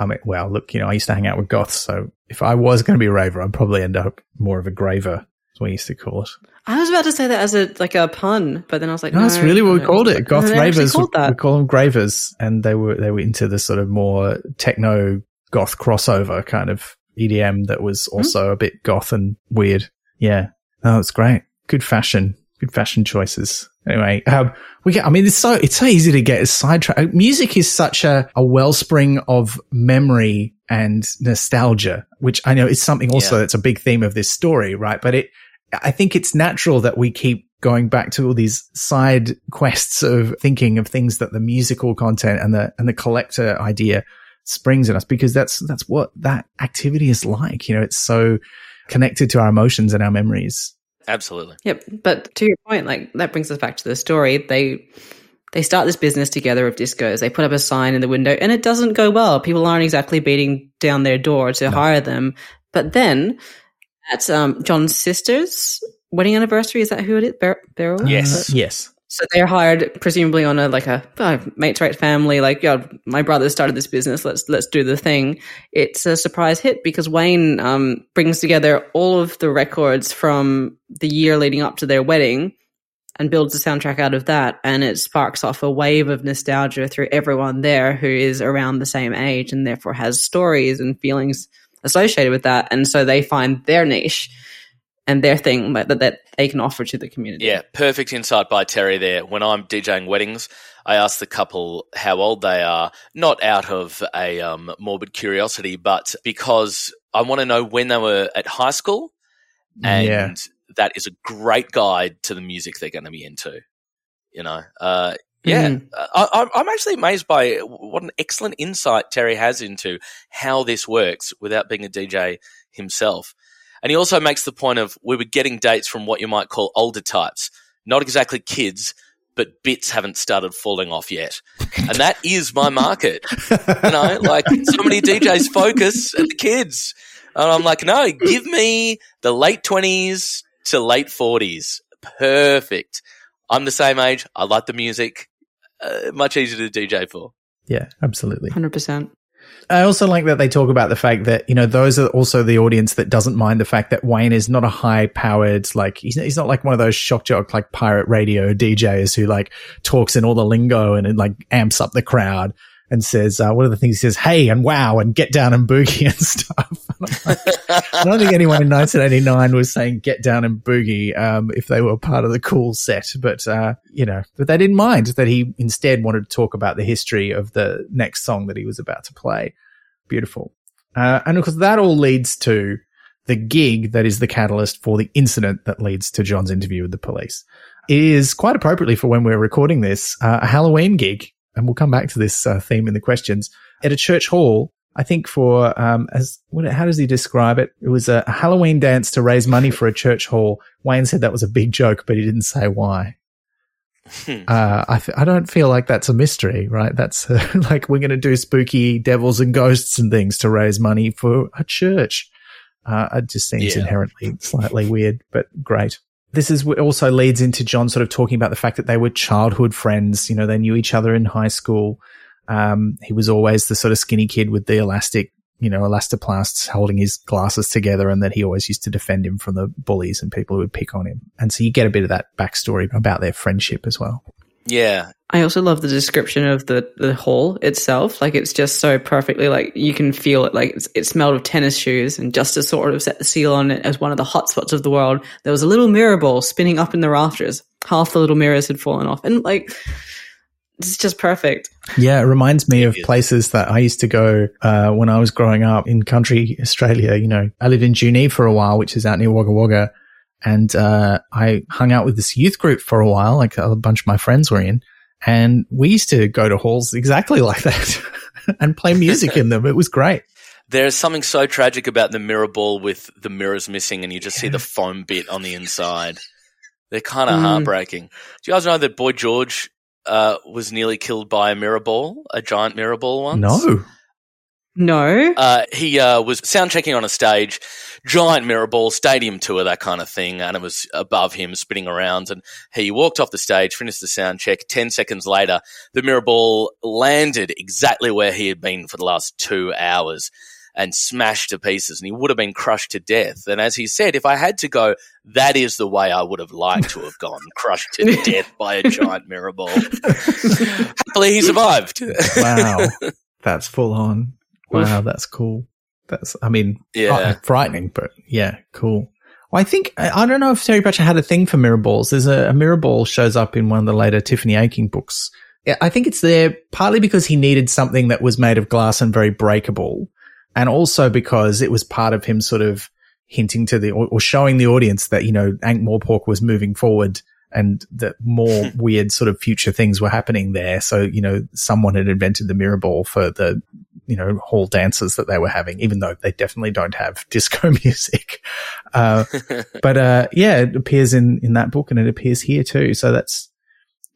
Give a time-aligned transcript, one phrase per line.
[0.00, 2.42] I mean, well, look, you know, I used to hang out with goths, so if
[2.42, 5.26] I was going to be a raver, I'd probably end up more of a graver,
[5.54, 6.30] as we used to call it.
[6.66, 9.02] I was about to say that as a like a pun, but then I was
[9.02, 10.24] like, no, no that's really what we called it.
[10.24, 13.78] Goth ravers, we, we call them gravers, and they were they were into the sort
[13.78, 18.18] of more techno goth crossover kind of EDM that was hmm?
[18.18, 18.52] also mm-hmm.
[18.52, 19.88] a bit goth and weird.
[20.18, 20.48] Yeah,
[20.84, 21.42] oh, it's great.
[21.66, 23.69] Good fashion, good fashion choices.
[23.88, 24.52] Anyway, um,
[24.84, 27.14] we get, I mean, it's so, it's so easy to get sidetracked.
[27.14, 33.10] Music is such a, a wellspring of memory and nostalgia, which I know is something
[33.10, 33.40] also Yeah.
[33.40, 35.00] that's a big theme of this story, right?
[35.00, 35.30] But it,
[35.72, 40.34] I think it's natural that we keep going back to all these side quests of
[40.40, 44.04] thinking of things that the musical content and the, and the collector idea
[44.44, 47.68] springs in us because that's, that's what that activity is like.
[47.68, 48.38] You know, it's so
[48.88, 50.74] connected to our emotions and our memories.
[51.08, 51.56] Absolutely.
[51.64, 51.84] Yep.
[52.02, 54.38] But to your point, like that brings us back to the story.
[54.38, 54.88] They
[55.52, 57.20] they start this business together of discos.
[57.20, 59.40] They put up a sign in the window and it doesn't go well.
[59.40, 62.34] People aren't exactly beating down their door to hire them.
[62.72, 63.38] But then
[64.12, 65.80] at um, John's sister's
[66.12, 67.34] wedding anniversary, is that who it is?
[67.40, 68.08] Ber- Beryl?
[68.08, 68.50] Yes.
[68.50, 68.92] Uh, yes.
[69.10, 73.22] So they're hired presumably on a like a oh, mates right family, like yeah, my
[73.22, 74.24] brother started this business.
[74.24, 75.40] Let's let's do the thing.
[75.72, 81.08] It's a surprise hit because Wayne um, brings together all of the records from the
[81.08, 82.52] year leading up to their wedding
[83.18, 86.86] and builds a soundtrack out of that, and it sparks off a wave of nostalgia
[86.86, 91.48] through everyone there who is around the same age and therefore has stories and feelings
[91.82, 94.30] associated with that, and so they find their niche
[95.10, 97.44] and their thing that, that they can offer to the community.
[97.46, 99.24] Yeah, perfect insight by Terry there.
[99.24, 100.48] When I'm DJing weddings,
[100.86, 105.76] I ask the couple how old they are, not out of a um, morbid curiosity,
[105.76, 109.12] but because I want to know when they were at high school,
[109.82, 110.34] and Yeah.
[110.76, 113.60] that is a great guide to the music they're going to be into.
[114.32, 115.88] You know, uh, yeah, Mhm.
[115.92, 119.98] I, I'm- I'm actually amazed by what an excellent insight Terry has into
[120.28, 122.38] how this works without being a DJ
[122.70, 123.34] himself.
[123.82, 126.48] And he also makes the point of we were getting dates from what you might
[126.48, 127.50] call older types,
[127.86, 128.94] not exactly kids,
[129.34, 131.40] but bits haven't started falling off yet.
[131.76, 133.24] And that is my market.
[133.50, 136.94] You know, like so many DJs focus at the kids.
[137.34, 141.80] And I'm like, no, give me the late 20s to late 40s.
[142.18, 143.02] Perfect.
[143.48, 144.26] I'm the same age.
[144.34, 145.28] I like the music.
[145.80, 147.32] Uh, much easier to DJ for.
[147.66, 148.50] Yeah, absolutely.
[148.50, 149.10] Hundred percent.
[149.68, 152.42] I also like that they talk about the fact that, you know, those are also
[152.42, 155.98] the audience that doesn't mind the fact that Wayne is not a high powered, like,
[155.98, 159.52] he's, he's not like one of those shock jock, like pirate radio DJs who like
[159.82, 162.52] talks in all the lingo and it like amps up the crowd
[162.90, 164.16] and says, uh, what are the things he says?
[164.16, 166.86] Hey and wow and get down and boogie and stuff.
[167.94, 171.80] I don't think anyone in 1989 was saying get down and boogie, um, if they
[171.80, 175.28] were part of the cool set, but, uh, you know, but they didn't mind that
[175.28, 178.78] he instead wanted to talk about the history of the next song that he was
[178.78, 179.54] about to play.
[180.08, 180.52] Beautiful.
[180.96, 182.76] Uh, and of course that all leads to
[183.26, 186.90] the gig that is the catalyst for the incident that leads to John's interview with
[186.90, 187.44] the police.
[187.88, 191.32] It is quite appropriately for when we're recording this, uh, a Halloween gig.
[191.56, 193.50] And we'll come back to this uh, theme in the questions
[193.82, 194.72] at a church hall.
[194.96, 197.70] I think for, um, as, what, how does he describe it?
[197.80, 200.60] It was a, Halloween dance to raise money for a church hall.
[200.82, 203.16] Wayne said that was a big joke, but he didn't say why.
[204.26, 204.42] Hmm.
[204.48, 206.94] Uh, I, f- I don't feel like that's a mystery, right?
[206.94, 210.80] That's uh, like we're going to do spooky devils and ghosts and things to raise
[210.80, 212.28] money for a church.
[212.84, 213.82] Uh, it just seems Yeah.
[213.82, 215.98] inherently slightly weird, but great.
[216.32, 218.96] This is what also leads into John sort of talking about the fact that they
[218.96, 220.30] were childhood friends.
[220.30, 221.98] You know, they knew each other in high school.
[222.48, 226.68] Um, he was always the sort of skinny kid with the elastic, you know, elastoplasts
[226.68, 230.22] holding his glasses together and that he always used to defend him from the bullies
[230.22, 231.20] and people who would pick on him.
[231.38, 234.24] And so you get a bit of that backstory about their friendship as well.
[234.66, 235.12] Yeah.
[235.32, 238.20] I also love the description of the the hall itself.
[238.20, 240.54] Like it's just so perfectly like you can feel it.
[240.54, 243.54] Like it's, it smelled of tennis shoes, and just to sort of set the seal
[243.54, 245.88] on it as one of the hot spots of the world, there was a little
[245.88, 247.62] mirror ball spinning up in the rafters.
[247.86, 249.72] Half the little mirrors had fallen off, and like
[250.78, 251.70] it's just perfect.
[251.96, 255.30] Yeah, it reminds me of places that I used to go uh, when I was
[255.30, 257.14] growing up in country Australia.
[257.14, 259.92] You know, I lived in Junee for a while, which is out near Wagga Wagga,
[260.42, 264.00] and uh, I hung out with this youth group for a while, like a bunch
[264.00, 264.82] of my friends were in,
[265.26, 268.02] and we used to go to halls exactly like that
[268.60, 269.66] and play music in them.
[269.66, 270.22] It was great.
[270.68, 274.36] There's something so tragic about the mirror ball with the mirrors missing and you just
[274.38, 276.18] see the foam bit on the inside.
[276.90, 277.42] They're kind of Mm.
[277.42, 278.02] heartbreaking.
[278.42, 279.70] Do you guys know that Boy George
[280.06, 283.40] uh, was nearly killed by a mirror ball, a giant mirror ball once?
[283.40, 283.84] No,
[284.76, 287.60] No, Uh, he uh, was sound checking on a stage,
[288.06, 291.86] giant mirror ball, stadium tour, that kind of thing, and it was above him spinning
[291.86, 292.30] around.
[292.30, 292.42] And
[292.72, 294.60] he walked off the stage, finished the sound check.
[294.68, 295.60] Ten seconds later,
[295.92, 300.30] the mirror ball landed exactly where he had been for the last two hours
[300.74, 303.46] and smashed to pieces, and he would have been crushed to death.
[303.46, 304.94] And as he said, if I had to go,
[305.24, 308.76] that is the way I would have liked to have gone, crushed to death by
[308.76, 309.68] a giant mirror ball.
[310.04, 312.00] Happily, he survived.
[312.36, 312.86] wow,
[313.42, 314.34] that's full on.
[314.70, 315.66] Wow, that's cool.
[316.10, 317.34] That's, I mean, Yeah.
[317.42, 319.10] frightening, but yeah, cool.
[319.50, 322.10] Well, I think I don't know if Terry Pratchett had a thing for mirror balls.
[322.10, 325.30] There's a, a mirror ball shows up in one of the later Tiffany Aching books.
[325.80, 329.12] I think it's there partly because he needed something that was made of glass and
[329.12, 330.08] very breakable.
[330.56, 332.90] And also because it was part of him sort of
[333.26, 336.74] hinting to the, or, or showing the audience that, you know, Ankh Morpork was moving
[336.74, 337.20] forward
[337.52, 340.80] and that more weird sort of future things were happening there.
[340.80, 343.60] So, you know, someone had invented the mirror ball for the,
[344.10, 347.70] you know, hall dances that they were having, even though they definitely don't have disco
[347.84, 348.44] music.
[348.92, 349.24] Uh,
[349.82, 352.92] but, uh, yeah, it appears in, in that book and it appears here too.
[352.92, 353.48] So that's,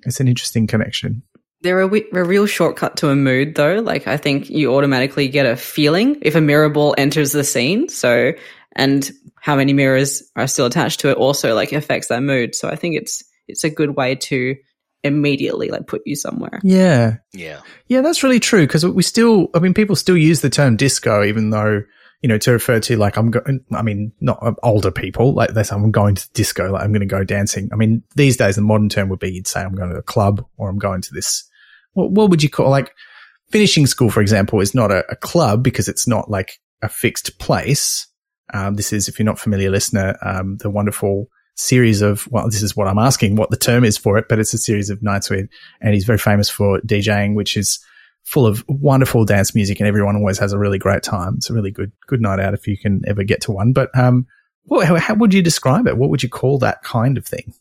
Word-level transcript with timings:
it's 0.02 0.20
an 0.20 0.28
interesting 0.28 0.66
connection. 0.66 1.22
They're 1.62 1.80
a, 1.80 2.02
a, 2.12 2.24
real 2.24 2.44
shortcut 2.44 2.98
to 2.98 3.08
a 3.08 3.16
mood, 3.16 3.54
though. 3.54 3.76
Like, 3.76 4.06
I 4.06 4.18
think 4.18 4.50
you 4.50 4.74
automatically 4.74 5.28
get 5.28 5.46
a 5.46 5.56
feeling 5.56 6.18
if 6.20 6.34
a 6.34 6.40
mirror 6.42 6.68
ball 6.68 6.94
enters 6.98 7.32
the 7.32 7.42
scene. 7.42 7.88
So, 7.88 8.32
and 8.76 9.10
how 9.36 9.56
many 9.56 9.72
mirrors 9.72 10.22
are 10.36 10.46
still 10.46 10.66
attached 10.66 11.00
to 11.00 11.10
it 11.10 11.16
also 11.16 11.54
like 11.54 11.72
affects 11.72 12.08
that 12.08 12.22
mood. 12.22 12.54
So 12.54 12.68
I 12.68 12.76
think 12.76 12.96
it's 12.96 13.22
it's 13.46 13.64
a 13.64 13.70
good 13.70 13.96
way 13.96 14.14
to 14.14 14.56
immediately 15.04 15.68
like 15.68 15.86
put 15.86 16.02
you 16.04 16.16
somewhere. 16.16 16.60
Yeah. 16.64 17.16
Yeah. 17.32 17.60
Yeah, 17.86 18.00
that's 18.00 18.22
really 18.22 18.40
true 18.40 18.66
because 18.66 18.84
we 18.84 19.02
still 19.02 19.48
I 19.54 19.60
mean 19.60 19.74
people 19.74 19.94
still 19.94 20.16
use 20.16 20.40
the 20.40 20.50
term 20.50 20.76
disco 20.76 21.22
even 21.22 21.50
though 21.50 21.82
you 22.24 22.28
know, 22.28 22.38
to 22.38 22.52
refer 22.52 22.80
to 22.80 22.96
like 22.96 23.18
I'm 23.18 23.30
going, 23.30 23.62
I 23.70 23.82
mean, 23.82 24.10
not 24.18 24.42
older 24.62 24.90
people, 24.90 25.34
like 25.34 25.52
they 25.52 25.62
say 25.62 25.74
I'm 25.76 25.90
going 25.90 26.14
to 26.14 26.32
disco, 26.32 26.72
like 26.72 26.82
I'm 26.82 26.90
going 26.90 27.00
to 27.00 27.06
go 27.06 27.22
dancing. 27.22 27.68
I 27.70 27.76
mean, 27.76 28.02
these 28.16 28.38
days 28.38 28.56
the 28.56 28.62
modern 28.62 28.88
term 28.88 29.10
would 29.10 29.18
be 29.18 29.30
you'd 29.30 29.46
say 29.46 29.60
I'm 29.60 29.74
going 29.74 29.90
to 29.90 29.98
a 29.98 30.02
club 30.02 30.42
or 30.56 30.70
I'm 30.70 30.78
going 30.78 31.02
to 31.02 31.12
this, 31.12 31.46
what, 31.92 32.12
what 32.12 32.30
would 32.30 32.42
you 32.42 32.48
call 32.48 32.70
like 32.70 32.94
finishing 33.50 33.86
school, 33.86 34.08
for 34.08 34.22
example, 34.22 34.58
is 34.60 34.74
not 34.74 34.90
a, 34.90 35.04
a 35.10 35.16
club 35.16 35.62
because 35.62 35.86
it's 35.86 36.08
not 36.08 36.30
like 36.30 36.60
a 36.80 36.88
fixed 36.88 37.38
place. 37.38 38.06
Um, 38.54 38.76
this 38.76 38.90
is, 38.90 39.06
if 39.06 39.18
you're 39.18 39.26
not 39.26 39.38
familiar 39.38 39.68
listener, 39.68 40.16
um, 40.22 40.56
the 40.56 40.70
wonderful 40.70 41.28
series 41.54 42.02
of, 42.02 42.26
well, 42.30 42.46
this 42.46 42.62
is 42.62 42.76
what 42.76 42.88
I'm 42.88 42.98
asking, 42.98 43.36
what 43.36 43.50
the 43.50 43.56
term 43.56 43.84
is 43.84 43.96
for 43.96 44.18
it, 44.18 44.26
but 44.28 44.38
it's 44.38 44.54
a 44.54 44.58
series 44.58 44.90
of 44.90 45.02
nights 45.02 45.30
where, 45.30 45.48
and 45.80 45.94
he's 45.94 46.04
very 46.04 46.18
famous 46.18 46.50
for 46.50 46.80
DJing, 46.80 47.34
which 47.34 47.56
is 47.56 47.78
full 48.24 48.46
of 48.46 48.64
wonderful 48.68 49.24
dance 49.24 49.54
music 49.54 49.80
and 49.80 49.86
everyone 49.86 50.16
always 50.16 50.38
has 50.38 50.52
a 50.52 50.58
really 50.58 50.78
great 50.78 51.02
time. 51.02 51.34
It's 51.36 51.50
a 51.50 51.54
really 51.54 51.70
good, 51.70 51.92
good 52.06 52.20
night 52.20 52.40
out 52.40 52.54
if 52.54 52.66
you 52.66 52.76
can 52.76 53.02
ever 53.06 53.22
get 53.22 53.42
to 53.42 53.52
one. 53.52 53.72
But, 53.72 53.96
um, 53.96 54.26
what, 54.64 54.86
how, 54.86 54.96
how 54.96 55.14
would 55.14 55.34
you 55.34 55.42
describe 55.42 55.86
it? 55.86 55.96
What 55.96 56.10
would 56.10 56.22
you 56.22 56.28
call 56.28 56.58
that 56.60 56.82
kind 56.82 57.18
of 57.18 57.26
thing? 57.26 57.52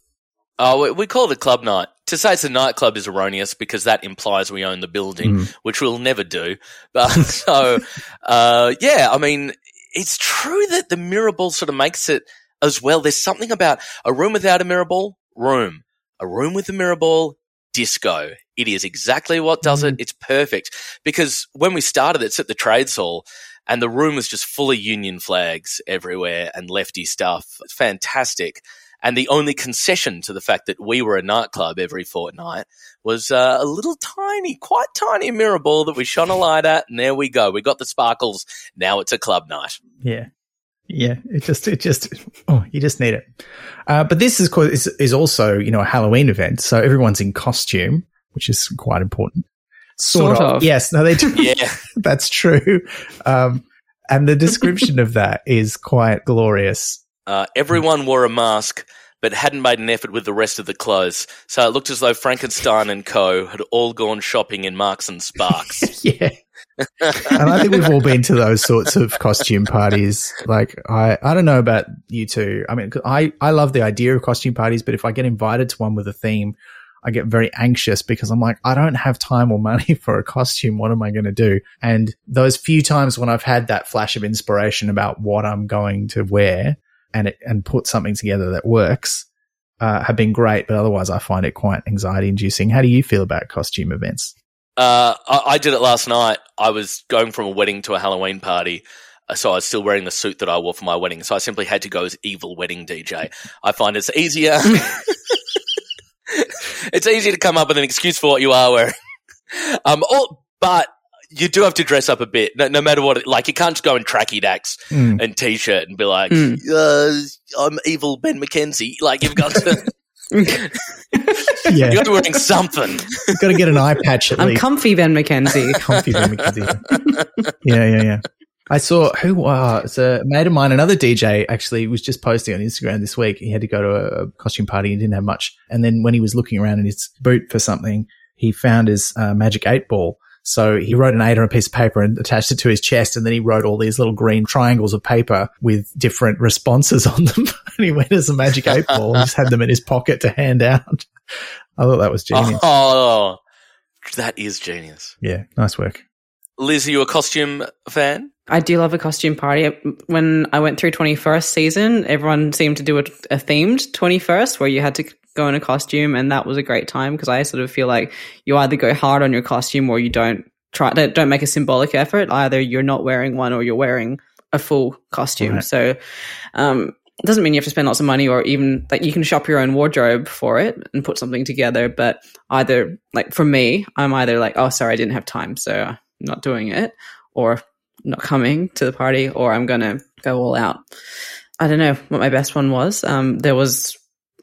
Oh, 0.59 0.93
we 0.93 1.07
call 1.07 1.29
it 1.29 1.35
a 1.35 1.39
club 1.39 1.63
night. 1.63 1.87
To 2.07 2.17
say 2.17 2.33
it's 2.33 2.43
a 2.43 2.49
nightclub 2.49 2.95
is 2.95 3.07
erroneous 3.07 3.53
because 3.53 3.85
that 3.85 4.03
implies 4.03 4.51
we 4.51 4.65
own 4.65 4.81
the 4.81 4.87
building, 4.87 5.37
mm. 5.37 5.53
which 5.63 5.81
we'll 5.81 5.99
never 5.99 6.23
do. 6.23 6.57
But 6.93 7.09
so, 7.09 7.79
uh, 8.21 8.75
yeah, 8.79 9.09
I 9.11 9.17
mean, 9.17 9.53
it's 9.93 10.17
true 10.17 10.65
that 10.67 10.89
the 10.89 10.97
mirror 10.97 11.31
sort 11.49 11.69
of 11.69 11.75
makes 11.75 12.07
it 12.09 12.23
as 12.63 12.81
well. 12.81 13.01
There's 13.01 13.21
something 13.21 13.51
about 13.51 13.79
a 14.05 14.13
room 14.13 14.33
without 14.33 14.61
a 14.61 14.65
mirror 14.65 14.85
ball, 14.85 15.17
room. 15.35 15.83
A 16.19 16.27
room 16.27 16.53
with 16.53 16.69
a 16.69 16.73
mirror 16.73 16.95
ball, 16.95 17.37
disco. 17.73 18.31
It 18.55 18.67
is 18.67 18.83
exactly 18.83 19.39
what 19.39 19.61
does 19.61 19.83
mm-hmm. 19.83 19.95
it. 19.95 20.01
It's 20.01 20.13
perfect 20.13 20.71
because 21.03 21.47
when 21.53 21.73
we 21.73 21.81
started, 21.81 22.21
it's 22.21 22.39
at 22.39 22.47
the 22.47 22.53
trades 22.53 22.95
hall 22.95 23.25
and 23.67 23.81
the 23.81 23.89
room 23.89 24.15
was 24.15 24.27
just 24.27 24.45
full 24.45 24.71
of 24.71 24.77
union 24.77 25.19
flags 25.19 25.81
everywhere 25.87 26.51
and 26.53 26.69
lefty 26.69 27.05
stuff. 27.05 27.57
It's 27.61 27.73
fantastic. 27.73 28.61
And 29.01 29.17
the 29.17 29.27
only 29.27 29.53
concession 29.53 30.21
to 30.21 30.33
the 30.33 30.39
fact 30.39 30.67
that 30.67 30.79
we 30.79 31.01
were 31.01 31.17
a 31.17 31.21
nightclub 31.21 31.77
every 31.77 32.05
fortnight 32.05 32.65
was 33.03 33.31
uh, 33.31 33.57
a 33.59 33.65
little 33.65 33.97
tiny, 33.97 34.55
quite 34.55 34.87
tiny 34.95 35.29
mirror 35.29 35.59
ball 35.59 35.85
that 35.85 35.97
we 35.97 36.05
shone 36.05 36.29
a 36.29 36.37
light 36.37 36.65
at. 36.65 36.85
And 36.87 36.97
there 36.97 37.13
we 37.13 37.27
go. 37.27 37.51
We 37.51 37.61
got 37.61 37.79
the 37.79 37.85
sparkles. 37.85 38.45
Now 38.77 39.01
it's 39.01 39.11
a 39.11 39.17
club 39.17 39.49
night. 39.49 39.79
Yeah. 40.01 40.27
Yeah, 40.87 41.15
it 41.25 41.43
just, 41.43 41.67
it 41.67 41.79
just, 41.79 42.13
oh, 42.47 42.63
you 42.71 42.81
just 42.81 42.99
need 42.99 43.13
it. 43.13 43.25
Uh, 43.87 44.03
but 44.03 44.19
this 44.19 44.39
is, 44.39 44.55
is, 44.57 44.87
is 44.99 45.13
also, 45.13 45.57
you 45.57 45.71
know, 45.71 45.79
a 45.79 45.85
Halloween 45.85 46.29
event. 46.29 46.59
So 46.61 46.81
everyone's 46.81 47.21
in 47.21 47.33
costume, 47.33 48.05
which 48.31 48.49
is 48.49 48.67
quite 48.77 49.01
important. 49.01 49.45
Sort, 49.97 50.37
sort 50.37 50.49
of. 50.49 50.55
of. 50.57 50.63
Yes. 50.63 50.91
No, 50.91 51.03
they 51.03 51.15
do. 51.15 51.33
yeah. 51.37 51.73
That's 51.95 52.29
true. 52.29 52.81
Um, 53.25 53.63
and 54.09 54.27
the 54.27 54.35
description 54.35 54.99
of 54.99 55.13
that 55.13 55.41
is 55.45 55.77
quite 55.77 56.25
glorious. 56.25 57.03
Uh, 57.25 57.45
everyone 57.55 58.05
wore 58.05 58.25
a 58.25 58.29
mask, 58.29 58.85
but 59.21 59.33
hadn't 59.33 59.61
made 59.61 59.79
an 59.79 59.89
effort 59.89 60.11
with 60.11 60.25
the 60.25 60.33
rest 60.33 60.59
of 60.59 60.65
the 60.65 60.73
clothes. 60.73 61.25
So 61.47 61.65
it 61.65 61.71
looked 61.71 61.89
as 61.89 62.01
though 62.01 62.13
Frankenstein 62.13 62.89
and 62.89 63.05
co. 63.05 63.47
had 63.47 63.61
all 63.71 63.93
gone 63.93 64.19
shopping 64.19 64.65
in 64.65 64.75
Marks 64.75 65.07
and 65.07 65.23
Sparks. 65.23 66.03
yeah. 66.05 66.31
And 66.79 67.49
I 67.49 67.59
think 67.59 67.73
we've 67.73 67.89
all 67.89 68.01
been 68.01 68.21
to 68.23 68.35
those 68.35 68.63
sorts 68.63 68.95
of 68.95 69.19
costume 69.19 69.65
parties. 69.65 70.33
Like, 70.45 70.75
I, 70.89 71.17
I 71.21 71.33
don't 71.33 71.45
know 71.45 71.59
about 71.59 71.85
you 72.07 72.25
two. 72.25 72.65
I 72.69 72.75
mean, 72.75 72.91
I, 73.05 73.33
I 73.41 73.51
love 73.51 73.73
the 73.73 73.81
idea 73.81 74.15
of 74.15 74.21
costume 74.21 74.53
parties, 74.53 74.81
but 74.81 74.93
if 74.93 75.05
I 75.05 75.11
get 75.11 75.25
invited 75.25 75.69
to 75.69 75.77
one 75.77 75.95
with 75.95 76.07
a 76.07 76.13
theme, 76.13 76.55
I 77.03 77.11
get 77.11 77.25
very 77.25 77.51
anxious 77.53 78.01
because 78.01 78.31
I'm 78.31 78.39
like, 78.39 78.57
I 78.63 78.75
don't 78.75 78.95
have 78.95 79.19
time 79.19 79.51
or 79.51 79.59
money 79.59 79.93
for 80.01 80.17
a 80.17 80.23
costume. 80.23 80.77
What 80.77 80.91
am 80.91 81.01
I 81.01 81.11
going 81.11 81.25
to 81.25 81.31
do? 81.31 81.59
And 81.81 82.15
those 82.27 82.57
few 82.57 82.81
times 82.81 83.17
when 83.17 83.29
I've 83.29 83.43
had 83.43 83.67
that 83.67 83.87
flash 83.87 84.15
of 84.15 84.23
inspiration 84.23 84.89
about 84.89 85.19
what 85.19 85.45
I'm 85.45 85.67
going 85.67 86.07
to 86.09 86.23
wear, 86.23 86.77
and 87.13 87.27
it, 87.27 87.37
and 87.41 87.63
put 87.63 87.87
something 87.87 88.15
together 88.15 88.51
that 88.51 88.65
works 88.65 89.25
uh, 89.79 90.03
have 90.03 90.15
been 90.15 90.33
great, 90.33 90.67
but 90.67 90.77
otherwise 90.77 91.09
I 91.09 91.19
find 91.19 91.45
it 91.45 91.53
quite 91.53 91.83
anxiety 91.87 92.29
inducing. 92.29 92.69
How 92.69 92.81
do 92.81 92.87
you 92.87 93.03
feel 93.03 93.21
about 93.21 93.49
costume 93.49 93.91
events? 93.91 94.33
Uh, 94.75 95.13
I, 95.27 95.41
I, 95.45 95.57
did 95.59 95.73
it 95.73 95.79
last 95.79 96.07
night. 96.07 96.39
I 96.57 96.71
was 96.71 97.03
going 97.07 97.31
from 97.31 97.45
a 97.45 97.51
wedding 97.51 97.83
to 97.83 97.93
a 97.93 97.99
Halloween 97.99 98.39
party. 98.39 98.83
Uh, 99.29 99.35
so 99.35 99.51
I 99.51 99.55
was 99.55 99.65
still 99.65 99.83
wearing 99.83 100.03
the 100.03 100.11
suit 100.11 100.39
that 100.39 100.49
I 100.49 100.57
wore 100.57 100.73
for 100.73 100.85
my 100.85 100.95
wedding. 100.95 101.21
So 101.23 101.35
I 101.35 101.37
simply 101.37 101.65
had 101.65 101.83
to 101.83 101.89
go 101.89 102.05
as 102.05 102.17
evil 102.23 102.55
wedding 102.55 102.87
DJ. 102.87 103.31
I 103.63 103.71
find 103.71 103.95
it's 103.95 104.09
easier. 104.15 104.57
it's 106.91 107.05
easy 107.07 107.31
to 107.31 107.37
come 107.37 107.57
up 107.57 107.67
with 107.67 107.77
an 107.77 107.83
excuse 107.83 108.17
for 108.17 108.31
what 108.31 108.41
you 108.41 108.51
are 108.51 108.71
wearing. 108.71 108.93
Um, 109.85 110.01
all, 110.09 110.43
but 110.59 110.87
you 111.29 111.47
do 111.47 111.61
have 111.61 111.75
to 111.75 111.83
dress 111.83 112.09
up 112.09 112.21
a 112.21 112.25
bit, 112.25 112.53
no, 112.55 112.69
no 112.69 112.81
matter 112.81 113.03
what. 113.03 113.17
It, 113.17 113.27
like 113.27 113.47
you 113.47 113.53
can't 113.53 113.75
just 113.75 113.83
go 113.83 113.95
in 113.95 114.03
tracky 114.03 114.41
dacks 114.41 114.77
mm. 114.89 115.21
and 115.21 115.37
t-shirt 115.37 115.87
and 115.87 115.95
be 115.95 116.05
like, 116.05 116.31
mm. 116.31 116.57
uh, 116.71 117.61
"I'm 117.61 117.77
evil 117.85 118.17
Ben 118.17 118.41
McKenzie." 118.41 118.95
Like 118.99 119.21
you've 119.21 119.35
got 119.35 119.53
to. 119.53 119.91
yeah. 121.71 121.91
You're 121.91 122.03
wearing 122.11 122.33
something. 122.33 122.91
You've 123.27 123.39
got 123.39 123.49
to 123.49 123.53
get 123.53 123.69
an 123.69 123.77
eye 123.77 123.95
patch 124.03 124.31
at 124.31 124.39
I'm 124.39 124.49
least. 124.49 124.61
comfy 124.61 124.95
Ben 124.95 125.13
McKenzie. 125.13 125.73
comfy 125.79 126.11
Ben 126.13 126.35
McKenzie. 126.35 127.55
yeah, 127.63 127.85
yeah, 127.85 128.03
yeah. 128.03 128.21
I 128.69 128.77
saw 128.77 129.13
who 129.15 129.43
uh, 129.45 129.81
it's 129.83 129.97
a 129.97 130.21
mate 130.25 130.47
of 130.47 130.53
mine, 130.53 130.71
another 130.71 130.95
DJ 130.95 131.45
actually 131.49 131.85
was 131.85 132.01
just 132.01 132.21
posting 132.21 132.53
on 132.55 132.61
Instagram 132.61 133.01
this 133.01 133.17
week. 133.17 133.37
He 133.37 133.51
had 133.51 133.61
to 133.61 133.67
go 133.67 133.81
to 133.81 133.89
a 133.89 134.31
costume 134.31 134.65
party 134.65 134.91
and 134.91 134.99
didn't 134.99 135.13
have 135.13 135.23
much. 135.23 135.55
And 135.69 135.83
then 135.83 136.01
when 136.01 136.13
he 136.13 136.19
was 136.19 136.33
looking 136.33 136.59
around 136.59 136.79
in 136.79 136.85
his 136.85 137.09
boot 137.21 137.43
for 137.49 137.59
something, 137.59 138.07
he 138.35 138.51
found 138.51 138.87
his 138.87 139.13
uh, 139.17 139.33
magic 139.33 139.67
eight 139.67 139.87
ball 139.87 140.17
so 140.43 140.77
he 140.77 140.93
wrote 140.93 141.13
an 141.13 141.21
eight 141.21 141.37
on 141.37 141.45
a 141.45 141.49
piece 141.49 141.67
of 141.67 141.73
paper 141.73 142.01
and 142.01 142.17
attached 142.17 142.51
it 142.51 142.59
to 142.59 142.69
his 142.69 142.81
chest. 142.81 143.15
And 143.15 143.25
then 143.25 143.31
he 143.31 143.39
wrote 143.39 143.63
all 143.63 143.77
these 143.77 143.97
little 143.97 144.13
green 144.13 144.45
triangles 144.45 144.93
of 144.93 145.01
paper 145.01 145.49
with 145.61 145.89
different 145.97 146.39
responses 146.41 147.07
on 147.07 147.25
them. 147.25 147.45
and 147.77 147.85
he 147.85 147.91
went 147.91 148.11
as 148.11 148.29
a 148.29 148.33
magic 148.33 148.67
eight 148.67 148.85
ball 148.85 149.15
and 149.15 149.25
just 149.25 149.37
had 149.37 149.49
them 149.49 149.61
in 149.61 149.69
his 149.69 149.79
pocket 149.79 150.21
to 150.21 150.29
hand 150.29 150.61
out. 150.61 151.05
I 151.77 151.83
thought 151.83 151.97
that 151.97 152.11
was 152.11 152.25
genius. 152.25 152.59
Oh, 152.61 153.37
that 154.17 154.37
is 154.37 154.59
genius. 154.59 155.15
Yeah. 155.21 155.45
Nice 155.57 155.77
work. 155.77 156.03
Liz, 156.59 156.87
are 156.87 156.91
you 156.91 157.01
a 157.01 157.07
costume 157.07 157.65
fan? 157.89 158.31
I 158.47 158.59
do 158.59 158.77
love 158.77 158.93
a 158.93 158.97
costume 158.97 159.35
party. 159.35 159.69
When 160.07 160.47
I 160.51 160.59
went 160.59 160.79
through 160.79 160.91
21st 160.91 161.45
season, 161.45 162.05
everyone 162.05 162.51
seemed 162.51 162.77
to 162.77 162.83
do 162.83 162.97
a, 162.97 163.01
a 163.31 163.37
themed 163.37 163.91
21st 163.91 164.59
where 164.59 164.69
you 164.69 164.81
had 164.81 164.95
to 164.95 165.05
go 165.35 165.47
in 165.47 165.55
a 165.55 165.59
costume 165.59 166.15
and 166.15 166.31
that 166.31 166.45
was 166.45 166.57
a 166.57 166.63
great 166.63 166.87
time 166.87 167.13
because 167.13 167.29
I 167.29 167.43
sort 167.43 167.63
of 167.63 167.71
feel 167.71 167.87
like 167.87 168.11
you 168.45 168.57
either 168.57 168.75
go 168.75 168.93
hard 168.93 169.23
on 169.23 169.33
your 169.33 169.41
costume 169.41 169.89
or 169.89 169.97
you 169.97 170.09
don't 170.09 170.45
try 170.73 170.91
don't 170.91 171.29
make 171.29 171.41
a 171.41 171.47
symbolic 171.47 171.95
effort. 171.95 172.29
Either 172.29 172.59
you're 172.59 172.83
not 172.83 173.03
wearing 173.03 173.37
one 173.37 173.53
or 173.53 173.63
you're 173.63 173.75
wearing 173.75 174.19
a 174.51 174.59
full 174.59 174.97
costume. 175.11 175.55
Right. 175.55 175.63
So 175.63 175.95
um, 176.53 176.93
it 177.19 177.25
doesn't 177.25 177.43
mean 177.43 177.53
you 177.53 177.59
have 177.59 177.63
to 177.63 177.69
spend 177.69 177.87
lots 177.87 177.99
of 177.99 178.05
money 178.05 178.27
or 178.27 178.41
even 178.43 178.85
like 178.91 179.03
you 179.03 179.13
can 179.13 179.23
shop 179.23 179.47
your 179.47 179.59
own 179.59 179.73
wardrobe 179.73 180.27
for 180.27 180.59
it 180.59 180.77
and 180.93 181.05
put 181.05 181.17
something 181.17 181.45
together. 181.45 181.89
But 181.89 182.19
either 182.49 182.97
like 183.13 183.33
for 183.33 183.45
me, 183.45 183.85
I'm 183.95 184.13
either 184.13 184.39
like, 184.39 184.57
oh 184.57 184.69
sorry, 184.69 184.93
I 184.93 184.97
didn't 184.97 185.13
have 185.13 185.25
time, 185.25 185.55
so 185.55 185.83
I'm 185.83 185.97
not 186.19 186.41
doing 186.41 186.69
it, 186.69 186.93
or 187.33 187.61
not 188.03 188.21
coming 188.21 188.69
to 188.69 188.85
the 188.85 188.93
party, 188.93 189.29
or 189.29 189.53
I'm 189.53 189.65
gonna 189.65 189.99
go 190.21 190.41
all 190.41 190.55
out. 190.55 190.79
I 191.59 191.67
don't 191.67 191.79
know 191.79 191.93
what 192.09 192.19
my 192.19 192.29
best 192.29 192.55
one 192.55 192.71
was. 192.71 193.03
Um, 193.03 193.39
there 193.39 193.55
was 193.55 193.97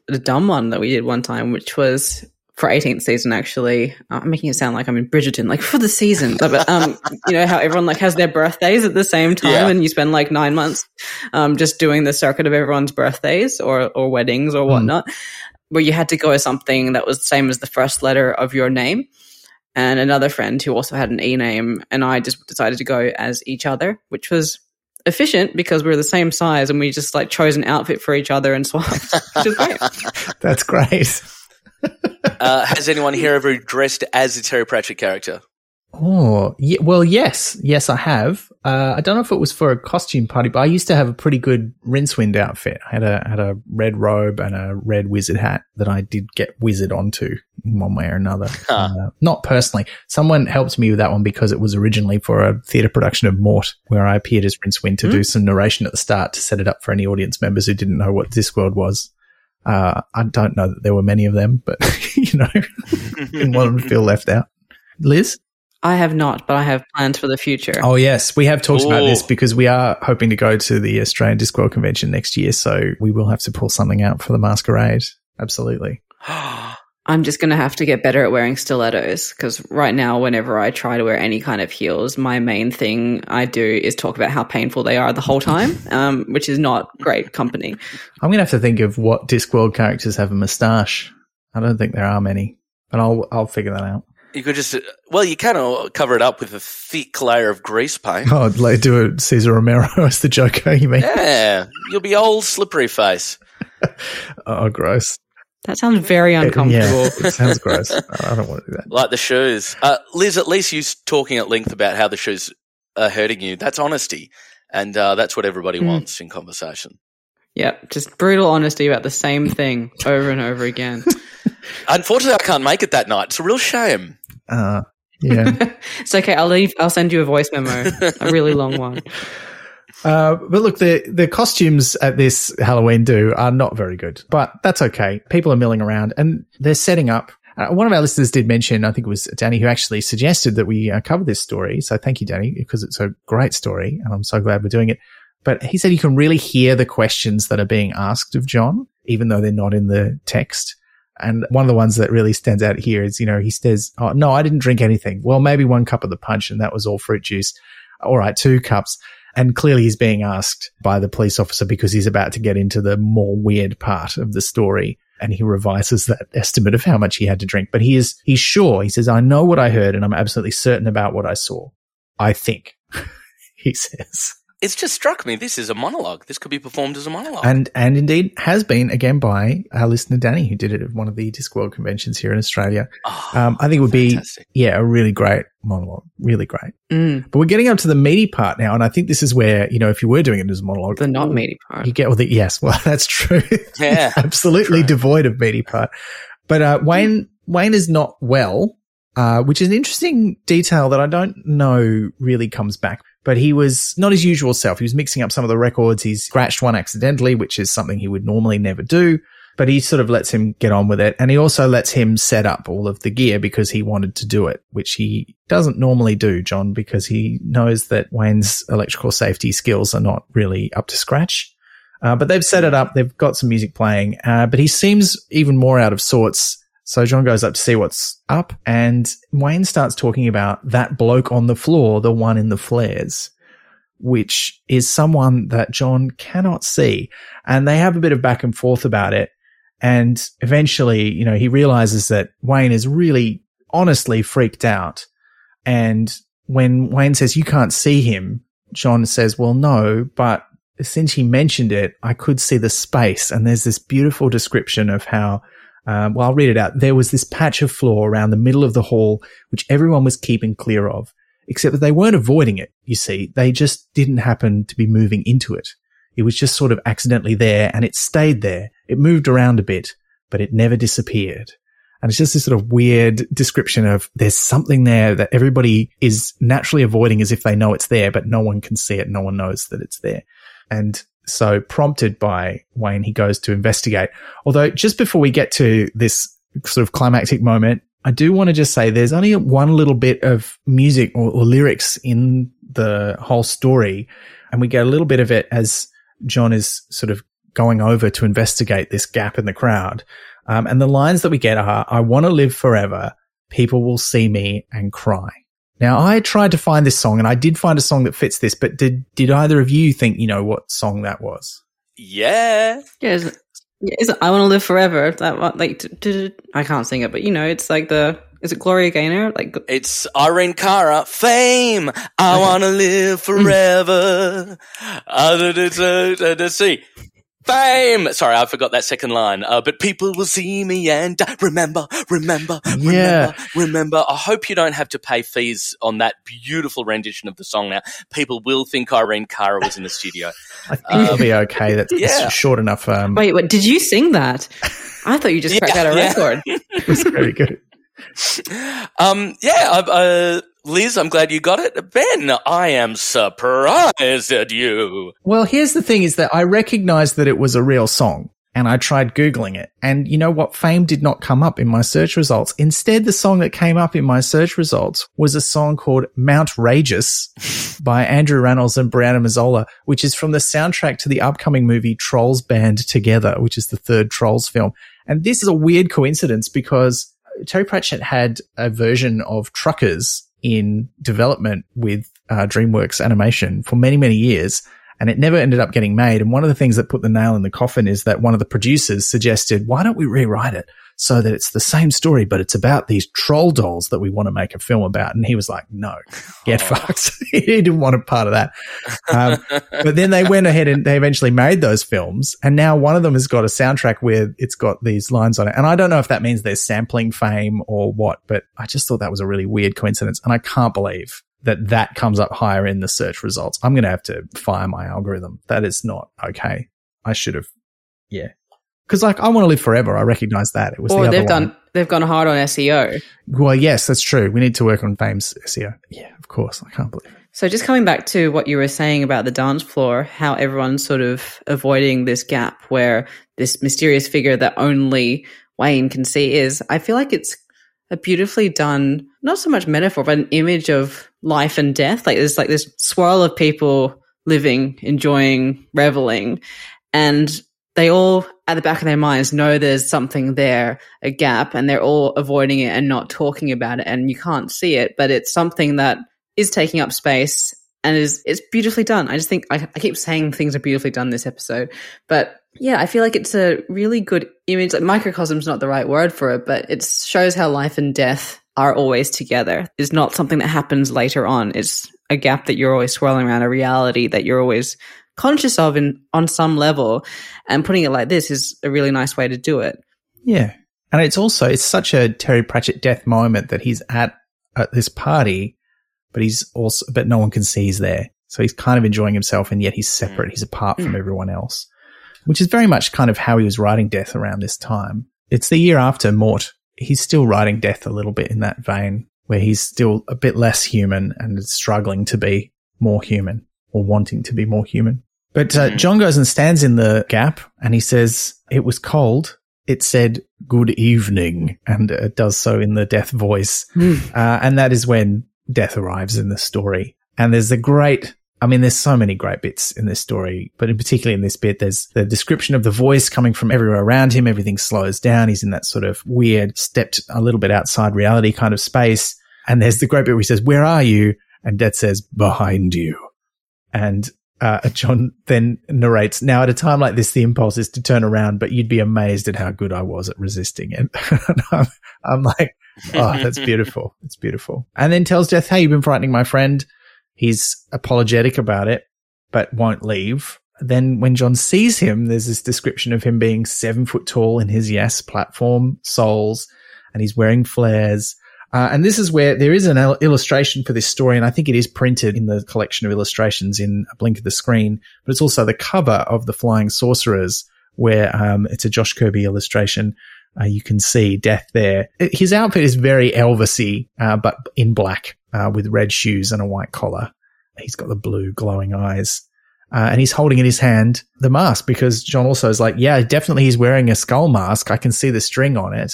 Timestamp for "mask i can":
584.27-584.91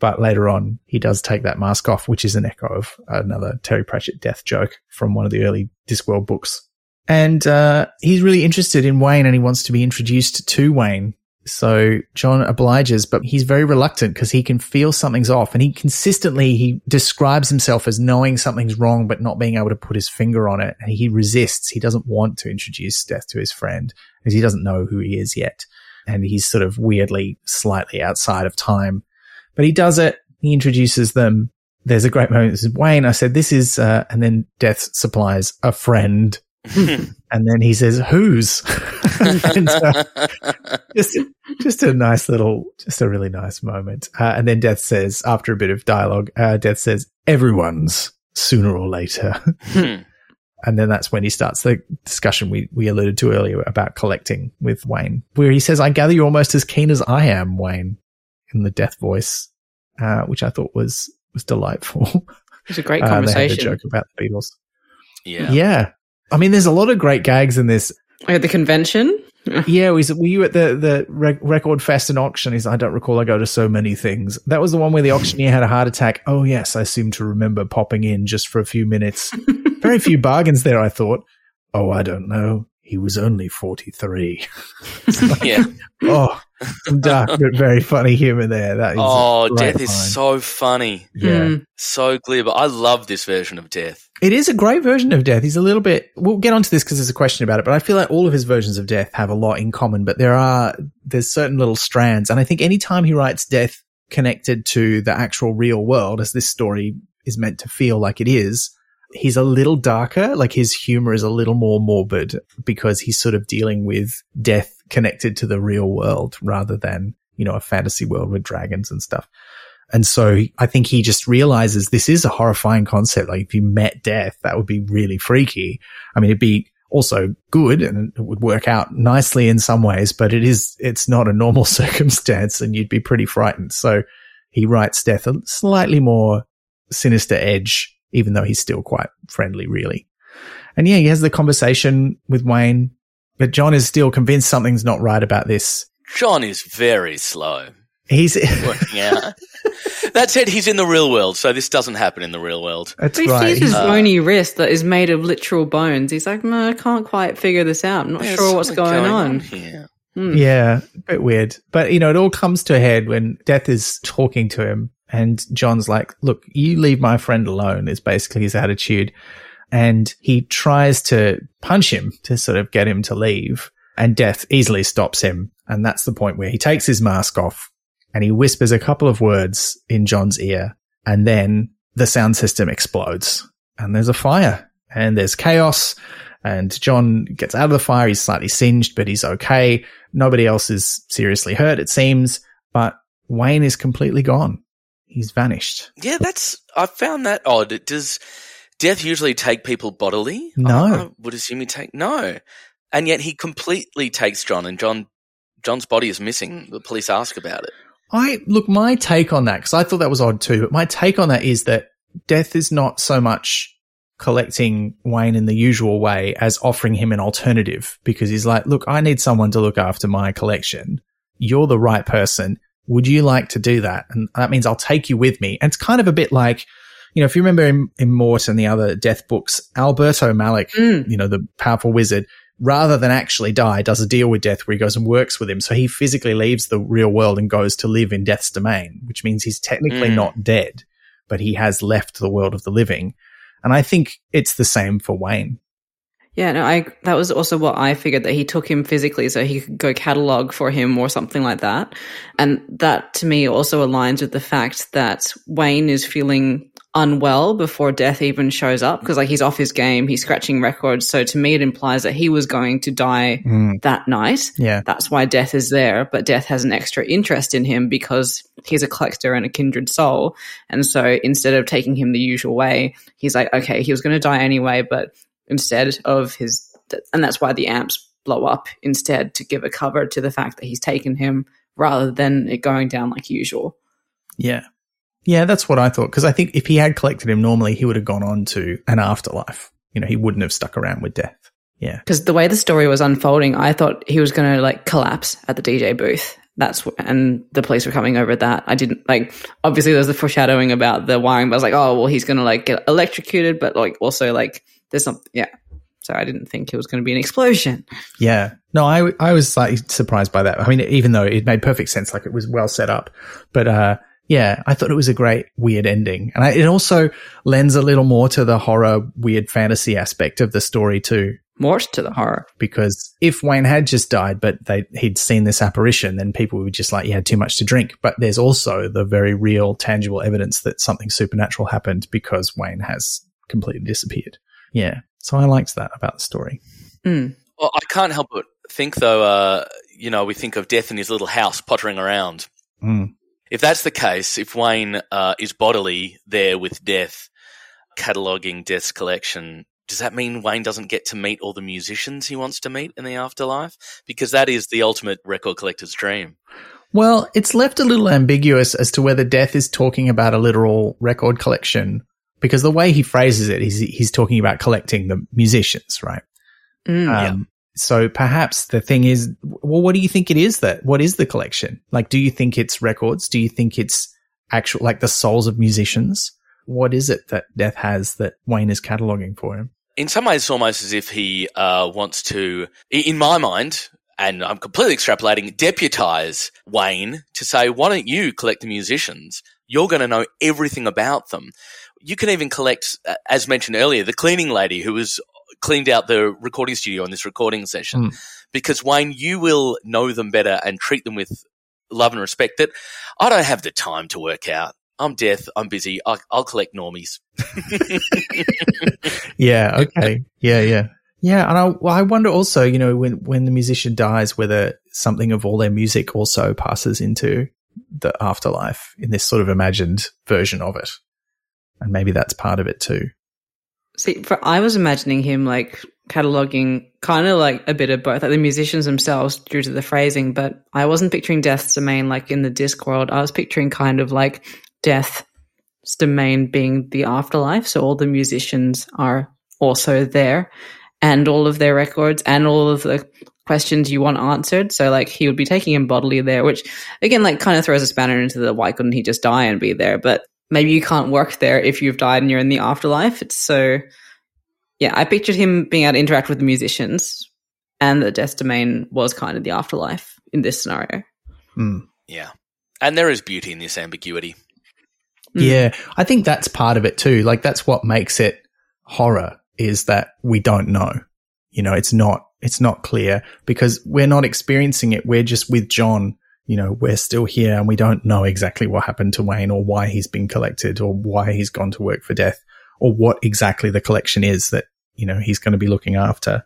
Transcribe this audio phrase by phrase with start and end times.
[0.00, 3.58] But later on, he does take that mask off, which is an echo of another
[3.62, 6.68] Terry Pratchett death joke from one of the early Discworld books.
[7.06, 11.14] And uh, he's really interested in Wayne and he wants to be introduced to Wayne.
[11.46, 15.54] So John obliges, but he's very reluctant because he can feel something's off.
[15.54, 19.76] And he consistently, he describes himself as knowing something's wrong, but not being able to
[19.76, 20.74] put his finger on it.
[20.80, 21.68] And he resists.
[21.68, 25.18] He doesn't want to introduce death to his friend because he doesn't know who he
[25.18, 25.66] is yet.
[26.06, 29.02] And he's sort of weirdly, slightly outside of time.
[29.54, 30.18] But he does it.
[30.40, 31.50] He introduces them
[31.84, 32.52] there's a great moment.
[32.52, 33.04] This is Wayne.
[33.04, 36.38] I said, this is, uh, and then Death supplies a friend.
[36.76, 38.62] and then he says, whose?
[39.20, 40.04] and, uh,
[40.96, 41.18] just,
[41.60, 44.08] just a nice little, just a really nice moment.
[44.18, 48.74] Uh, and then Death says, after a bit of dialogue, uh, Death says, everyone's sooner
[48.74, 49.32] or later.
[49.64, 49.96] Hmm.
[50.64, 54.50] and then that's when he starts the discussion we, we alluded to earlier about collecting
[54.62, 57.98] with Wayne, where he says, I gather you're almost as keen as I am, Wayne,
[58.54, 59.48] in the Death voice,
[60.00, 62.06] uh, which I thought was, was delightful.
[62.06, 64.46] It was a great Uh, they had the joke about the Beatles.
[65.24, 65.50] yeah.
[65.52, 65.90] Yeah.
[66.32, 67.92] I mean, there's a lot of great gags in this.
[68.26, 69.18] At the convention,
[69.66, 72.54] Yeah, was were you at the the rec- record fest and auction?
[72.54, 73.20] He's, I don't recall.
[73.20, 74.38] I go to so many things.
[74.46, 76.22] That was the one where the auctioneer had a heart attack.
[76.26, 79.30] Oh yes, I seem to remember popping in just for a few minutes.
[79.82, 80.80] Very few bargains there.
[80.80, 81.24] I thought.
[81.74, 82.66] Oh, I don't know.
[82.80, 84.46] He was only forty three.
[85.42, 85.64] Yeah.
[86.04, 86.40] Oh, some
[87.00, 88.76] dark but very funny humor there.
[88.76, 88.98] That is.
[89.00, 91.06] Oh, great Death is so funny.
[91.14, 91.40] Yeah.
[91.40, 91.64] Mm.
[91.76, 92.44] So clear.
[92.44, 94.08] But I love this version of Death.
[94.22, 95.42] It is a great version of Death.
[95.42, 96.10] He's a little bit.
[96.16, 98.26] We'll get onto this because there's a question about it, but I feel like all
[98.26, 100.04] of his versions of Death have a lot in common.
[100.04, 104.66] But there are there's certain little strands, and I think anytime he writes Death connected
[104.66, 108.70] to the actual real world, as this story is meant to feel like it is,
[109.14, 110.36] he's a little darker.
[110.36, 114.73] Like his humor is a little more morbid because he's sort of dealing with death
[114.90, 119.02] connected to the real world rather than you know a fantasy world with dragons and
[119.02, 119.28] stuff.
[119.92, 123.28] And so I think he just realizes this is a horrifying concept.
[123.28, 125.80] Like if you met death, that would be really freaky.
[126.16, 130.12] I mean, it'd be also good and it would work out nicely in some ways,
[130.12, 133.72] but it is, it's not a normal circumstance and you'd be pretty frightened.
[133.72, 134.02] So
[134.50, 136.44] he writes death a slightly more
[136.90, 140.06] sinister edge, even though he's still quite friendly, really.
[140.76, 142.90] And yeah, he has the conversation with Wayne,
[143.38, 145.86] but John is still convinced something's not right about this.
[146.16, 147.68] John is very slow
[148.08, 149.32] He's, working out.
[150.12, 152.94] that said, he's in the real world, so this doesn't happen in the real world.
[152.98, 153.40] that's But he right.
[153.48, 156.10] sees his He's- Uh, bony wrist that is made of literal bones.
[156.12, 158.04] He's like, "No, I can't quite figure this out.
[158.06, 159.88] I'm not sure what's something going, on." here.
[160.14, 160.36] Hmm.
[160.36, 161.56] Yeah, a bit weird.
[161.72, 164.90] But, you know, it all comes to a head when Death is talking to him
[165.10, 169.12] and John's like, look, you leave my friend alone is basically his attitude.
[169.72, 174.44] And he tries to punch him to sort of get him to leave and Death
[174.50, 175.50] easily stops him.
[175.66, 177.70] And that's the point where he takes his mask off
[178.12, 182.68] and he whispers a couple of words in John's ear and then the sound system
[182.68, 183.48] explodes
[183.78, 185.94] and there's a fire and there's chaos
[186.42, 188.08] and John gets out of the fire.
[188.08, 189.84] He's slightly singed, but he's okay.
[190.12, 192.40] Nobody else is seriously hurt, it seems,
[192.72, 192.96] but
[193.28, 194.62] Wayne is completely gone.
[195.06, 195.90] He's vanished.
[196.02, 196.58] Yeah, that's.
[196.76, 197.72] I found that odd.
[197.72, 198.18] It does
[198.78, 200.52] death usually take people bodily?
[200.56, 200.84] No.
[200.84, 202.38] I, would assume he take no,
[202.92, 205.06] and yet he completely takes John, and John
[205.64, 206.68] John's body is missing.
[206.70, 207.70] The police ask about it.
[208.12, 210.84] I look, my take on that, because I thought that was odd too, but my
[210.84, 211.88] take on that is that
[212.26, 213.74] death is not so much
[214.18, 218.84] collecting Wayne in the usual way as offering him an alternative because he's like, look,
[218.86, 221.00] I need someone to look after my collection.
[221.38, 222.60] You're the right person.
[222.86, 224.06] Would you like to do that?
[224.10, 225.58] And that means I'll take you with me.
[225.60, 226.66] And it's kind of a bit like,
[227.14, 230.70] you know, if you remember in, in Mort and the other death books, Alberto Malich,
[230.72, 231.08] Mm.
[231.08, 232.26] you know, the powerful wizard,
[232.60, 235.48] rather than actually die, does a deal with death where he goes and works with
[235.48, 235.60] him.
[235.60, 239.24] So he physically leaves the real world and goes to live in death's domain, which
[239.24, 240.14] means he's technically Mm.
[240.16, 240.84] not dead,
[241.28, 243.14] but he has left the world of the living.
[243.62, 245.58] And I think it's the same for Wayne.
[246.34, 249.44] Yeah, no, I that was also what I figured that he took him physically so
[249.44, 251.94] he could go catalog for him or something like that.
[252.40, 257.90] And that to me also aligns with the fact that Wayne is feeling unwell before
[257.90, 261.08] death even shows up because like he's off his game, he's scratching records.
[261.08, 263.82] So to me it implies that he was going to die mm.
[263.82, 264.52] that night.
[264.56, 264.82] Yeah.
[264.86, 268.84] That's why death is there, but death has an extra interest in him because he's
[268.84, 270.36] a collector and a kindred soul.
[270.70, 274.14] And so instead of taking him the usual way, he's like, okay, he was going
[274.14, 275.16] to die anyway, but
[275.48, 276.76] instead of his,
[277.12, 280.58] and that's why the amps blow up instead to give a cover to the fact
[280.58, 281.44] that he's taken him
[281.76, 283.76] rather than it going down like usual.
[284.36, 284.64] Yeah.
[285.24, 286.06] Yeah, that's what I thought.
[286.06, 288.78] Because I think if he had collected him normally, he would have gone on to
[288.86, 289.70] an afterlife.
[289.92, 291.36] You know, he wouldn't have stuck around with death.
[291.78, 291.98] Yeah.
[291.98, 295.36] Because the way the story was unfolding, I thought he was going to like collapse
[295.48, 296.38] at the DJ booth.
[296.56, 298.64] That's and the police were coming over that.
[298.66, 299.34] I didn't like.
[299.64, 302.24] Obviously, there was the foreshadowing about the wiring, but I was like, oh well, he's
[302.24, 305.30] going to like get electrocuted, but like also like there's something.
[305.32, 305.48] Yeah.
[306.04, 307.86] So I didn't think it was going to be an explosion.
[308.20, 308.54] Yeah.
[308.74, 310.60] No, I, I was slightly surprised by that.
[310.60, 313.08] I mean, even though it made perfect sense, like it was well set up,
[313.54, 313.96] but, uh,
[314.26, 316.32] yeah, I thought it was a great weird ending.
[316.34, 317.10] And I, it also
[317.44, 321.36] lends a little more to the horror, weird fantasy aspect of the story too.
[321.58, 322.46] more to the horror.
[322.58, 326.74] because if Wayne had just died, but they he'd seen this apparition, then people would
[326.74, 327.94] just like he had too much to drink.
[328.02, 333.20] But there's also the very real, tangible evidence that something supernatural happened because Wayne has
[333.48, 334.38] completely disappeared.
[334.72, 336.60] Yeah, so I liked that about the story.
[337.04, 337.36] Mm.
[337.58, 339.64] Well, I can't help but think, though, uh,
[339.96, 342.48] you know, we think of death in his little house pottering around.
[342.82, 343.14] Mm.
[343.54, 347.28] If that's the case, if Wayne uh, is bodily there with death,
[347.96, 352.34] cataloging death's collection, does that mean Wayne doesn't get to meet all the musicians he
[352.34, 353.76] wants to meet in the afterlife?
[354.08, 356.36] Because that is the ultimate record collector's dream.
[356.92, 360.96] Well, it's left a little ambiguous as to whether Death is talking about a literal
[360.98, 362.02] record collection
[362.40, 366.24] because the way he phrases it, he's he's talking about collecting the musicians, right?
[366.88, 367.30] Mm.
[367.30, 371.00] Um, So perhaps the thing is, well, what do you think it is that, what
[371.00, 371.80] is the collection?
[371.90, 373.28] Like, do you think it's records?
[373.28, 374.14] Do you think it's
[374.52, 376.30] actual, like the souls of musicians?
[376.66, 379.70] What is it that Death has that Wayne is cataloging for him?
[379.96, 383.88] In some ways, it's almost as if he uh, wants to, in my mind,
[384.18, 389.42] and I'm completely extrapolating, deputize Wayne to say, why don't you collect the musicians?
[389.66, 391.50] You're going to know everything about them.
[392.00, 392.98] You can even collect,
[393.28, 395.20] as mentioned earlier, the cleaning lady who was
[395.60, 398.10] cleaned out the recording studio in this recording session.
[398.10, 398.18] Mm.
[398.52, 401.44] Because Wayne, you will know them better and treat them with
[401.90, 402.70] love and respect that
[403.18, 404.74] I don't have the time to work out.
[404.98, 405.48] I'm death.
[405.56, 405.98] I'm busy.
[406.06, 407.18] I, I'll collect normies.
[409.36, 409.80] Yeah.
[409.80, 410.24] Okay.
[410.40, 410.60] yeah.
[410.60, 410.88] Yeah.
[411.20, 411.48] Yeah.
[411.48, 415.32] And I, well, I wonder also, you know, when, when the musician dies, whether something
[415.32, 417.48] of all their music also passes into
[417.90, 420.90] the afterlife in this sort of imagined version of it.
[421.80, 423.08] And maybe that's part of it too.
[423.96, 428.22] See, for I was imagining him like cataloging kind of like a bit of both,
[428.22, 432.30] like the musicians themselves due to the phrasing, but I wasn't picturing Death's domain like
[432.30, 433.10] in the disc world.
[433.10, 434.44] I was picturing kind of like
[434.82, 435.24] Death's
[435.98, 437.66] domain being the afterlife.
[437.66, 439.30] So all the musicians are
[439.60, 440.50] also there
[441.00, 443.08] and all of their records and all of the
[443.46, 444.72] questions you want answered.
[444.72, 446.62] So like he would be taking him bodily there, which
[447.02, 449.60] again, like kind of throws a spanner into the why couldn't he just die and
[449.60, 449.98] be there?
[449.98, 453.22] But maybe you can't work there if you've died and you're in the afterlife.
[453.22, 453.78] It's so,
[454.78, 457.30] yeah, I pictured him being able to interact with the musicians
[457.80, 461.02] and the death domain was kind of the afterlife in this scenario.
[461.56, 461.86] Mm.
[462.06, 462.30] Yeah.
[462.80, 464.34] And there is beauty in this ambiguity.
[465.36, 465.42] Mm.
[465.42, 467.22] Yeah, I think that's part of it too.
[467.22, 468.42] Like that's what makes it
[468.82, 470.92] horror is that we don't know.
[471.50, 475.06] You know, it's not it's not clear because we're not experiencing it.
[475.06, 476.18] We're just with John.
[476.46, 479.64] You know, we're still here and we don't know exactly what happened to Wayne or
[479.64, 482.42] why he's been collected or why he's gone to work for death
[482.80, 484.64] or what exactly the collection is that,
[484.94, 486.44] you know, he's going to be looking after.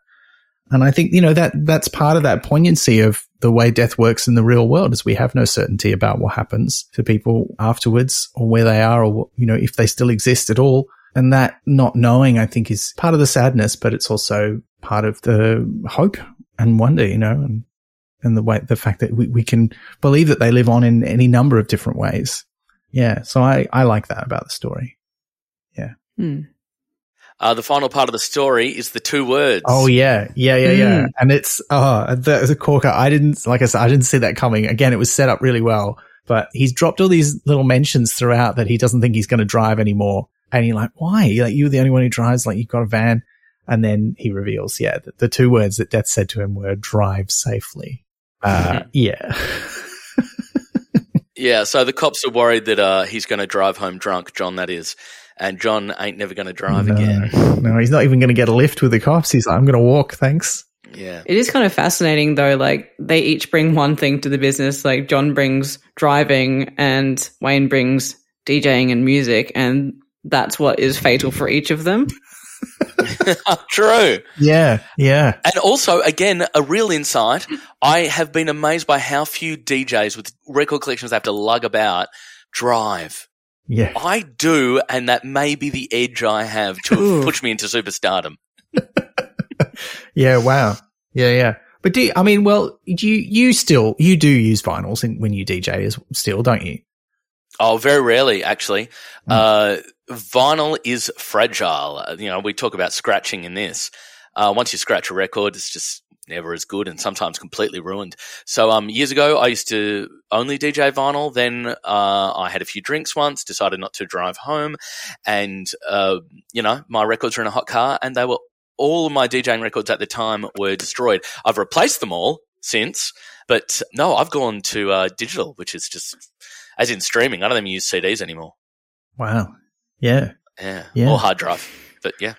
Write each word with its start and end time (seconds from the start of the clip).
And 0.70 0.84
I 0.84 0.90
think, 0.90 1.12
you 1.12 1.20
know, 1.20 1.32
that 1.32 1.52
that's 1.64 1.88
part 1.88 2.16
of 2.16 2.22
that 2.24 2.42
poignancy 2.42 3.00
of 3.00 3.24
the 3.40 3.50
way 3.50 3.70
death 3.70 3.98
works 3.98 4.28
in 4.28 4.34
the 4.34 4.44
real 4.44 4.68
world 4.68 4.92
is 4.92 5.04
we 5.04 5.14
have 5.14 5.34
no 5.34 5.44
certainty 5.44 5.92
about 5.92 6.18
what 6.18 6.34
happens 6.34 6.84
to 6.92 7.02
people 7.02 7.54
afterwards 7.58 8.28
or 8.34 8.48
where 8.48 8.64
they 8.64 8.82
are 8.82 9.02
or, 9.02 9.30
you 9.36 9.46
know, 9.46 9.54
if 9.54 9.74
they 9.74 9.86
still 9.86 10.10
exist 10.10 10.50
at 10.50 10.58
all. 10.58 10.86
And 11.14 11.32
that 11.32 11.58
not 11.66 11.96
knowing, 11.96 12.38
I 12.38 12.46
think, 12.46 12.70
is 12.70 12.92
part 12.96 13.14
of 13.14 13.20
the 13.20 13.26
sadness, 13.26 13.76
but 13.76 13.94
it's 13.94 14.10
also 14.10 14.60
part 14.82 15.04
of 15.04 15.20
the 15.22 15.66
hope 15.88 16.18
and 16.58 16.78
wonder, 16.78 17.06
you 17.06 17.18
know, 17.18 17.32
and, 17.32 17.64
and 18.22 18.36
the 18.36 18.42
way, 18.42 18.60
the 18.60 18.76
fact 18.76 19.00
that 19.00 19.12
we, 19.12 19.28
we 19.28 19.44
can 19.44 19.70
believe 20.00 20.28
that 20.28 20.38
they 20.38 20.50
live 20.50 20.68
on 20.68 20.84
in 20.84 21.04
any 21.04 21.28
number 21.28 21.58
of 21.58 21.68
different 21.68 21.98
ways. 21.98 22.44
Yeah. 22.90 23.22
So 23.22 23.42
I, 23.42 23.66
I 23.72 23.84
like 23.84 24.08
that 24.08 24.24
about 24.24 24.44
the 24.44 24.50
story. 24.50 24.98
Hmm. 26.18 26.40
Uh, 27.40 27.54
the 27.54 27.62
final 27.62 27.88
part 27.88 28.08
of 28.08 28.12
the 28.12 28.18
story 28.18 28.68
is 28.68 28.90
the 28.90 28.98
two 28.98 29.24
words. 29.24 29.62
Oh 29.64 29.86
yeah, 29.86 30.28
yeah, 30.34 30.56
yeah, 30.56 30.72
yeah. 30.72 31.00
Mm. 31.02 31.08
And 31.20 31.30
it's 31.30 31.62
oh 31.70 32.16
the 32.16 32.44
the 32.44 32.56
corker. 32.56 32.88
I 32.88 33.08
didn't 33.08 33.46
like 33.46 33.62
I 33.62 33.66
said 33.66 33.80
I 33.80 33.86
didn't 33.86 34.06
see 34.06 34.18
that 34.18 34.34
coming. 34.34 34.66
Again, 34.66 34.92
it 34.92 34.96
was 34.96 35.14
set 35.14 35.28
up 35.28 35.40
really 35.40 35.60
well, 35.60 36.00
but 36.26 36.48
he's 36.52 36.72
dropped 36.72 37.00
all 37.00 37.06
these 37.06 37.40
little 37.46 37.62
mentions 37.62 38.12
throughout 38.12 38.56
that 38.56 38.66
he 38.66 38.76
doesn't 38.76 39.00
think 39.00 39.14
he's 39.14 39.28
going 39.28 39.38
to 39.38 39.44
drive 39.44 39.78
anymore. 39.78 40.28
And 40.50 40.66
you're 40.66 40.74
like, 40.74 40.90
why? 40.96 41.32
Like 41.38 41.54
you're 41.54 41.68
the 41.68 41.78
only 41.78 41.90
one 41.90 42.02
who 42.02 42.08
drives. 42.08 42.44
Like 42.44 42.58
you've 42.58 42.66
got 42.66 42.82
a 42.82 42.86
van. 42.86 43.22
And 43.68 43.84
then 43.84 44.16
he 44.18 44.32
reveals, 44.32 44.80
yeah, 44.80 44.98
the, 44.98 45.12
the 45.18 45.28
two 45.28 45.50
words 45.50 45.76
that 45.76 45.90
Death 45.90 46.08
said 46.08 46.30
to 46.30 46.40
him 46.40 46.54
were 46.56 46.74
"drive 46.74 47.30
safely." 47.30 48.04
Uh, 48.42 48.82
yeah, 48.92 49.36
Yeah, 51.38 51.64
so 51.64 51.84
the 51.84 51.92
cops 51.92 52.24
are 52.24 52.30
worried 52.30 52.64
that 52.64 52.80
uh, 52.80 53.04
he's 53.04 53.24
going 53.24 53.38
to 53.38 53.46
drive 53.46 53.76
home 53.76 53.98
drunk, 53.98 54.34
John, 54.34 54.56
that 54.56 54.70
is. 54.70 54.96
And 55.38 55.60
John 55.60 55.94
ain't 56.00 56.18
never 56.18 56.34
going 56.34 56.48
to 56.48 56.52
drive 56.52 56.88
no, 56.88 56.94
again. 56.94 57.30
no, 57.62 57.78
he's 57.78 57.92
not 57.92 58.02
even 58.02 58.18
going 58.18 58.28
to 58.28 58.34
get 58.34 58.48
a 58.48 58.54
lift 58.54 58.82
with 58.82 58.90
the 58.90 58.98
cops. 58.98 59.30
He's 59.30 59.46
like, 59.46 59.56
I'm 59.56 59.64
going 59.64 59.74
to 59.74 59.78
walk, 59.78 60.14
thanks. 60.14 60.64
Yeah. 60.94 61.22
It 61.24 61.36
is 61.36 61.48
kind 61.48 61.64
of 61.64 61.72
fascinating 61.72 62.34
though, 62.34 62.56
like 62.56 62.90
they 62.98 63.20
each 63.20 63.50
bring 63.50 63.74
one 63.74 63.94
thing 63.94 64.20
to 64.22 64.28
the 64.28 64.38
business. 64.38 64.84
Like 64.84 65.06
John 65.06 65.34
brings 65.34 65.78
driving 65.94 66.74
and 66.76 67.30
Wayne 67.40 67.68
brings 67.68 68.16
DJing 68.46 68.90
and 68.90 69.04
music, 69.04 69.52
and 69.54 69.94
that's 70.24 70.58
what 70.58 70.80
is 70.80 70.98
fatal 70.98 71.30
for 71.30 71.48
each 71.48 71.70
of 71.70 71.84
them. 71.84 72.08
True. 73.70 74.18
Yeah, 74.38 74.82
yeah, 74.96 75.38
And 75.44 75.56
also, 75.58 76.00
again, 76.00 76.46
a 76.54 76.62
real 76.62 76.90
insight. 76.90 77.46
I 77.80 78.00
have 78.00 78.32
been 78.32 78.48
amazed 78.48 78.86
by 78.86 78.98
how 78.98 79.24
few 79.24 79.56
DJs 79.56 80.16
with 80.16 80.32
record 80.48 80.80
collections 80.80 81.10
they 81.10 81.16
have 81.16 81.22
to 81.24 81.32
lug 81.32 81.64
about 81.64 82.08
drive. 82.52 83.28
yeah. 83.66 83.92
I 83.96 84.20
do, 84.20 84.80
and 84.88 85.08
that 85.08 85.24
may 85.24 85.54
be 85.54 85.70
the 85.70 85.88
edge 85.92 86.22
I 86.22 86.44
have 86.44 86.78
to 86.86 87.22
push 87.22 87.42
me 87.42 87.50
into 87.50 87.66
superstardom. 87.66 88.36
Yeah, 90.14 90.38
wow. 90.38 90.76
Yeah, 91.12 91.30
yeah. 91.30 91.54
But 91.82 91.92
do 91.94 92.00
you, 92.00 92.12
I 92.16 92.22
mean, 92.24 92.42
well, 92.42 92.78
do 92.86 93.06
you 93.06 93.14
you 93.16 93.52
still 93.52 93.94
you 93.98 94.16
do 94.16 94.28
use 94.28 94.60
vinyls 94.62 95.04
in, 95.04 95.20
when 95.20 95.32
you 95.32 95.44
DJ 95.46 95.84
as 95.84 95.98
still, 96.12 96.42
don't 96.42 96.64
you? 96.64 96.80
Oh, 97.60 97.76
very 97.76 98.02
rarely, 98.02 98.42
actually. 98.42 98.86
Mm. 99.28 99.30
Uh, 99.30 99.76
vinyl 100.10 100.78
is 100.84 101.12
fragile. 101.18 102.04
Uh, 102.06 102.16
You 102.18 102.28
know, 102.28 102.40
we 102.40 102.52
talk 102.52 102.74
about 102.74 102.92
scratching 102.92 103.44
in 103.44 103.54
this. 103.54 103.90
Uh, 104.34 104.52
once 104.56 104.72
you 104.72 104.78
scratch 104.78 105.10
a 105.10 105.14
record, 105.14 105.56
it's 105.56 105.70
just 105.70 106.02
never 106.28 106.52
as 106.52 106.64
good 106.64 106.88
and 106.88 107.00
sometimes 107.00 107.38
completely 107.38 107.80
ruined. 107.80 108.14
So, 108.44 108.70
um, 108.70 108.90
years 108.90 109.10
ago, 109.10 109.38
I 109.38 109.46
used 109.46 109.68
to 109.70 110.08
only 110.30 110.58
DJ 110.58 110.92
vinyl. 110.92 111.32
Then, 111.32 111.66
uh, 111.66 112.32
I 112.34 112.50
had 112.50 112.62
a 112.62 112.66
few 112.66 112.82
drinks 112.82 113.16
once, 113.16 113.44
decided 113.44 113.80
not 113.80 113.94
to 113.94 114.04
drive 114.06 114.36
home. 114.36 114.76
And, 115.24 115.66
uh, 115.88 116.18
you 116.52 116.62
know, 116.62 116.84
my 116.88 117.02
records 117.04 117.36
were 117.36 117.42
in 117.42 117.46
a 117.46 117.52
hot 117.52 117.66
car 117.66 117.98
and 118.02 118.14
they 118.14 118.24
were, 118.24 118.38
all 118.76 119.06
of 119.06 119.12
my 119.12 119.26
DJing 119.26 119.62
records 119.62 119.90
at 119.90 119.98
the 119.98 120.06
time 120.06 120.46
were 120.56 120.76
destroyed. 120.76 121.24
I've 121.44 121.58
replaced 121.58 122.00
them 122.00 122.12
all 122.12 122.40
since, 122.60 123.12
but 123.48 123.82
no, 123.92 124.14
I've 124.14 124.30
gone 124.30 124.60
to, 124.62 124.92
uh, 124.92 125.08
digital, 125.16 125.54
which 125.54 125.74
is 125.74 125.88
just, 125.88 126.14
as 126.78 126.90
in 126.90 127.00
streaming. 127.00 127.42
I 127.42 127.48
don't 127.48 127.56
even 127.56 127.66
use 127.66 127.90
CDs 127.90 128.20
anymore. 128.20 128.52
Wow. 129.16 129.48
Yeah. 130.00 130.32
Yeah. 130.60 130.84
Yeah. 130.94 131.10
Or 131.10 131.18
hard 131.18 131.38
drive. 131.38 131.68
But 132.02 132.14
yeah. 132.20 132.34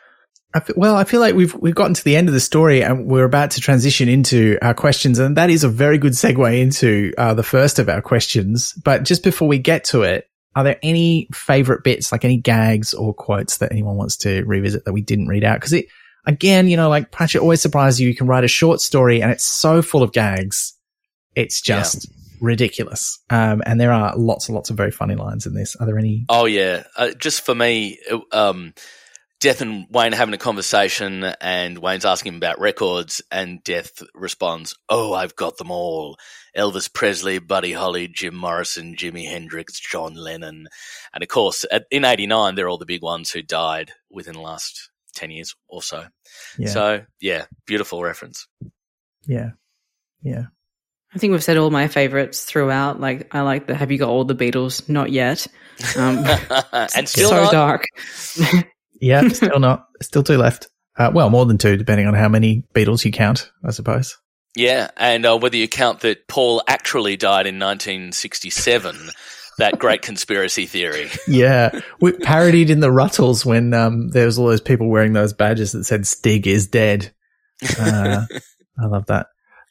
I 0.53 0.61
feel, 0.61 0.75
well, 0.77 0.95
I 0.95 1.03
feel 1.03 1.19
like 1.19 1.35
we've 1.35 1.53
we've 1.53 1.75
gotten 1.75 1.93
to 1.93 2.03
the 2.03 2.15
end 2.15 2.27
of 2.27 2.33
the 2.33 2.39
story 2.39 2.83
and 2.83 3.05
we're 3.05 3.25
about 3.25 3.51
to 3.51 3.61
transition 3.61 4.09
into 4.09 4.57
our 4.63 4.73
questions, 4.73 5.19
and 5.19 5.37
that 5.37 5.51
is 5.51 5.63
a 5.63 5.69
very 5.69 5.99
good 5.99 6.13
segue 6.13 6.59
into 6.59 7.13
uh, 7.19 7.35
the 7.35 7.43
first 7.43 7.77
of 7.77 7.87
our 7.87 8.01
questions. 8.01 8.73
But 8.73 9.03
just 9.03 9.23
before 9.23 9.47
we 9.47 9.59
get 9.59 9.83
to 9.85 10.01
it, 10.01 10.27
are 10.55 10.63
there 10.63 10.79
any 10.81 11.29
favorite 11.31 11.83
bits, 11.83 12.11
like 12.11 12.25
any 12.25 12.37
gags 12.37 12.95
or 12.95 13.13
quotes 13.13 13.57
that 13.57 13.71
anyone 13.71 13.95
wants 13.95 14.17
to 14.17 14.43
revisit 14.45 14.85
that 14.85 14.93
we 14.93 15.01
didn't 15.01 15.27
read 15.27 15.43
out? 15.43 15.57
Because 15.57 15.73
it, 15.73 15.85
again, 16.25 16.67
you 16.67 16.77
know, 16.77 16.89
like 16.89 17.11
Pratchett 17.11 17.41
always 17.41 17.61
surprises 17.61 17.99
you. 17.99 18.07
You 18.07 18.15
can 18.15 18.27
write 18.27 18.43
a 18.43 18.47
short 18.47 18.81
story 18.81 19.21
and 19.21 19.31
it's 19.31 19.45
so 19.45 19.83
full 19.83 20.01
of 20.01 20.13
gags, 20.13 20.73
it's 21.35 21.61
just 21.61 22.09
yeah. 22.09 22.15
Ridiculous. 22.41 23.19
Um, 23.29 23.61
and 23.65 23.79
there 23.79 23.91
are 23.91 24.15
lots 24.17 24.47
and 24.47 24.55
lots 24.55 24.69
of 24.69 24.77
very 24.77 24.91
funny 24.91 25.15
lines 25.15 25.45
in 25.45 25.53
this. 25.53 25.75
Are 25.75 25.85
there 25.85 25.97
any? 25.97 26.25
Oh 26.29 26.45
yeah, 26.45 26.83
uh, 26.97 27.11
just 27.11 27.45
for 27.45 27.55
me, 27.55 27.99
um 28.31 28.73
Death 29.39 29.61
and 29.61 29.87
Wayne 29.89 30.13
are 30.13 30.17
having 30.17 30.33
a 30.33 30.37
conversation, 30.37 31.23
and 31.39 31.77
Wayne's 31.77 32.03
asking 32.03 32.33
him 32.33 32.37
about 32.37 32.59
records, 32.59 33.21
and 33.31 33.63
Death 33.63 34.03
responds, 34.13 34.75
"Oh, 34.89 35.13
I've 35.13 35.35
got 35.35 35.55
them 35.55 35.71
all: 35.71 36.17
Elvis 36.57 36.91
Presley, 36.93 37.39
Buddy 37.39 37.71
Holly, 37.71 38.09
Jim 38.09 38.35
Morrison, 38.35 38.97
Jimi 38.97 39.29
Hendrix, 39.29 39.79
John 39.79 40.13
Lennon, 40.13 40.67
and 41.13 41.23
of 41.23 41.29
course, 41.29 41.65
at, 41.71 41.85
in 41.89 42.03
'89, 42.03 42.55
they're 42.55 42.67
all 42.67 42.77
the 42.77 42.85
big 42.85 43.01
ones 43.01 43.31
who 43.31 43.41
died 43.41 43.93
within 44.11 44.33
the 44.33 44.41
last 44.41 44.89
ten 45.13 45.31
years 45.31 45.55
or 45.69 45.81
so. 45.81 46.07
Yeah. 46.57 46.69
So, 46.69 47.05
yeah, 47.21 47.45
beautiful 47.65 48.03
reference. 48.03 48.45
Yeah, 49.25 49.51
yeah. 50.21 50.47
I 51.13 51.17
think 51.17 51.31
we've 51.31 51.43
said 51.43 51.57
all 51.57 51.71
my 51.71 51.87
favorites 51.87 52.43
throughout. 52.43 52.99
Like, 52.99 53.33
I 53.33 53.41
like 53.41 53.67
the 53.67 53.75
"Have 53.75 53.91
you 53.91 53.97
got 53.97 54.09
all 54.09 54.25
the 54.25 54.35
Beatles?" 54.35 54.87
Not 54.87 55.11
yet, 55.11 55.47
um, 55.97 56.23
and 56.73 57.09
still 57.09 57.29
so 57.29 57.43
not. 57.43 57.51
dark. 57.51 57.85
Yeah, 59.01 59.27
still 59.29 59.59
not. 59.59 59.87
Still 60.01 60.23
two 60.23 60.37
left. 60.37 60.67
Uh, 60.97 61.09
well, 61.13 61.29
more 61.29 61.45
than 61.45 61.57
two, 61.57 61.77
depending 61.77 62.07
on 62.07 62.13
how 62.13 62.27
many 62.27 62.65
Beatles 62.73 63.05
you 63.05 63.11
count, 63.11 63.49
I 63.63 63.71
suppose. 63.71 64.17
Yeah, 64.55 64.89
and 64.97 65.25
uh, 65.25 65.37
whether 65.37 65.55
you 65.55 65.67
count 65.67 66.01
that 66.01 66.27
Paul 66.27 66.61
actually 66.67 67.15
died 67.15 67.47
in 67.47 67.59
1967, 67.59 68.97
that 69.57 69.79
great 69.79 70.01
conspiracy 70.01 70.65
theory. 70.65 71.09
Yeah, 71.27 71.79
we 72.01 72.11
parodied 72.11 72.69
in 72.69 72.79
the 72.79 72.89
Rutles 72.89 73.45
when 73.45 73.73
um, 73.73 74.09
there 74.09 74.25
was 74.25 74.37
all 74.37 74.47
those 74.47 74.61
people 74.61 74.89
wearing 74.89 75.13
those 75.13 75.31
badges 75.33 75.71
that 75.71 75.85
said 75.85 76.05
"Stig 76.05 76.47
is 76.47 76.67
dead." 76.67 77.13
Uh, 77.79 78.25
I 78.81 78.85
love 78.85 79.05
that. 79.05 79.27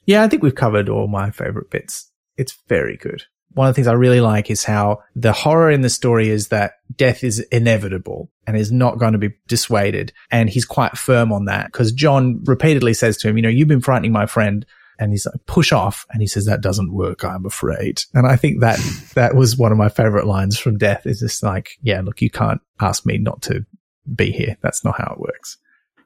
Yeah, 0.08 0.24
I 0.24 0.28
think 0.28 0.42
we've 0.42 0.54
covered 0.54 0.88
all 0.88 1.06
my 1.06 1.30
favorite 1.30 1.70
bits. 1.70 2.10
It's 2.36 2.58
very 2.68 2.96
good 2.96 3.22
one 3.58 3.68
of 3.68 3.74
the 3.74 3.76
things 3.76 3.88
I 3.88 3.94
really 3.94 4.20
like 4.20 4.50
is 4.50 4.64
how 4.64 5.02
the 5.16 5.32
horror 5.32 5.70
in 5.70 5.80
the 5.80 5.88
story 5.88 6.28
is 6.28 6.48
that 6.48 6.74
death 6.94 7.24
is 7.24 7.40
inevitable 7.50 8.30
and 8.46 8.56
is 8.56 8.70
not 8.70 8.98
going 8.98 9.14
to 9.14 9.18
be 9.18 9.34
dissuaded. 9.46 10.12
And 10.30 10.48
he's 10.48 10.64
quite 10.64 10.96
firm 10.96 11.32
on 11.32 11.46
that 11.46 11.66
because 11.66 11.92
John 11.92 12.40
repeatedly 12.44 12.94
says 12.94 13.16
to 13.18 13.28
him, 13.28 13.36
you 13.36 13.42
know, 13.42 13.48
you've 13.48 13.66
been 13.66 13.80
frightening 13.80 14.12
my 14.12 14.26
friend. 14.26 14.64
And 15.00 15.12
he's 15.12 15.26
like, 15.26 15.46
push 15.46 15.72
off. 15.72 16.04
And 16.10 16.20
he 16.20 16.26
says, 16.26 16.46
that 16.46 16.60
doesn't 16.60 16.92
work. 16.92 17.24
I'm 17.24 17.46
afraid. 17.46 18.02
And 18.14 18.26
I 18.26 18.34
think 18.34 18.60
that 18.60 18.78
that 19.14 19.34
was 19.34 19.56
one 19.56 19.70
of 19.72 19.78
my 19.78 19.88
favorite 19.88 20.26
lines 20.26 20.58
from 20.58 20.76
death 20.76 21.06
is 21.06 21.20
just 21.20 21.42
like, 21.42 21.70
yeah, 21.82 22.00
look, 22.00 22.20
you 22.20 22.30
can't 22.30 22.60
ask 22.80 23.06
me 23.06 23.18
not 23.18 23.42
to 23.42 23.64
be 24.12 24.32
here. 24.32 24.56
That's 24.60 24.84
not 24.84 24.98
how 24.98 25.14
it 25.14 25.20
works. 25.20 25.56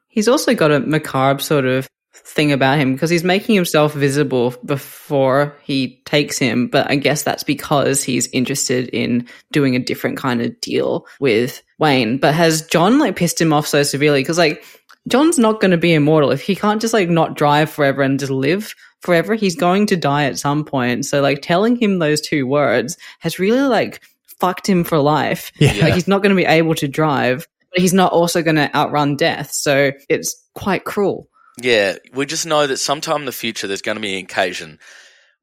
He's 0.07 0.27
also 0.27 0.53
got 0.53 0.71
a 0.71 0.79
macabre 0.79 1.41
sort 1.41 1.65
of 1.65 1.89
thing 2.13 2.51
about 2.51 2.77
him 2.77 2.93
because 2.93 3.09
he's 3.09 3.23
making 3.23 3.55
himself 3.55 3.93
visible 3.93 4.55
before 4.65 5.55
he 5.63 6.01
takes 6.05 6.37
him. 6.37 6.67
But 6.67 6.89
I 6.89 6.95
guess 6.95 7.23
that's 7.23 7.43
because 7.43 8.03
he's 8.03 8.27
interested 8.27 8.89
in 8.89 9.27
doing 9.51 9.75
a 9.75 9.79
different 9.79 10.17
kind 10.17 10.41
of 10.41 10.59
deal 10.61 11.07
with 11.19 11.61
Wayne. 11.79 12.17
But 12.17 12.33
has 12.33 12.65
John 12.67 12.99
like 12.99 13.15
pissed 13.15 13.41
him 13.41 13.53
off 13.53 13.67
so 13.67 13.83
severely? 13.83 14.21
Because 14.21 14.37
like 14.37 14.63
John's 15.07 15.39
not 15.39 15.59
going 15.59 15.71
to 15.71 15.77
be 15.77 15.93
immortal 15.93 16.31
if 16.31 16.41
he 16.41 16.55
can't 16.55 16.81
just 16.81 16.93
like 16.93 17.09
not 17.09 17.35
drive 17.35 17.69
forever 17.69 18.01
and 18.01 18.19
just 18.19 18.31
live 18.31 18.73
forever. 19.01 19.35
He's 19.35 19.55
going 19.55 19.87
to 19.87 19.97
die 19.97 20.25
at 20.25 20.39
some 20.39 20.63
point. 20.63 21.05
So 21.05 21.21
like 21.21 21.41
telling 21.41 21.75
him 21.75 21.99
those 21.99 22.21
two 22.21 22.47
words 22.47 22.97
has 23.19 23.39
really 23.39 23.61
like 23.61 24.01
fucked 24.39 24.67
him 24.67 24.83
for 24.83 24.99
life. 24.99 25.51
Yeah. 25.57 25.73
Like 25.81 25.93
he's 25.93 26.07
not 26.07 26.21
going 26.21 26.35
to 26.35 26.41
be 26.41 26.45
able 26.45 26.75
to 26.75 26.87
drive. 26.87 27.47
But 27.71 27.81
he's 27.81 27.93
not 27.93 28.11
also 28.11 28.43
going 28.43 28.57
to 28.57 28.73
outrun 28.75 29.15
death. 29.15 29.51
So 29.51 29.93
it's 30.07 30.47
quite 30.53 30.85
cruel. 30.85 31.27
Yeah, 31.61 31.97
we 32.13 32.25
just 32.25 32.45
know 32.45 32.65
that 32.65 32.77
sometime 32.77 33.21
in 33.21 33.25
the 33.25 33.31
future 33.31 33.67
there's 33.67 33.81
going 33.81 33.97
to 33.97 34.01
be 34.01 34.17
an 34.17 34.25
occasion 34.25 34.79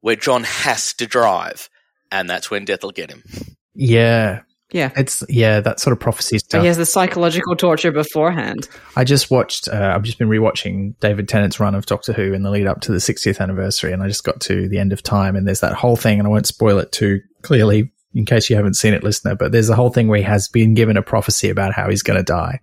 where 0.01 0.17
John 0.17 0.45
has 0.45 0.95
to 0.95 1.07
drive, 1.07 1.69
and 2.11 2.29
that's 2.29 2.51
when 2.51 2.65
death 2.65 2.83
will 2.83 2.91
get 2.91 3.11
him. 3.11 3.23
Yeah. 3.75 4.43
Yeah. 4.73 4.93
It's, 4.97 5.25
yeah, 5.29 5.61
that 5.61 5.81
sort 5.81 5.93
of 5.93 6.01
prophecy 6.01 6.39
stuff. 6.39 6.59
But 6.59 6.63
he 6.63 6.69
has 6.69 6.77
the 6.77 6.87
psychological 6.87 7.57
torture 7.57 7.91
beforehand. 7.91 8.69
I 8.97 9.03
just 9.03 9.31
watched, 9.31 9.69
uh, 9.69 9.93
I've 9.95 10.05
just 10.05 10.19
been 10.19 10.29
rewatching 10.29 10.95
David 11.01 11.29
Tennant's 11.29 11.59
run 11.59 11.75
of 11.75 11.87
Doctor 11.87 12.13
Who 12.13 12.33
in 12.33 12.43
the 12.43 12.51
lead 12.51 12.67
up 12.67 12.81
to 12.83 12.93
the 12.93 12.99
60th 12.99 13.41
anniversary, 13.41 13.93
and 13.93 14.03
I 14.03 14.07
just 14.07 14.23
got 14.23 14.41
to 14.43 14.69
the 14.69 14.79
end 14.79 14.93
of 14.93 15.03
time, 15.03 15.35
and 15.35 15.47
there's 15.47 15.61
that 15.61 15.75
whole 15.75 15.97
thing, 15.97 16.21
and 16.21 16.27
I 16.27 16.31
won't 16.31 16.47
spoil 16.47 16.79
it 16.79 16.93
too 16.93 17.21
clearly 17.43 17.91
in 18.15 18.25
case 18.25 18.51
you 18.51 18.57
haven't 18.57 18.75
seen 18.75 18.95
it, 18.95 19.05
listener, 19.05 19.35
but 19.35 19.53
there's 19.53 19.69
a 19.69 19.77
whole 19.77 19.91
thing 19.91 20.09
where 20.09 20.19
he 20.19 20.25
has 20.25 20.49
been 20.49 20.75
given 20.75 20.97
a 20.97 21.03
prophecy 21.03 21.49
about 21.49 21.73
how 21.73 21.89
he's 21.89 22.03
going 22.03 22.19
to 22.19 22.25
die 22.25 22.61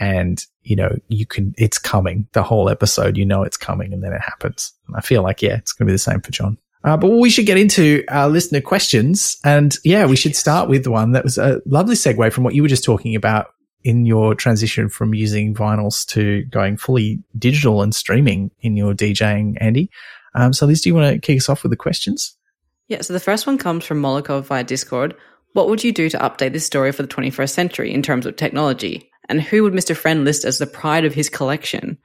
and 0.00 0.44
you 0.62 0.74
know 0.74 0.96
you 1.08 1.26
can 1.26 1.54
it's 1.58 1.78
coming. 1.78 2.26
The 2.32 2.42
whole 2.42 2.68
episode 2.68 3.16
you 3.16 3.26
know 3.26 3.42
it's 3.44 3.58
coming 3.58 3.92
and 3.92 4.02
then 4.02 4.12
it 4.12 4.20
happens. 4.20 4.72
And 4.88 4.96
i 4.96 5.00
feel 5.00 5.22
like 5.22 5.42
yeah 5.42 5.56
it's 5.56 5.72
going 5.72 5.86
to 5.86 5.90
be 5.90 5.94
the 5.94 5.98
same 5.98 6.20
for 6.20 6.32
john. 6.32 6.58
Uh, 6.82 6.96
but 6.96 7.08
we 7.10 7.28
should 7.28 7.44
get 7.44 7.58
into 7.58 8.02
our 8.08 8.28
listener 8.28 8.62
questions. 8.62 9.36
And 9.44 9.76
yeah 9.84 10.06
we 10.06 10.16
should 10.16 10.34
start 10.34 10.68
with 10.68 10.86
one 10.86 11.12
that 11.12 11.22
was 11.22 11.38
a 11.38 11.60
lovely 11.66 11.94
segue 11.94 12.32
from 12.32 12.42
what 12.42 12.54
you 12.54 12.62
were 12.62 12.68
just 12.68 12.84
talking 12.84 13.14
about 13.14 13.48
in 13.84 14.04
your 14.04 14.34
transition 14.34 14.88
from 14.88 15.14
using 15.14 15.54
vinyls 15.54 16.06
to 16.06 16.42
going 16.46 16.76
fully 16.76 17.22
digital 17.38 17.82
and 17.82 17.94
streaming 17.94 18.50
in 18.60 18.76
your 18.76 18.94
djing 18.94 19.56
andy. 19.60 19.90
Um, 20.34 20.52
so 20.52 20.66
liz 20.66 20.80
do 20.80 20.88
you 20.88 20.94
want 20.94 21.12
to 21.12 21.20
kick 21.20 21.38
us 21.38 21.48
off 21.48 21.62
with 21.62 21.70
the 21.70 21.76
questions? 21.76 22.36
Yeah 22.88 23.02
so 23.02 23.12
the 23.12 23.20
first 23.20 23.46
one 23.46 23.58
comes 23.58 23.84
from 23.84 24.00
molokov 24.00 24.44
via 24.44 24.64
discord. 24.64 25.14
What 25.52 25.68
would 25.68 25.82
you 25.82 25.92
do 25.92 26.08
to 26.08 26.18
update 26.18 26.52
this 26.52 26.64
story 26.64 26.92
for 26.92 27.02
the 27.02 27.08
21st 27.08 27.50
century 27.50 27.92
in 27.92 28.02
terms 28.02 28.24
of 28.24 28.36
technology 28.36 29.09
and 29.30 29.40
who 29.40 29.62
would 29.62 29.72
Mr. 29.72 29.96
Friend 29.96 30.24
list 30.24 30.44
as 30.44 30.58
the 30.58 30.66
pride 30.66 31.04
of 31.04 31.14
his 31.14 31.28
collection? 31.28 31.96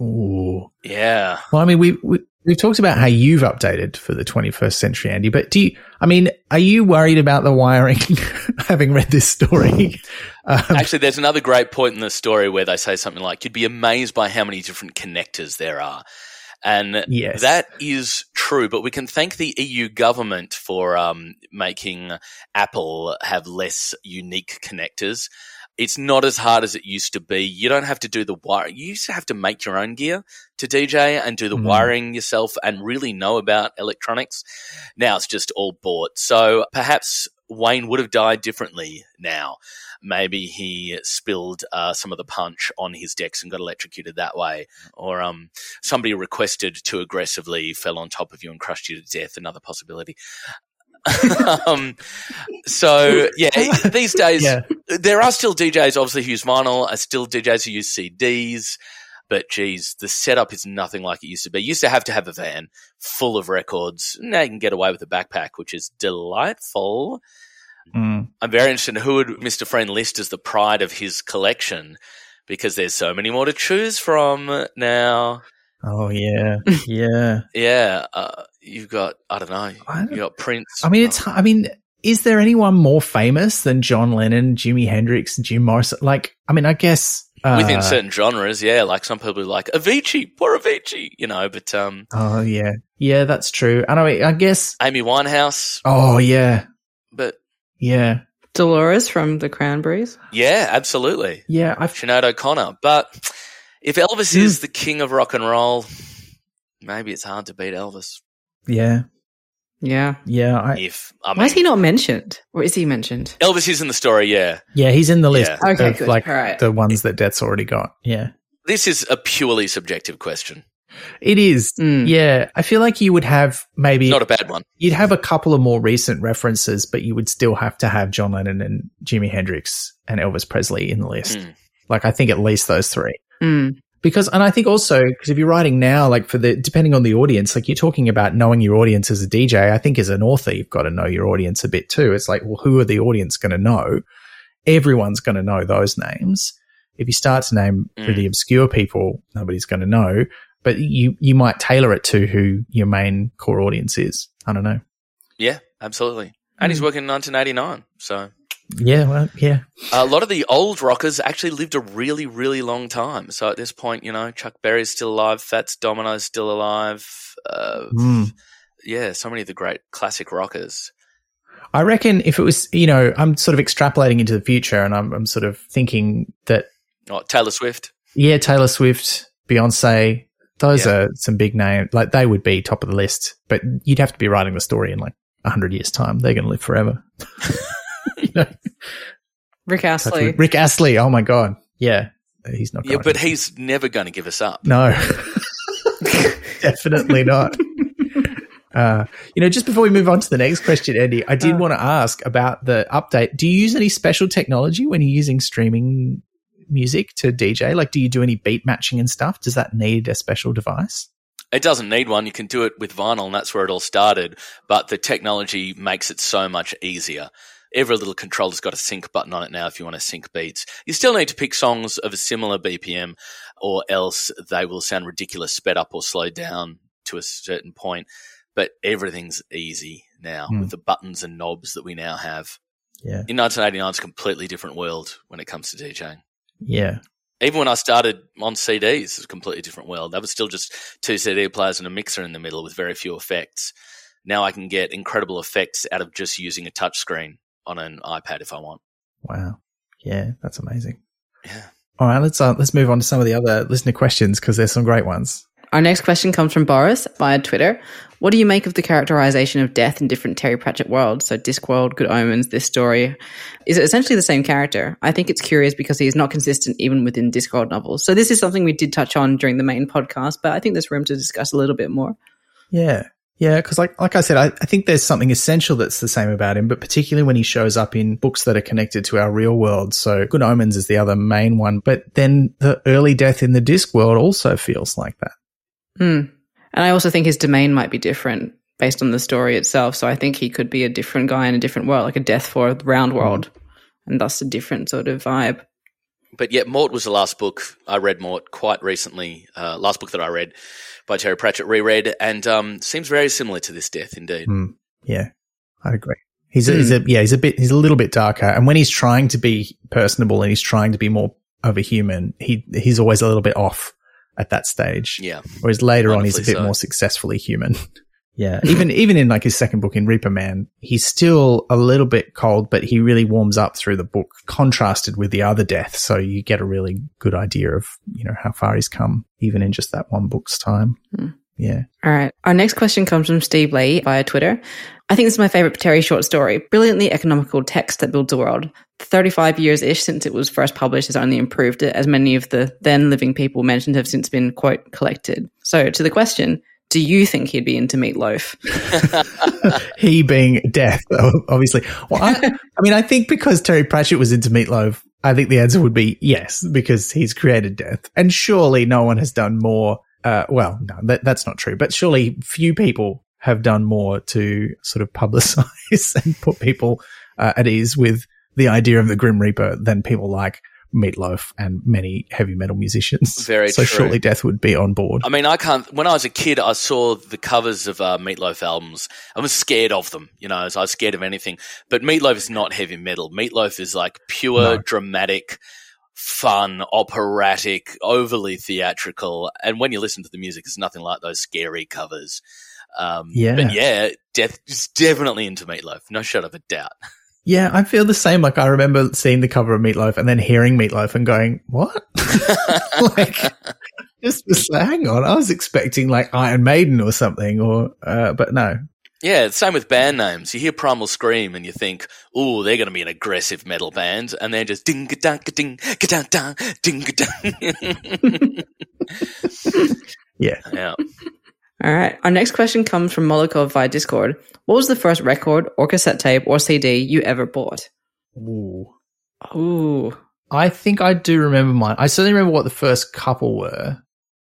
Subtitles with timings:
[0.00, 0.70] Ooh.
[0.82, 1.38] Yeah.
[1.52, 5.10] Well, I mean, we, we, we've talked about how you've updated for the 21st century,
[5.10, 7.98] Andy, but do you, I mean, are you worried about the wiring
[8.58, 10.00] having read this story?
[10.44, 13.52] Um, Actually, there's another great point in the story where they say something like, you'd
[13.52, 16.02] be amazed by how many different connectors there are.
[16.64, 17.42] And yes.
[17.42, 22.10] that is true, but we can thank the EU government for um, making
[22.56, 25.28] Apple have less unique connectors.
[25.78, 27.44] It's not as hard as it used to be.
[27.44, 28.68] You don't have to do the wire.
[28.68, 30.24] You used to have to make your own gear
[30.58, 31.64] to DJ and do the mm.
[31.64, 34.44] wiring yourself and really know about electronics.
[34.96, 36.18] Now it's just all bought.
[36.18, 39.56] So perhaps Wayne would have died differently now.
[40.02, 44.36] Maybe he spilled uh, some of the punch on his decks and got electrocuted that
[44.36, 45.50] way, or um,
[45.82, 49.36] somebody requested too aggressively, fell on top of you and crushed you to death.
[49.36, 50.16] Another possibility.
[51.66, 51.96] um,
[52.64, 53.50] so yeah,
[53.88, 54.62] these days yeah.
[54.86, 58.78] there are still DJs obviously who use vinyl, are still DJs who use CDs.
[59.28, 61.60] But geez, the setup is nothing like it used to be.
[61.60, 62.68] You used to have to have a van
[62.98, 64.18] full of records.
[64.20, 67.22] Now you can get away with a backpack, which is delightful.
[67.94, 68.28] Mm.
[68.40, 69.66] I'm very interested in who would Mr.
[69.66, 71.96] Friend list as the pride of his collection
[72.46, 75.42] because there's so many more to choose from now.
[75.84, 78.06] Oh yeah, yeah, yeah.
[78.12, 79.72] Uh, you've got I don't know.
[79.88, 80.66] I you got Prince.
[80.84, 81.26] I mean, it's.
[81.26, 81.68] I mean,
[82.02, 85.98] is there anyone more famous than John Lennon, Jimi Hendrix, Jim Morrison?
[86.02, 88.82] Like, I mean, I guess uh, within certain genres, yeah.
[88.82, 91.48] Like some people like Avicii, poor Avicii, you know.
[91.48, 93.84] But um, oh yeah, yeah, that's true.
[93.88, 95.80] And I, mean, I guess Amy Winehouse.
[95.84, 96.66] Oh yeah,
[97.12, 97.36] but
[97.78, 98.20] yeah.
[98.54, 100.18] Dolores from the Cranberries.
[100.30, 101.42] Yeah, absolutely.
[101.48, 102.76] Yeah, I've Sinead O'Connor.
[102.82, 103.06] But
[103.80, 104.40] if Elvis Hmm.
[104.40, 105.86] is the king of rock and roll,
[106.82, 108.20] maybe it's hard to beat Elvis.
[108.66, 109.02] Yeah,
[109.80, 110.14] Yeah.
[110.26, 112.40] yeah, I, If I mean, Why is he not mentioned?
[112.52, 113.36] Or is he mentioned?
[113.40, 114.60] Elvis is in the story, yeah.
[114.74, 115.70] yeah, he's in the list Yeah.
[115.72, 116.08] Okay, of good.
[116.08, 116.58] like All right.
[116.58, 117.94] the ones that Death's already got.
[118.04, 118.30] Yeah,
[118.66, 120.64] This is a purely subjective question.
[121.22, 121.72] it is.
[121.80, 122.06] Mm.
[122.06, 124.62] Yeah, I feel like you would have maybe Not a bad one.
[124.76, 128.10] you'd have a couple of more recent references, but you would still have to have
[128.10, 131.38] John Lennon and Jimi Hendrix and Elvis Presley in the list.
[131.38, 131.54] Mm.
[131.88, 133.14] Like, I think at least those three.
[133.42, 133.76] Mm.
[134.02, 137.04] Because, and I think also, because if you're writing now, like for the, depending on
[137.04, 140.08] the audience, like you're talking about knowing your audience as a DJ, I think as
[140.08, 142.12] an author, you've got to know your audience a bit too.
[142.12, 144.00] It's like, well, who are the audience going to know?
[144.66, 146.52] Everyone's going to know those names.
[146.96, 148.08] If you start to name Mm.
[148.08, 150.24] really obscure people, nobody's going to know,
[150.62, 154.28] but you, you might tailor it to who your main core audience is.
[154.46, 154.80] I don't know.
[155.38, 156.32] Yeah, absolutely.
[156.58, 156.84] And he's Mm.
[156.84, 157.84] working in 1989.
[157.98, 158.30] So
[158.76, 159.08] Yeah.
[159.08, 159.60] Well, yeah.
[159.92, 163.30] a lot of the old rockers actually lived a really, really long time.
[163.30, 167.06] So at this point, you know, Chuck Berry's still alive, Fats Domino's still alive.
[167.48, 168.32] Uh, Mm.
[168.84, 170.90] Yeah, so many of the great classic rockers.
[171.72, 174.92] I reckon if it was, you know, I'm sort of extrapolating into the future and
[174.94, 176.66] I'm, I'm sort of thinking that
[177.08, 177.92] Oh, Taylor Swift.
[178.16, 180.26] Yeah, Taylor Swift, Beyonce,
[180.58, 180.92] those Yeah.
[180.92, 181.90] are some big names.
[181.92, 184.60] Like they would be top of the list, but you'd have to be writing the
[184.60, 186.18] story in like a hundred years time.
[186.18, 187.02] They're going to live forever.
[188.34, 188.46] you know,
[189.66, 190.32] Rick Astley.
[190.32, 190.98] Rick Astley.
[190.98, 191.56] Oh my God.
[191.78, 192.10] Yeah.
[192.50, 194.64] He's not Yeah, but to- he's never going to give us up.
[194.66, 194.90] no,
[196.60, 197.56] definitely not.
[198.74, 199.04] Uh,
[199.36, 201.58] you know, just before we move on to the next question, Andy, I did Uh.
[201.58, 203.36] want to ask about the update.
[203.36, 206.22] Do you use any special technology when you're using streaming
[206.70, 207.74] music to DJ?
[207.74, 209.42] Like, do you do any beat matching and stuff?
[209.42, 211.06] Does that need a special device?
[211.52, 212.24] It doesn't need one.
[212.24, 214.38] You can do it with vinyl, and that's where it all started.
[214.68, 217.28] But the technology makes it so much easier.
[217.74, 220.32] Every little controller's got a sync button on it now if you want to sync
[220.32, 220.66] beats.
[220.86, 223.14] You still need to pick songs of a similar BPM,
[223.60, 228.06] or else they will sound ridiculous, sped up or slowed down to a certain point.
[228.54, 230.60] But everything's easy now Hmm.
[230.60, 232.58] with the buttons and knobs that we now have.
[233.02, 233.22] Yeah.
[233.26, 236.18] In 1989, it's a completely different world when it comes to DJing.
[236.60, 236.98] Yeah.
[237.40, 240.12] Even when I started on CDs, it's a completely different world.
[240.12, 242.94] That was still just two CD players and a mixer in the middle with very
[242.94, 243.72] few effects.
[244.24, 248.40] Now I can get incredible effects out of just using a touchscreen on an iPad
[248.40, 248.80] if I want.
[249.22, 249.58] Wow.
[250.04, 251.00] Yeah, that's amazing.
[251.44, 251.62] Yeah.
[251.98, 254.56] All right, let's uh, let's move on to some of the other listener questions because
[254.56, 255.46] there's some great ones.
[255.72, 257.80] Our next question comes from Boris via Twitter.
[258.18, 261.26] What do you make of the characterization of death in different Terry Pratchett worlds?
[261.26, 263.16] So Discworld, Good Omens, this story.
[263.66, 264.98] Is it essentially the same character?
[265.00, 268.04] I think it's curious because he is not consistent even within Discworld novels.
[268.04, 270.74] So this is something we did touch on during the main podcast, but I think
[270.74, 272.16] there's room to discuss a little bit more.
[272.70, 276.08] Yeah, yeah, because like like I said, I, I think there's something essential that's the
[276.08, 279.18] same about him, but particularly when he shows up in books that are connected to
[279.18, 279.94] our real world.
[279.94, 283.60] So Good Omens is the other main one, but then the early death in the
[283.60, 285.32] Disc world also feels like that.
[285.98, 286.32] Hmm.
[286.74, 289.94] And I also think his domain might be different based on the story itself.
[289.94, 292.20] So I think he could be a different guy in a different world, like a
[292.20, 293.50] death for the round world,
[294.06, 295.64] and thus a different sort of vibe.
[296.36, 298.20] But yet, Mort was the last book I read.
[298.20, 300.52] Mort quite recently, uh, last book that I read
[301.06, 304.46] by Terry Pratchett, reread, and um, seems very similar to this death indeed.
[304.46, 304.66] Hmm.
[305.04, 305.30] Yeah,
[305.84, 306.16] I agree.
[306.48, 308.76] He's a, he's a yeah he's a bit he's a little bit darker, and when
[308.76, 311.34] he's trying to be personable and he's trying to be more
[311.64, 313.94] of a human, he he's always a little bit off
[314.36, 315.18] at that stage.
[315.20, 316.62] Yeah, Whereas later on, he's a bit so.
[316.62, 317.74] more successfully human.
[318.34, 318.60] yeah.
[318.64, 322.34] Even, even in like his second book in Reaper Man, he's still a little bit
[322.34, 325.96] cold, but he really warms up through the book, contrasted with the other death.
[325.96, 329.62] So you get a really good idea of, you know, how far he's come, even
[329.62, 330.96] in just that one book's time.
[331.16, 331.28] Hmm.
[331.58, 331.82] Yeah.
[332.02, 332.32] All right.
[332.44, 334.60] Our next question comes from Steve Lee via Twitter.
[335.08, 336.58] I think this is my favorite Terry short story.
[336.70, 338.70] Brilliantly economical text that builds a world.
[339.00, 342.48] 35 years ish since it was first published has only improved it, as many of
[342.48, 345.48] the then living people mentioned have since been, quote, collected.
[345.62, 346.62] So, to the question,
[346.92, 348.54] do you think he'd be into meatloaf?
[349.98, 351.00] he being death,
[351.48, 351.80] obviously.
[352.10, 355.60] Well, I, I mean, I think because Terry Pratchett was into Meatloaf, I think the
[355.60, 358.10] answer would be yes, because he's created death.
[358.14, 360.00] And surely no one has done more.
[360.22, 364.68] Uh, well, no, that, that's not true, but surely few people have done more to
[364.82, 367.00] sort of publicize and put people
[367.38, 370.60] uh, at ease with the idea of the Grim Reaper than people like
[370.94, 373.44] Meatloaf and many heavy metal musicians.
[373.46, 373.96] Very so true.
[374.06, 375.22] surely death would be on board.
[375.24, 375.90] I mean, I can't.
[375.92, 379.08] When I was a kid, I saw the covers of uh, Meatloaf albums.
[379.36, 380.28] I was scared of them.
[380.38, 381.58] You know, so I was scared of anything.
[381.88, 383.30] But Meatloaf is not heavy metal.
[383.30, 384.76] Meatloaf is like pure, No.
[384.78, 385.58] dramatic,
[386.14, 389.50] fun, operatic, overly theatrical.
[389.62, 392.42] And when you listen to the music, it's nothing like those scary covers.
[392.98, 393.56] Um, Yeah.
[393.56, 396.00] But yeah, Death is definitely into Meatloaf.
[396.10, 396.92] No shadow of a doubt.
[397.44, 398.40] Yeah, I feel the same.
[398.40, 402.06] Like I remember seeing the cover of Meatloaf and then hearing Meatloaf and going, "What?"
[403.16, 403.36] like,
[404.22, 405.24] just, just hang on.
[405.24, 408.78] I was expecting like Iron Maiden or something, or uh, but no.
[409.22, 410.52] Yeah, same with band names.
[410.52, 413.90] You hear Primal Scream and you think, "Oh, they're going to be an aggressive metal
[413.90, 418.64] band," and they're just ding dang ding ding dang dang ding dang.
[420.38, 420.60] Yeah.
[420.72, 420.94] Yeah.
[421.82, 422.18] All right.
[422.22, 424.36] Our next question comes from Molokov via Discord.
[424.66, 427.88] What was the first record or cassette tape or CD you ever bought?
[428.36, 428.86] Ooh.
[429.54, 430.16] Ooh.
[430.50, 431.96] I think I do remember mine.
[431.98, 433.98] I certainly remember what the first couple were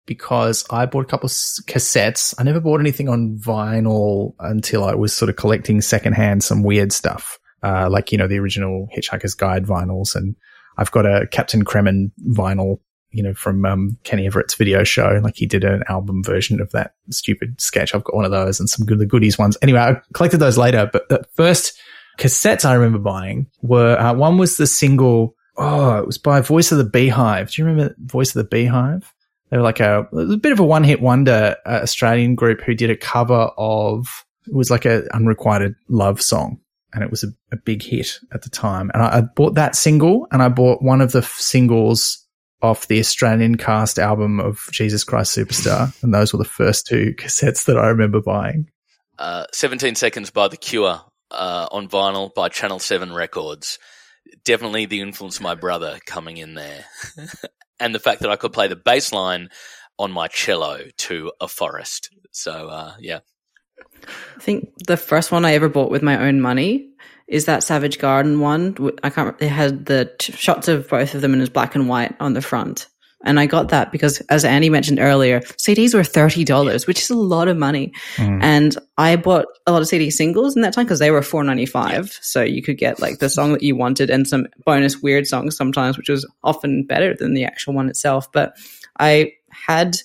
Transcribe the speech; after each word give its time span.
because 0.04 0.64
I 0.70 0.84
bought 0.86 1.04
a 1.04 1.08
couple 1.08 1.28
of 1.28 1.32
cassettes. 1.32 2.34
I 2.38 2.42
never 2.42 2.60
bought 2.60 2.80
anything 2.80 3.08
on 3.08 3.38
vinyl 3.38 4.34
until 4.40 4.84
I 4.84 4.94
was 4.94 5.12
sort 5.12 5.28
of 5.28 5.36
collecting 5.36 5.80
secondhand 5.80 6.42
some 6.42 6.62
weird 6.62 6.92
stuff, 6.92 7.38
uh, 7.62 7.88
like, 7.88 8.12
you 8.12 8.18
know, 8.18 8.26
the 8.26 8.38
original 8.40 8.88
Hitchhiker's 8.94 9.34
Guide 9.34 9.64
vinyls. 9.64 10.14
And 10.14 10.36
I've 10.76 10.90
got 10.90 11.06
a 11.06 11.28
Captain 11.30 11.64
Kremmen 11.64 12.10
vinyl, 12.28 12.80
you 13.12 13.22
know, 13.22 13.34
from 13.34 13.64
um, 13.64 13.98
Kenny 14.04 14.26
Everett's 14.26 14.54
video 14.54 14.84
show. 14.84 15.20
Like 15.22 15.36
he 15.36 15.46
did 15.46 15.64
an 15.64 15.82
album 15.88 16.22
version 16.24 16.60
of 16.60 16.70
that 16.72 16.94
stupid 17.10 17.60
sketch. 17.60 17.94
I've 17.94 18.04
got 18.04 18.16
one 18.16 18.24
of 18.24 18.30
those 18.30 18.58
and 18.58 18.68
some 18.68 18.86
good, 18.86 18.98
the 18.98 19.06
goodies 19.06 19.38
ones. 19.38 19.56
Anyway, 19.62 19.80
I 19.80 20.00
collected 20.14 20.38
those 20.38 20.58
later, 20.58 20.88
but 20.92 21.08
the 21.08 21.24
first 21.34 21.78
cassettes 22.18 22.64
I 22.64 22.74
remember 22.74 22.98
buying 22.98 23.46
were, 23.62 23.98
uh, 23.98 24.14
one 24.14 24.38
was 24.38 24.56
the 24.56 24.66
single, 24.66 25.36
Oh, 25.56 25.98
it 25.98 26.06
was 26.06 26.16
by 26.16 26.40
Voice 26.40 26.72
of 26.72 26.78
the 26.78 26.84
Beehive. 26.84 27.50
Do 27.50 27.60
you 27.60 27.66
remember 27.66 27.94
Voice 27.98 28.30
of 28.30 28.42
the 28.42 28.48
Beehive? 28.48 29.12
They 29.50 29.58
were 29.58 29.62
like 29.62 29.80
a, 29.80 30.08
a 30.12 30.36
bit 30.38 30.52
of 30.52 30.60
a 30.60 30.64
one 30.64 30.82
hit 30.82 31.02
wonder 31.02 31.56
uh, 31.66 31.80
Australian 31.82 32.34
group 32.34 32.62
who 32.62 32.74
did 32.74 32.88
a 32.88 32.96
cover 32.96 33.50
of, 33.58 34.24
it 34.46 34.54
was 34.54 34.70
like 34.70 34.86
a 34.86 35.04
unrequited 35.14 35.74
love 35.88 36.22
song. 36.22 36.58
And 36.94 37.04
it 37.04 37.10
was 37.10 37.22
a, 37.22 37.28
a 37.52 37.56
big 37.56 37.82
hit 37.82 38.18
at 38.32 38.42
the 38.42 38.50
time. 38.50 38.90
And 38.94 39.02
I, 39.02 39.18
I 39.18 39.20
bought 39.20 39.54
that 39.54 39.76
single 39.76 40.26
and 40.30 40.42
I 40.42 40.48
bought 40.48 40.82
one 40.82 41.00
of 41.00 41.12
the 41.12 41.20
f- 41.20 41.38
singles 41.38 42.21
off 42.62 42.86
the 42.86 43.00
Australian 43.00 43.56
cast 43.56 43.98
album 43.98 44.40
of 44.40 44.68
Jesus 44.70 45.04
Christ 45.04 45.36
Superstar. 45.36 45.92
And 46.02 46.14
those 46.14 46.32
were 46.32 46.38
the 46.38 46.44
first 46.44 46.86
two 46.86 47.14
cassettes 47.18 47.64
that 47.66 47.76
I 47.76 47.88
remember 47.88 48.20
buying. 48.20 48.70
Uh, 49.18 49.46
17 49.52 49.94
Seconds 49.94 50.30
by 50.30 50.48
The 50.48 50.56
Cure 50.56 51.00
uh, 51.30 51.68
on 51.70 51.88
vinyl 51.88 52.32
by 52.32 52.48
Channel 52.48 52.78
7 52.78 53.12
Records. 53.12 53.78
Definitely 54.44 54.86
the 54.86 55.00
influence 55.00 55.36
of 55.36 55.42
my 55.42 55.54
brother 55.54 55.98
coming 56.06 56.36
in 56.36 56.54
there. 56.54 56.84
and 57.80 57.94
the 57.94 58.00
fact 58.00 58.20
that 58.20 58.30
I 58.30 58.36
could 58.36 58.52
play 58.52 58.68
the 58.68 58.76
bass 58.76 59.12
line 59.12 59.48
on 59.98 60.12
my 60.12 60.28
cello 60.28 60.84
to 60.98 61.32
a 61.40 61.48
forest. 61.48 62.10
So, 62.30 62.68
uh, 62.68 62.94
yeah. 62.98 63.20
I 64.04 64.40
think 64.40 64.70
the 64.86 64.96
first 64.96 65.30
one 65.30 65.44
I 65.44 65.54
ever 65.54 65.68
bought 65.68 65.90
with 65.90 66.02
my 66.02 66.26
own 66.26 66.40
money 66.40 66.92
is 67.32 67.46
that 67.46 67.64
Savage 67.64 67.98
Garden 67.98 68.40
one. 68.40 68.76
I 69.02 69.08
can't. 69.08 69.16
remember. 69.16 69.44
It 69.44 69.48
had 69.48 69.86
the 69.86 70.12
t- 70.18 70.34
shots 70.34 70.68
of 70.68 70.88
both 70.88 71.14
of 71.14 71.22
them 71.22 71.32
in 71.32 71.40
as 71.40 71.48
black 71.48 71.74
and 71.74 71.88
white 71.88 72.14
on 72.20 72.34
the 72.34 72.42
front, 72.42 72.88
and 73.24 73.40
I 73.40 73.46
got 73.46 73.70
that 73.70 73.90
because, 73.90 74.20
as 74.28 74.44
Andy 74.44 74.68
mentioned 74.68 74.98
earlier, 75.00 75.40
CDs 75.40 75.94
were 75.94 76.04
thirty 76.04 76.44
dollars, 76.44 76.86
which 76.86 77.00
is 77.00 77.08
a 77.08 77.16
lot 77.16 77.48
of 77.48 77.56
money. 77.56 77.92
Mm. 78.16 78.42
And 78.42 78.76
I 78.98 79.16
bought 79.16 79.46
a 79.66 79.72
lot 79.72 79.80
of 79.80 79.88
CD 79.88 80.10
singles 80.10 80.56
in 80.56 80.62
that 80.62 80.74
time 80.74 80.84
because 80.84 80.98
they 80.98 81.10
were 81.10 81.22
four 81.22 81.42
ninety 81.42 81.64
five, 81.64 82.16
so 82.20 82.42
you 82.42 82.62
could 82.62 82.76
get 82.76 83.00
like 83.00 83.18
the 83.18 83.30
song 83.30 83.52
that 83.54 83.62
you 83.62 83.76
wanted 83.76 84.10
and 84.10 84.28
some 84.28 84.46
bonus 84.66 85.00
weird 85.00 85.26
songs 85.26 85.56
sometimes, 85.56 85.96
which 85.96 86.10
was 86.10 86.30
often 86.44 86.84
better 86.84 87.14
than 87.14 87.32
the 87.32 87.44
actual 87.44 87.72
one 87.72 87.88
itself. 87.88 88.30
But 88.30 88.58
I 89.00 89.32
had 89.48 89.96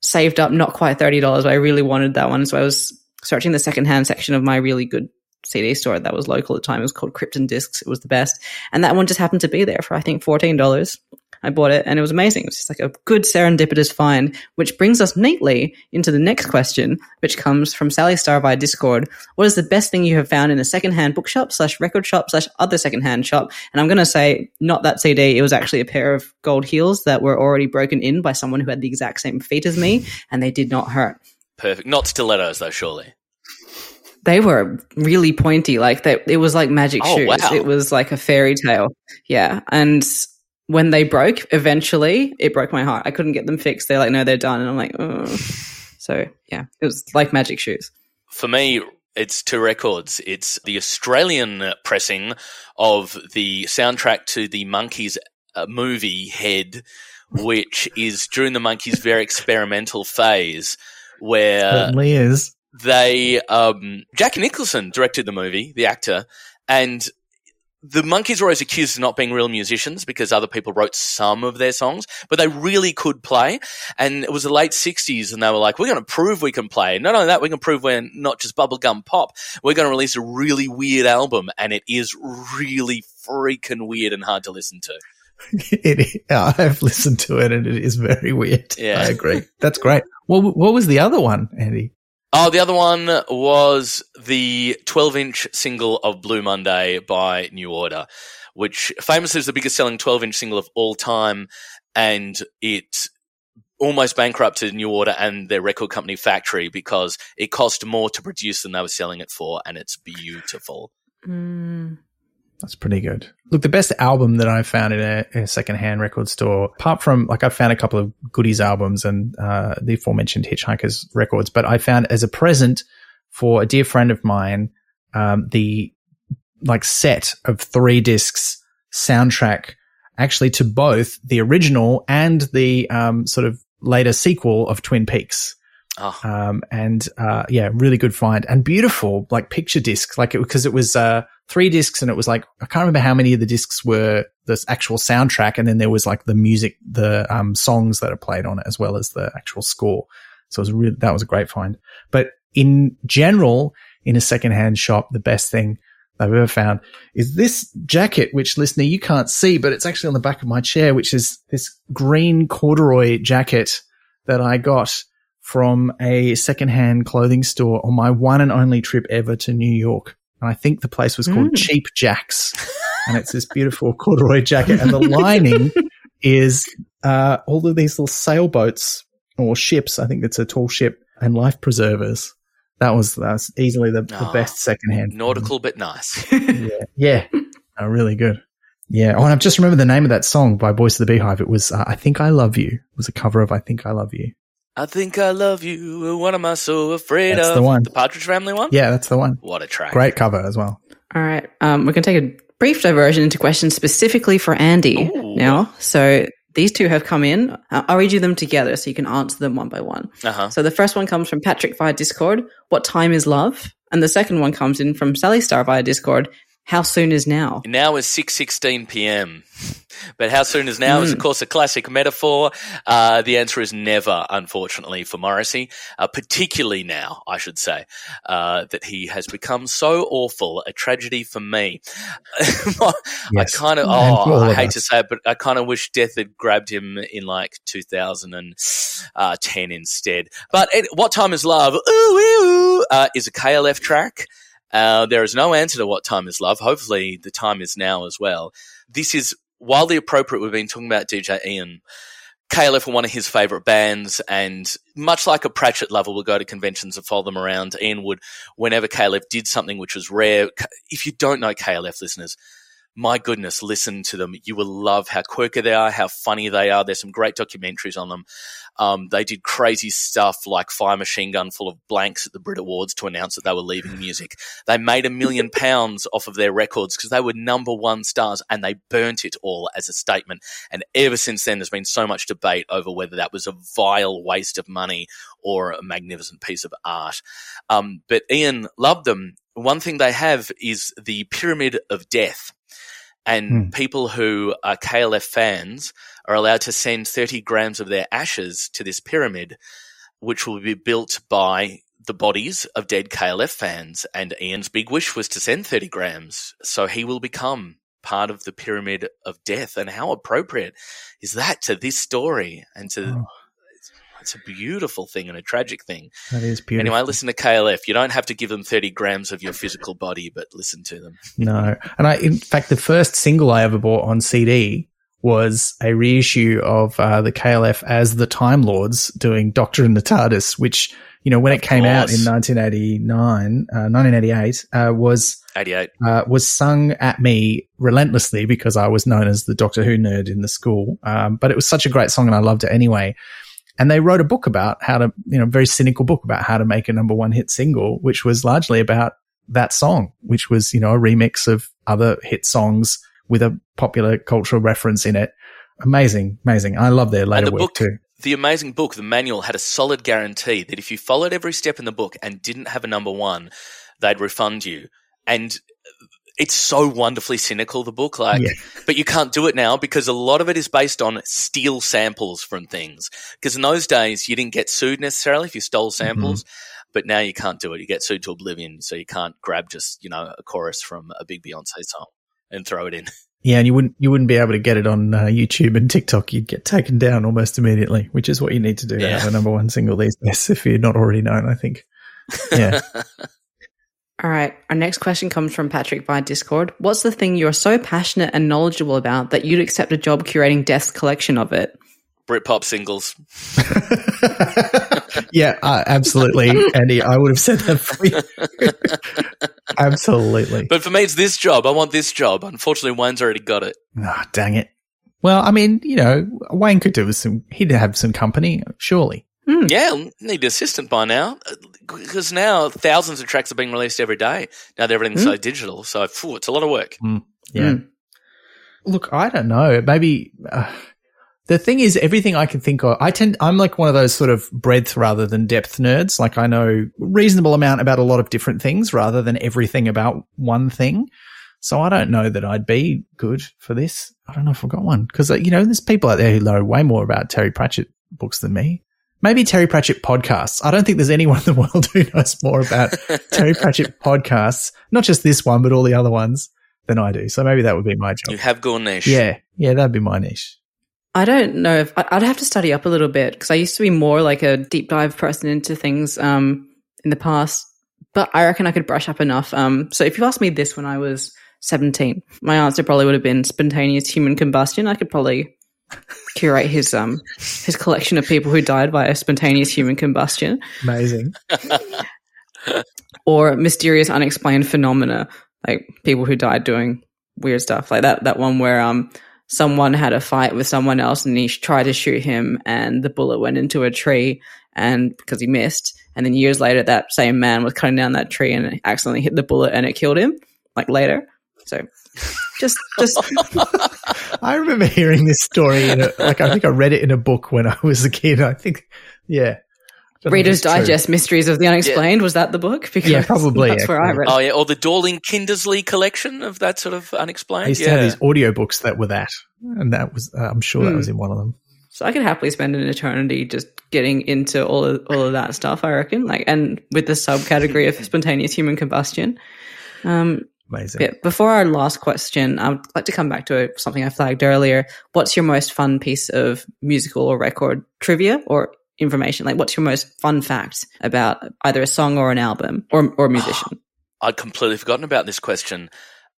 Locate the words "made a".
274.78-275.10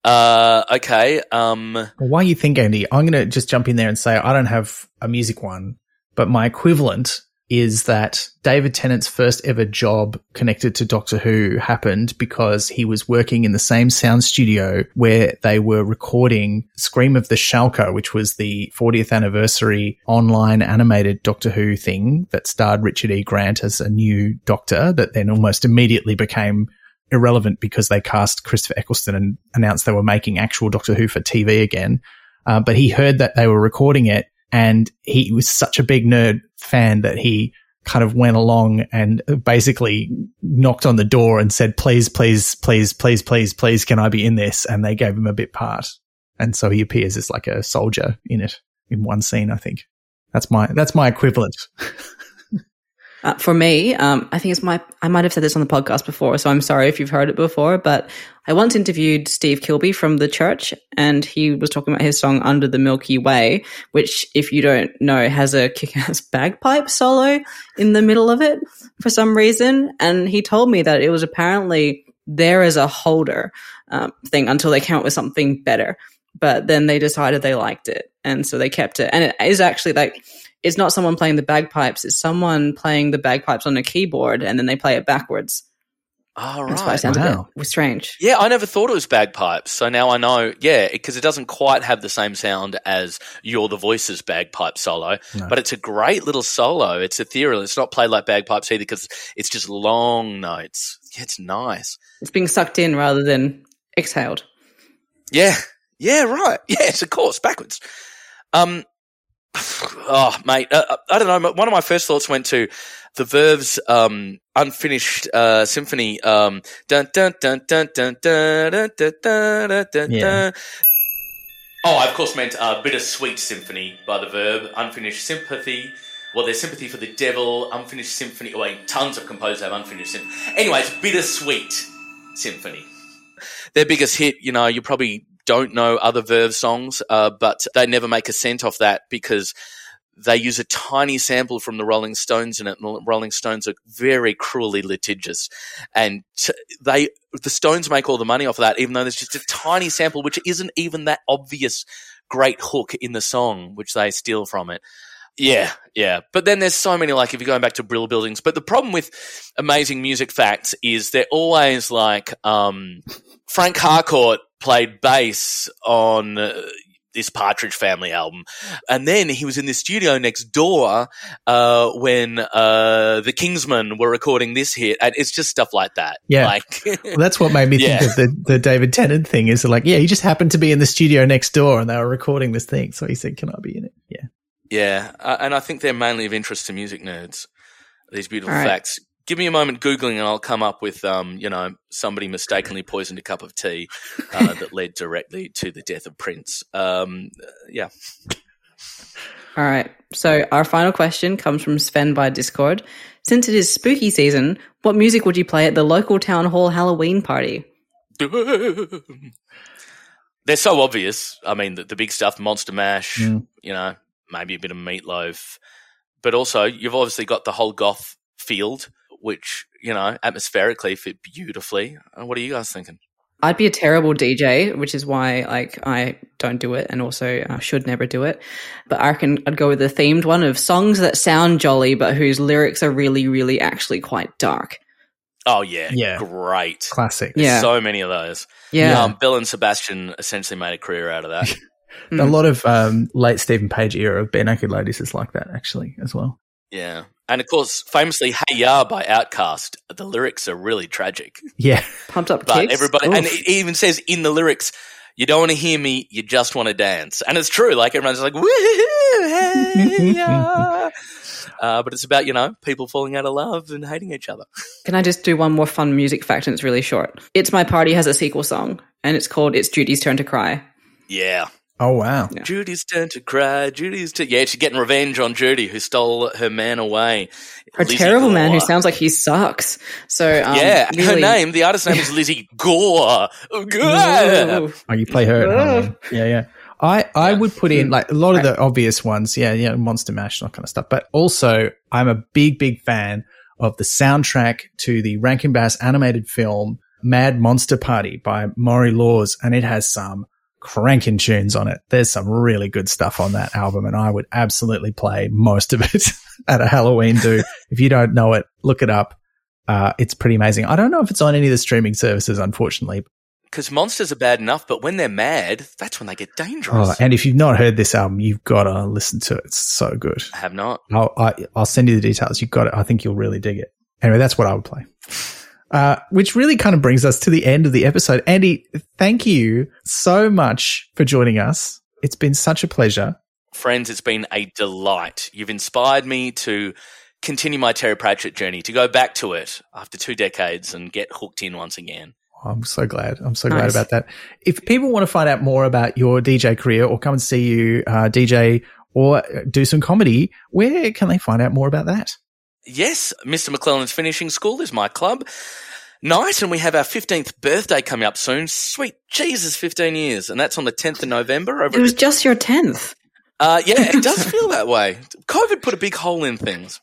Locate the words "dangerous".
316.37-316.89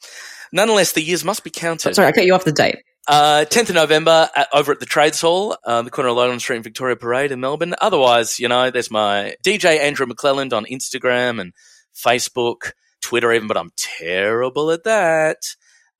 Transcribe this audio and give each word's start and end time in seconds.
Nonetheless, 0.51 0.91
the 0.91 1.01
years 1.01 1.25
must 1.25 1.43
be 1.43 1.49
counted. 1.49 1.95
Sorry, 1.95 2.07
I 2.07 2.11
cut 2.11 2.25
you 2.25 2.33
off 2.35 2.45
the 2.45 2.51
date. 2.51 2.77
Uh, 3.07 3.45
10th 3.49 3.69
of 3.69 3.75
November 3.75 4.29
at, 4.35 4.49
over 4.53 4.71
at 4.73 4.79
the 4.79 4.85
Trades 4.85 5.21
Hall, 5.21 5.57
uh, 5.63 5.81
the 5.81 5.89
corner 5.89 6.09
of 6.09 6.17
Lowland 6.17 6.41
Street 6.41 6.57
and 6.57 6.63
Victoria 6.63 6.95
Parade 6.97 7.31
in 7.31 7.39
Melbourne. 7.39 7.73
Otherwise, 7.81 8.37
you 8.39 8.47
know, 8.49 8.69
there's 8.69 8.91
my 8.91 9.35
DJ 9.43 9.79
Andrew 9.79 10.05
McClelland 10.05 10.51
on 10.53 10.65
Instagram 10.65 11.39
and 11.41 11.53
Facebook, 11.95 12.73
Twitter 13.01 13.31
even, 13.31 13.47
but 13.47 13.57
I'm 13.57 13.71
terrible 13.77 14.71
at 14.71 14.83
that. 14.83 15.37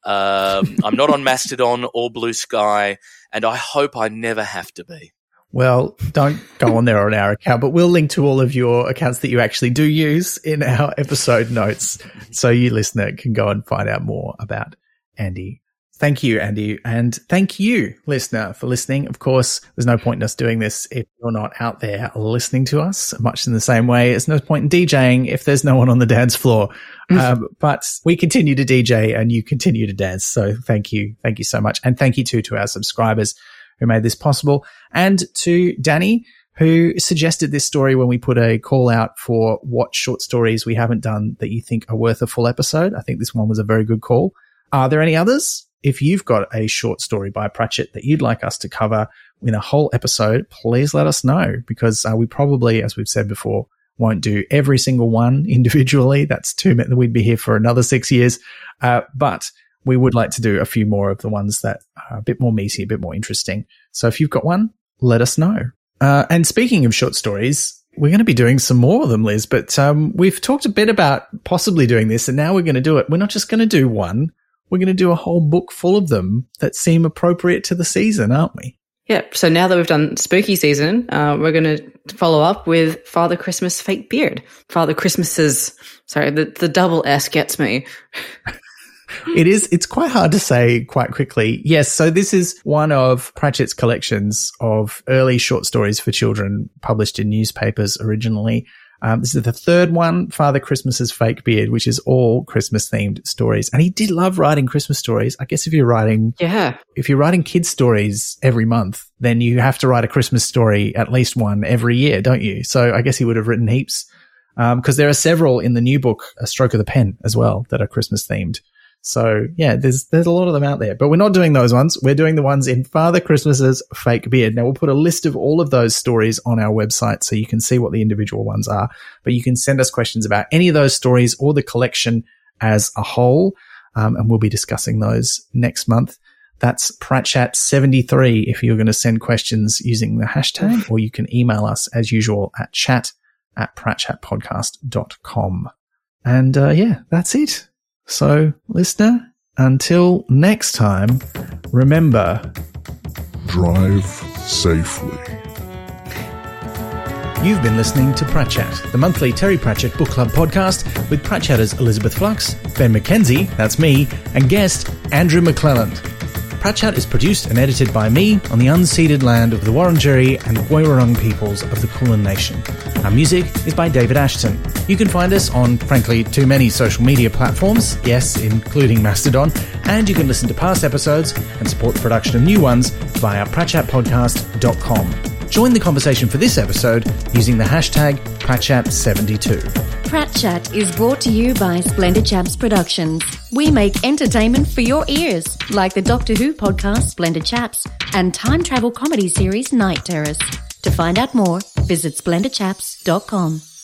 Um, 0.07 0.77
I'm 0.85 0.95
not 0.95 1.09
on 1.09 1.25
Mastodon 1.25 1.85
or 1.93 2.09
Blue 2.09 2.31
Sky, 2.31 2.97
and 3.34 3.43
I 3.43 3.57
hope 3.57 3.97
I 3.97 4.07
never 4.07 4.41
have 4.41 4.71
to 4.75 4.85
be. 4.85 5.11
Well, 5.51 5.97
don't 6.13 6.39
go 6.59 6.77
on 6.77 6.85
there 6.85 7.05
on 7.05 7.13
our 7.13 7.31
account, 7.31 7.59
but 7.59 7.71
we'll 7.71 7.89
link 7.89 8.11
to 8.11 8.25
all 8.25 8.39
of 8.39 8.55
your 8.55 8.89
accounts 8.89 9.19
that 9.19 9.29
you 9.29 9.41
actually 9.41 9.71
do 9.71 9.84
use 9.84 10.38
in 10.38 10.63
our 10.63 10.93
episode 10.97 11.51
notes. 11.51 11.97
So 12.31 12.49
you 12.49 12.69
listener 12.69 13.11
can 13.17 13.34
go 13.34 13.49
and 13.49 13.65
find 13.65 13.89
out 13.89 14.03
more 14.03 14.35
about 14.39 14.75
Andy. 15.17 15.61
Thank 15.98 16.22
you, 16.24 16.40
Andy. 16.40 16.80
And 16.86 17.15
thank 17.28 17.60
you, 17.60 17.95
listener, 18.06 18.53
for 18.53 18.68
listening. 18.68 19.07
Of 19.07 19.19
course, 19.19 19.61
there's 19.76 19.86
no 19.86 19.98
point 19.98 20.19
in 20.19 20.24
us 20.24 20.36
doing 20.36 20.60
this 20.60 20.88
if 20.91 21.07
you're 21.19 21.32
not 21.32 21.53
out 21.60 21.80
there 21.80 22.11
listening 22.15 22.65
to 22.65 22.82
us, 22.82 23.19
much 23.19 23.48
in 23.48 23.53
the 23.53 23.60
same 23.60 23.88
way. 23.88 24.11
There's 24.11 24.28
no 24.28 24.40
point 24.40 24.64
in 24.64 24.69
DJing 24.69 25.28
if 25.28 25.44
there's 25.44 25.64
no 25.64 25.76
one 25.76 25.90
on 25.90 25.99
the 25.99 26.06
dance 26.06 26.36
floor. 26.36 26.69
Um, 27.10 27.48
but 27.60 27.86
we 28.03 28.18
continue 28.18 28.53
to 28.53 28.65
DJ 28.65 29.18
and 29.18 29.32
you 29.32 29.41
continue 29.41 29.88
to 29.88 29.94
dance. 29.94 30.26
So 30.26 30.56
thank 30.65 30.91
you. 30.91 31.15
Thank 31.24 31.40
you 31.40 31.45
so 31.45 31.61
much. 31.61 31.80
And 31.86 31.98
thank 31.98 32.18
you 32.18 32.26
too 32.26 32.41
to 32.41 32.57
our 32.57 32.68
subscribers 32.68 33.34
who 33.80 33.88
made 33.88 34.03
this 34.03 34.14
possible 34.14 34.65
and 34.91 35.24
to 35.36 35.74
Danny 35.78 36.26
who 36.57 36.98
suggested 36.99 37.52
this 37.52 37.65
story 37.65 37.95
when 37.95 38.07
we 38.07 38.18
put 38.18 38.38
a 38.38 38.57
call 38.57 38.90
out 38.90 39.18
for 39.18 39.60
what 39.61 39.94
short 39.95 40.22
stories 40.22 40.65
we 40.65 40.76
haven't 40.76 41.02
done 41.02 41.38
that 41.40 41.52
you 41.52 41.61
think 41.61 41.86
are 41.88 41.95
worth 41.95 42.22
a 42.22 42.28
full 42.28 42.48
episode. 42.48 42.94
I 42.95 43.02
think 43.02 43.19
this 43.19 43.34
one 43.34 43.48
was 43.48 43.60
a 43.60 43.64
very 43.64 43.86
good 43.86 44.02
call. 44.02 44.34
Are 44.72 44.90
there 44.90 45.02
any 45.02 45.15
others? 45.15 45.66
If 45.88 46.01
you've 46.01 46.26
got 46.26 46.53
a 46.53 46.68
short 46.68 46.99
story 46.99 47.30
by 47.30 47.47
Pratchett 47.47 47.93
that 47.93 48.03
you'd 48.03 48.22
like 48.22 48.43
us 48.43 48.57
to 48.57 48.68
cover 48.68 49.07
in 49.41 49.55
a 49.55 49.61
whole 49.61 49.89
episode, 49.93 50.49
please 50.49 50.93
let 50.93 51.07
us 51.07 51.23
know 51.23 51.61
because 51.65 52.05
uh, 52.05 52.14
we 52.14 52.26
probably, 52.26 52.84
as 52.84 52.97
we've 52.97 53.07
said 53.07 53.30
before, 53.30 53.68
won't 53.97 54.19
do 54.19 54.43
every 54.51 54.77
single 54.77 55.09
one 55.09 55.45
individually. 55.49 56.26
That's 56.26 56.53
too 56.53 56.76
many. 56.76 56.93
We'd 56.93 57.14
be 57.14 57.23
here 57.23 57.38
for 57.38 57.55
another 57.55 57.84
six 57.84 58.11
years. 58.11 58.38
Uh, 58.81 59.01
but 59.15 59.49
we 59.85 59.95
would 59.95 60.14
like 60.14 60.31
to 60.31 60.41
do 60.41 60.59
a 60.59 60.65
few 60.65 60.85
more 60.85 61.09
of 61.09 61.19
the 61.19 61.30
ones 61.30 61.61
that 61.61 61.80
are 62.11 62.18
a 62.18 62.22
bit 62.22 62.41
more 62.41 62.51
meaty, 62.51 62.84
a 62.84 62.88
bit 62.88 62.99
more 62.99 63.15
interesting. 63.15 63.65
So 63.93 64.09
if 64.09 64.19
you've 64.19 64.30
got 64.30 64.43
one, 64.43 64.72
let 64.99 65.22
us 65.22 65.38
know. 65.38 65.72
Uh, 66.01 66.26
and 66.30 66.45
speaking 66.45 66.85
of 66.85 66.93
short 66.93 67.15
stories, 67.15 67.81
we're 67.95 68.09
going 68.09 68.19
to 68.19 68.26
be 68.26 68.34
doing 68.34 68.59
some 68.59 68.76
more 68.76 69.03
of 69.03 69.09
them, 69.09 69.23
Liz, 69.23 69.45
but 69.45 69.80
um, 69.80 70.11
we've 70.18 70.41
talked 70.41 70.65
a 70.65 70.69
bit 70.69 70.89
about 70.89 71.45
possibly 71.45 71.88
doing 71.88 72.09
this 72.09 72.27
and 72.27 72.35
now 72.35 72.53
we're 72.53 72.61
going 72.61 72.76
to 72.76 72.81
do 72.81 72.97
it. 72.97 73.09
We're 73.09 73.15
not 73.15 73.30
just 73.30 73.47
going 73.47 73.61
to 73.61 73.65
do 73.65 73.88
one. 73.88 74.34
We're 74.69 74.80
going 74.80 74.88
to 74.88 74.94
do 74.94 75.11
a 75.11 75.15
whole 75.15 75.41
book 75.41 75.72
full 75.72 75.95
of 75.95 76.10
them 76.10 76.48
that 76.60 76.76
seem 76.76 77.06
appropriate 77.06 77.64
to 77.65 77.76
the 77.76 77.85
season, 77.85 78.31
aren't 78.31 78.56
we? 78.56 78.77
Yeah, 79.07 79.22
so 79.31 79.48
now 79.48 79.69
that 79.69 79.77
we've 79.77 79.88
done 79.88 80.18
spooky 80.18 80.57
season, 80.57 81.10
uh, 81.10 81.38
we're 81.39 81.53
going 81.53 81.64
to 81.64 82.15
follow 82.15 82.41
up 82.41 82.68
with 82.68 83.07
Father 83.07 83.38
Christmas 83.38 83.81
Fake 83.81 84.10
Beard. 84.10 84.44
Father 84.68 84.94
Christmas's, 84.94 85.73
sorry, 86.07 86.30
the, 86.30 86.45
the 86.45 86.68
double 86.68 87.03
S 87.06 87.30
gets 87.30 87.57
me. 87.57 87.85
it 89.38 89.48
is 89.48 89.69
it's 89.72 89.85
quite 89.85 90.11
hard 90.11 90.31
to 90.31 90.39
say 90.39 90.84
quite 90.84 91.11
quickly 91.11 91.61
yes 91.64 91.89
so 91.89 92.10
this 92.10 92.34
is 92.34 92.60
one 92.65 92.91
of 92.91 93.34
pratchett's 93.35 93.73
collections 93.73 94.52
of 94.60 95.02
early 95.07 95.38
short 95.38 95.65
stories 95.65 95.99
for 95.99 96.11
children 96.11 96.69
published 96.81 97.18
in 97.18 97.30
newspapers 97.30 97.98
originally 98.02 98.65
um, 99.02 99.22
this 99.22 99.36
is 99.36 99.44
the 99.44 99.52
third 99.52 99.91
one 99.91 100.30
father 100.30 100.60
christmas's 100.60 101.11
fake 101.11 101.44
beard 101.44 101.69
which 101.69 101.88
is 101.88 101.99
all 101.99 102.44
christmas 102.45 102.90
themed 102.90 103.26
stories. 103.28 103.69
And 103.72 103.82
he 103.82 103.90
did 103.90 104.11
love 104.11 104.40
writing 104.40 104.65
christmas 104.65 104.98
stories. 104.99 105.36
I 105.40 105.45
guess 105.45 105.68
if 105.68 105.74
you're 105.74 105.86
writing 105.86 106.34
Yeah, 106.40 106.78
if 106.95 107.10
you're 107.10 107.18
writing 107.18 107.44
kids 107.44 107.69
stories 107.69 108.38
every 108.41 108.65
month 108.65 109.03
then 109.19 109.41
you 109.41 109.60
have 109.60 109.78
to 109.80 109.88
write 109.88 110.03
a 110.03 110.07
christmas 110.07 110.44
story 110.44 110.95
at 110.95 111.11
least 111.11 111.36
one 111.36 111.64
every 111.64 111.98
year 111.98 112.22
don't 112.22 112.41
you? 112.41 112.64
So 112.64 112.94
i 112.94 113.02
guess 113.02 113.18
he 113.18 113.26
would 113.26 113.36
have 113.36 113.48
written 113.48 113.68
heaps. 113.68 114.06
Because 114.56 114.98
there 114.98 115.10
are 115.10 115.14
several 115.14 115.60
in 115.60 115.76
the 115.76 115.82
new 115.82 115.99
book 115.99 116.34
a 116.40 116.48
stroke 116.48 116.74
of 116.74 116.80
the 116.80 116.84
pen 116.84 117.18
as 117.24 117.38
well 117.38 117.65
that 117.69 117.82
are 117.82 117.88
christmas 117.88 118.28
themed 118.28 118.60
so 119.02 119.48
yeah, 119.56 119.76
there's 119.76 120.06
there's 120.06 120.26
a 120.26 120.32
lot 120.32 120.48
of 120.48 120.53
them 120.53 120.64
out 120.64 120.80
there, 120.80 120.95
but 120.95 121.10
we're 121.10 121.15
not 121.15 121.34
doing 121.34 121.53
those 121.53 121.74
ones. 121.74 121.98
We're 122.02 122.15
doing 122.15 122.36
the 122.36 122.44
ones 122.44 122.68
in 122.68 122.84
Father 122.84 123.19
Christmas's 123.19 123.82
fake 123.95 124.30
beard. 124.30 124.56
Now 124.56 124.64
we'll 124.65 124.74
put 124.74 124.90
a 124.90 124.94
list 124.94 125.26
of 125.26 125.36
all 125.36 125.61
of 125.61 125.69
those 125.69 125.95
stories 125.95 126.40
on 126.45 126.60
our 126.60 126.74
website 126.74 127.24
so 127.24 127.36
you 127.36 127.45
can 127.45 127.61
see 127.61 127.80
what 127.80 127.94
the 127.94 128.02
individual 128.02 128.44
ones 128.44 128.68
are. 128.68 128.90
But 129.24 129.34
you 129.34 129.41
can 129.41 129.56
send 129.56 129.80
us 129.80 129.90
questions 129.90 130.26
about 130.26 130.48
any 130.52 130.68
of 130.68 130.74
those 130.74 130.95
stories 130.95 131.36
or 131.40 131.53
the 131.53 131.64
collection 131.64 132.24
as 132.60 132.91
a 132.98 133.03
whole, 133.03 133.53
um, 133.95 134.15
and 134.15 134.30
we'll 134.30 134.40
be 134.40 134.49
discussing 134.49 134.99
those 134.99 135.45
next 135.53 135.88
month. 135.88 136.18
That's 136.60 136.91
PratChat73 136.98 138.45
if 138.48 138.64
you're 138.64 138.78
going 138.78 138.88
to 138.88 138.94
send 138.94 139.22
questions 139.22 139.80
using 139.82 140.18
the 140.18 140.26
hashtag, 140.26 140.90
or 140.91 140.99
you 140.99 141.11
can 141.11 141.34
email 141.34 141.65
us 141.65 141.88
as 141.95 142.11
usual 142.11 142.52
at 142.60 142.74
chat 142.74 143.14
at 143.56 143.76
pratchatpodcast.com. 143.76 145.69
And 146.26 146.57
uh, 146.57 146.69
yeah, 146.69 146.99
that's 147.10 147.36
it. 147.36 147.69
So, 148.07 148.53
listener, 148.69 149.34
until 149.57 150.25
next 150.29 150.71
time, 150.73 151.19
remember 151.73 152.53
drive 153.47 154.05
safely. 154.05 155.17
You've 157.43 157.61
been 157.61 157.75
listening 157.75 158.15
to 158.15 158.25
Pratchat, 158.25 158.91
the 158.93 158.97
monthly 158.97 159.34
Terry 159.34 159.57
Pratchett 159.57 159.95
Book 159.97 160.07
Club 160.07 160.29
podcast 160.29 160.85
with 161.09 161.21
Pratchatters 161.23 161.77
Elizabeth 161.79 162.17
Flux, 162.17 162.53
Ben 162.77 162.93
McKenzie, 162.93 163.53
that's 163.57 163.77
me, 163.77 164.07
and 164.34 164.47
guest 164.47 164.89
Andrew 165.11 165.41
McClelland. 165.41 166.01
Pratchat 166.68 166.98
is 166.98 167.06
produced 167.06 167.45
and 167.45 167.57
edited 167.57 167.94
by 167.94 168.10
me 168.10 168.41
on 168.52 168.60
the 168.60 168.65
unceded 168.65 169.23
land 169.23 169.53
of 169.53 169.64
the 169.64 169.72
Wurundjeri 169.72 170.45
and 170.48 170.57
Woiwurrung 170.68 171.18
peoples 171.18 171.64
of 171.64 171.80
the 171.80 171.88
Kulin 171.88 172.22
Nation. 172.22 172.61
Our 173.06 173.11
music 173.11 173.45
is 173.65 173.73
by 173.73 173.88
David 173.88 174.18
Ashton. 174.18 174.60
You 174.89 174.98
can 174.98 175.07
find 175.07 175.31
us 175.31 175.49
on, 175.49 175.77
frankly, 175.77 176.26
too 176.26 176.45
many 176.45 176.69
social 176.69 177.06
media 177.06 177.30
platforms, 177.30 177.98
yes, 178.03 178.35
including 178.35 179.02
Mastodon, 179.02 179.53
and 179.85 180.10
you 180.10 180.15
can 180.15 180.27
listen 180.27 180.49
to 180.49 180.53
past 180.53 180.84
episodes 180.84 181.31
and 181.60 181.69
support 181.69 181.95
the 181.95 182.02
production 182.02 182.35
of 182.35 182.41
new 182.41 182.60
ones 182.60 182.89
via 182.89 183.45
pratchatpodcast.com. 183.45 185.49
Join 185.49 185.72
the 185.72 185.80
conversation 185.80 186.27
for 186.27 186.38
this 186.38 186.57
episode 186.57 187.10
using 187.34 187.57
the 187.57 187.64
hashtag 187.64 188.18
Pratchat72. 188.39 189.97
Pratchat 190.07 190.73
is 190.73 190.95
brought 190.95 191.19
to 191.19 191.29
you 191.29 191.53
by 191.55 191.81
Splendid 191.81 192.25
Chaps 192.25 192.55
Productions. 192.55 193.21
We 193.51 193.69
make 193.69 194.05
entertainment 194.05 194.65
for 194.65 194.79
your 194.79 195.03
ears, 195.09 195.57
like 195.69 195.93
the 195.93 196.01
Doctor 196.01 196.34
Who 196.34 196.53
podcast 196.53 197.09
Splendid 197.09 197.45
Chaps 197.45 197.85
and 198.13 198.34
time 198.34 198.63
travel 198.63 198.89
comedy 198.89 199.27
series 199.27 199.73
Night 199.73 200.05
Terrace. 200.05 200.39
To 200.84 200.91
find 200.91 201.19
out 201.19 201.35
more, 201.35 201.59
visit 201.81 202.13
splendidchaps.com. 202.13 203.76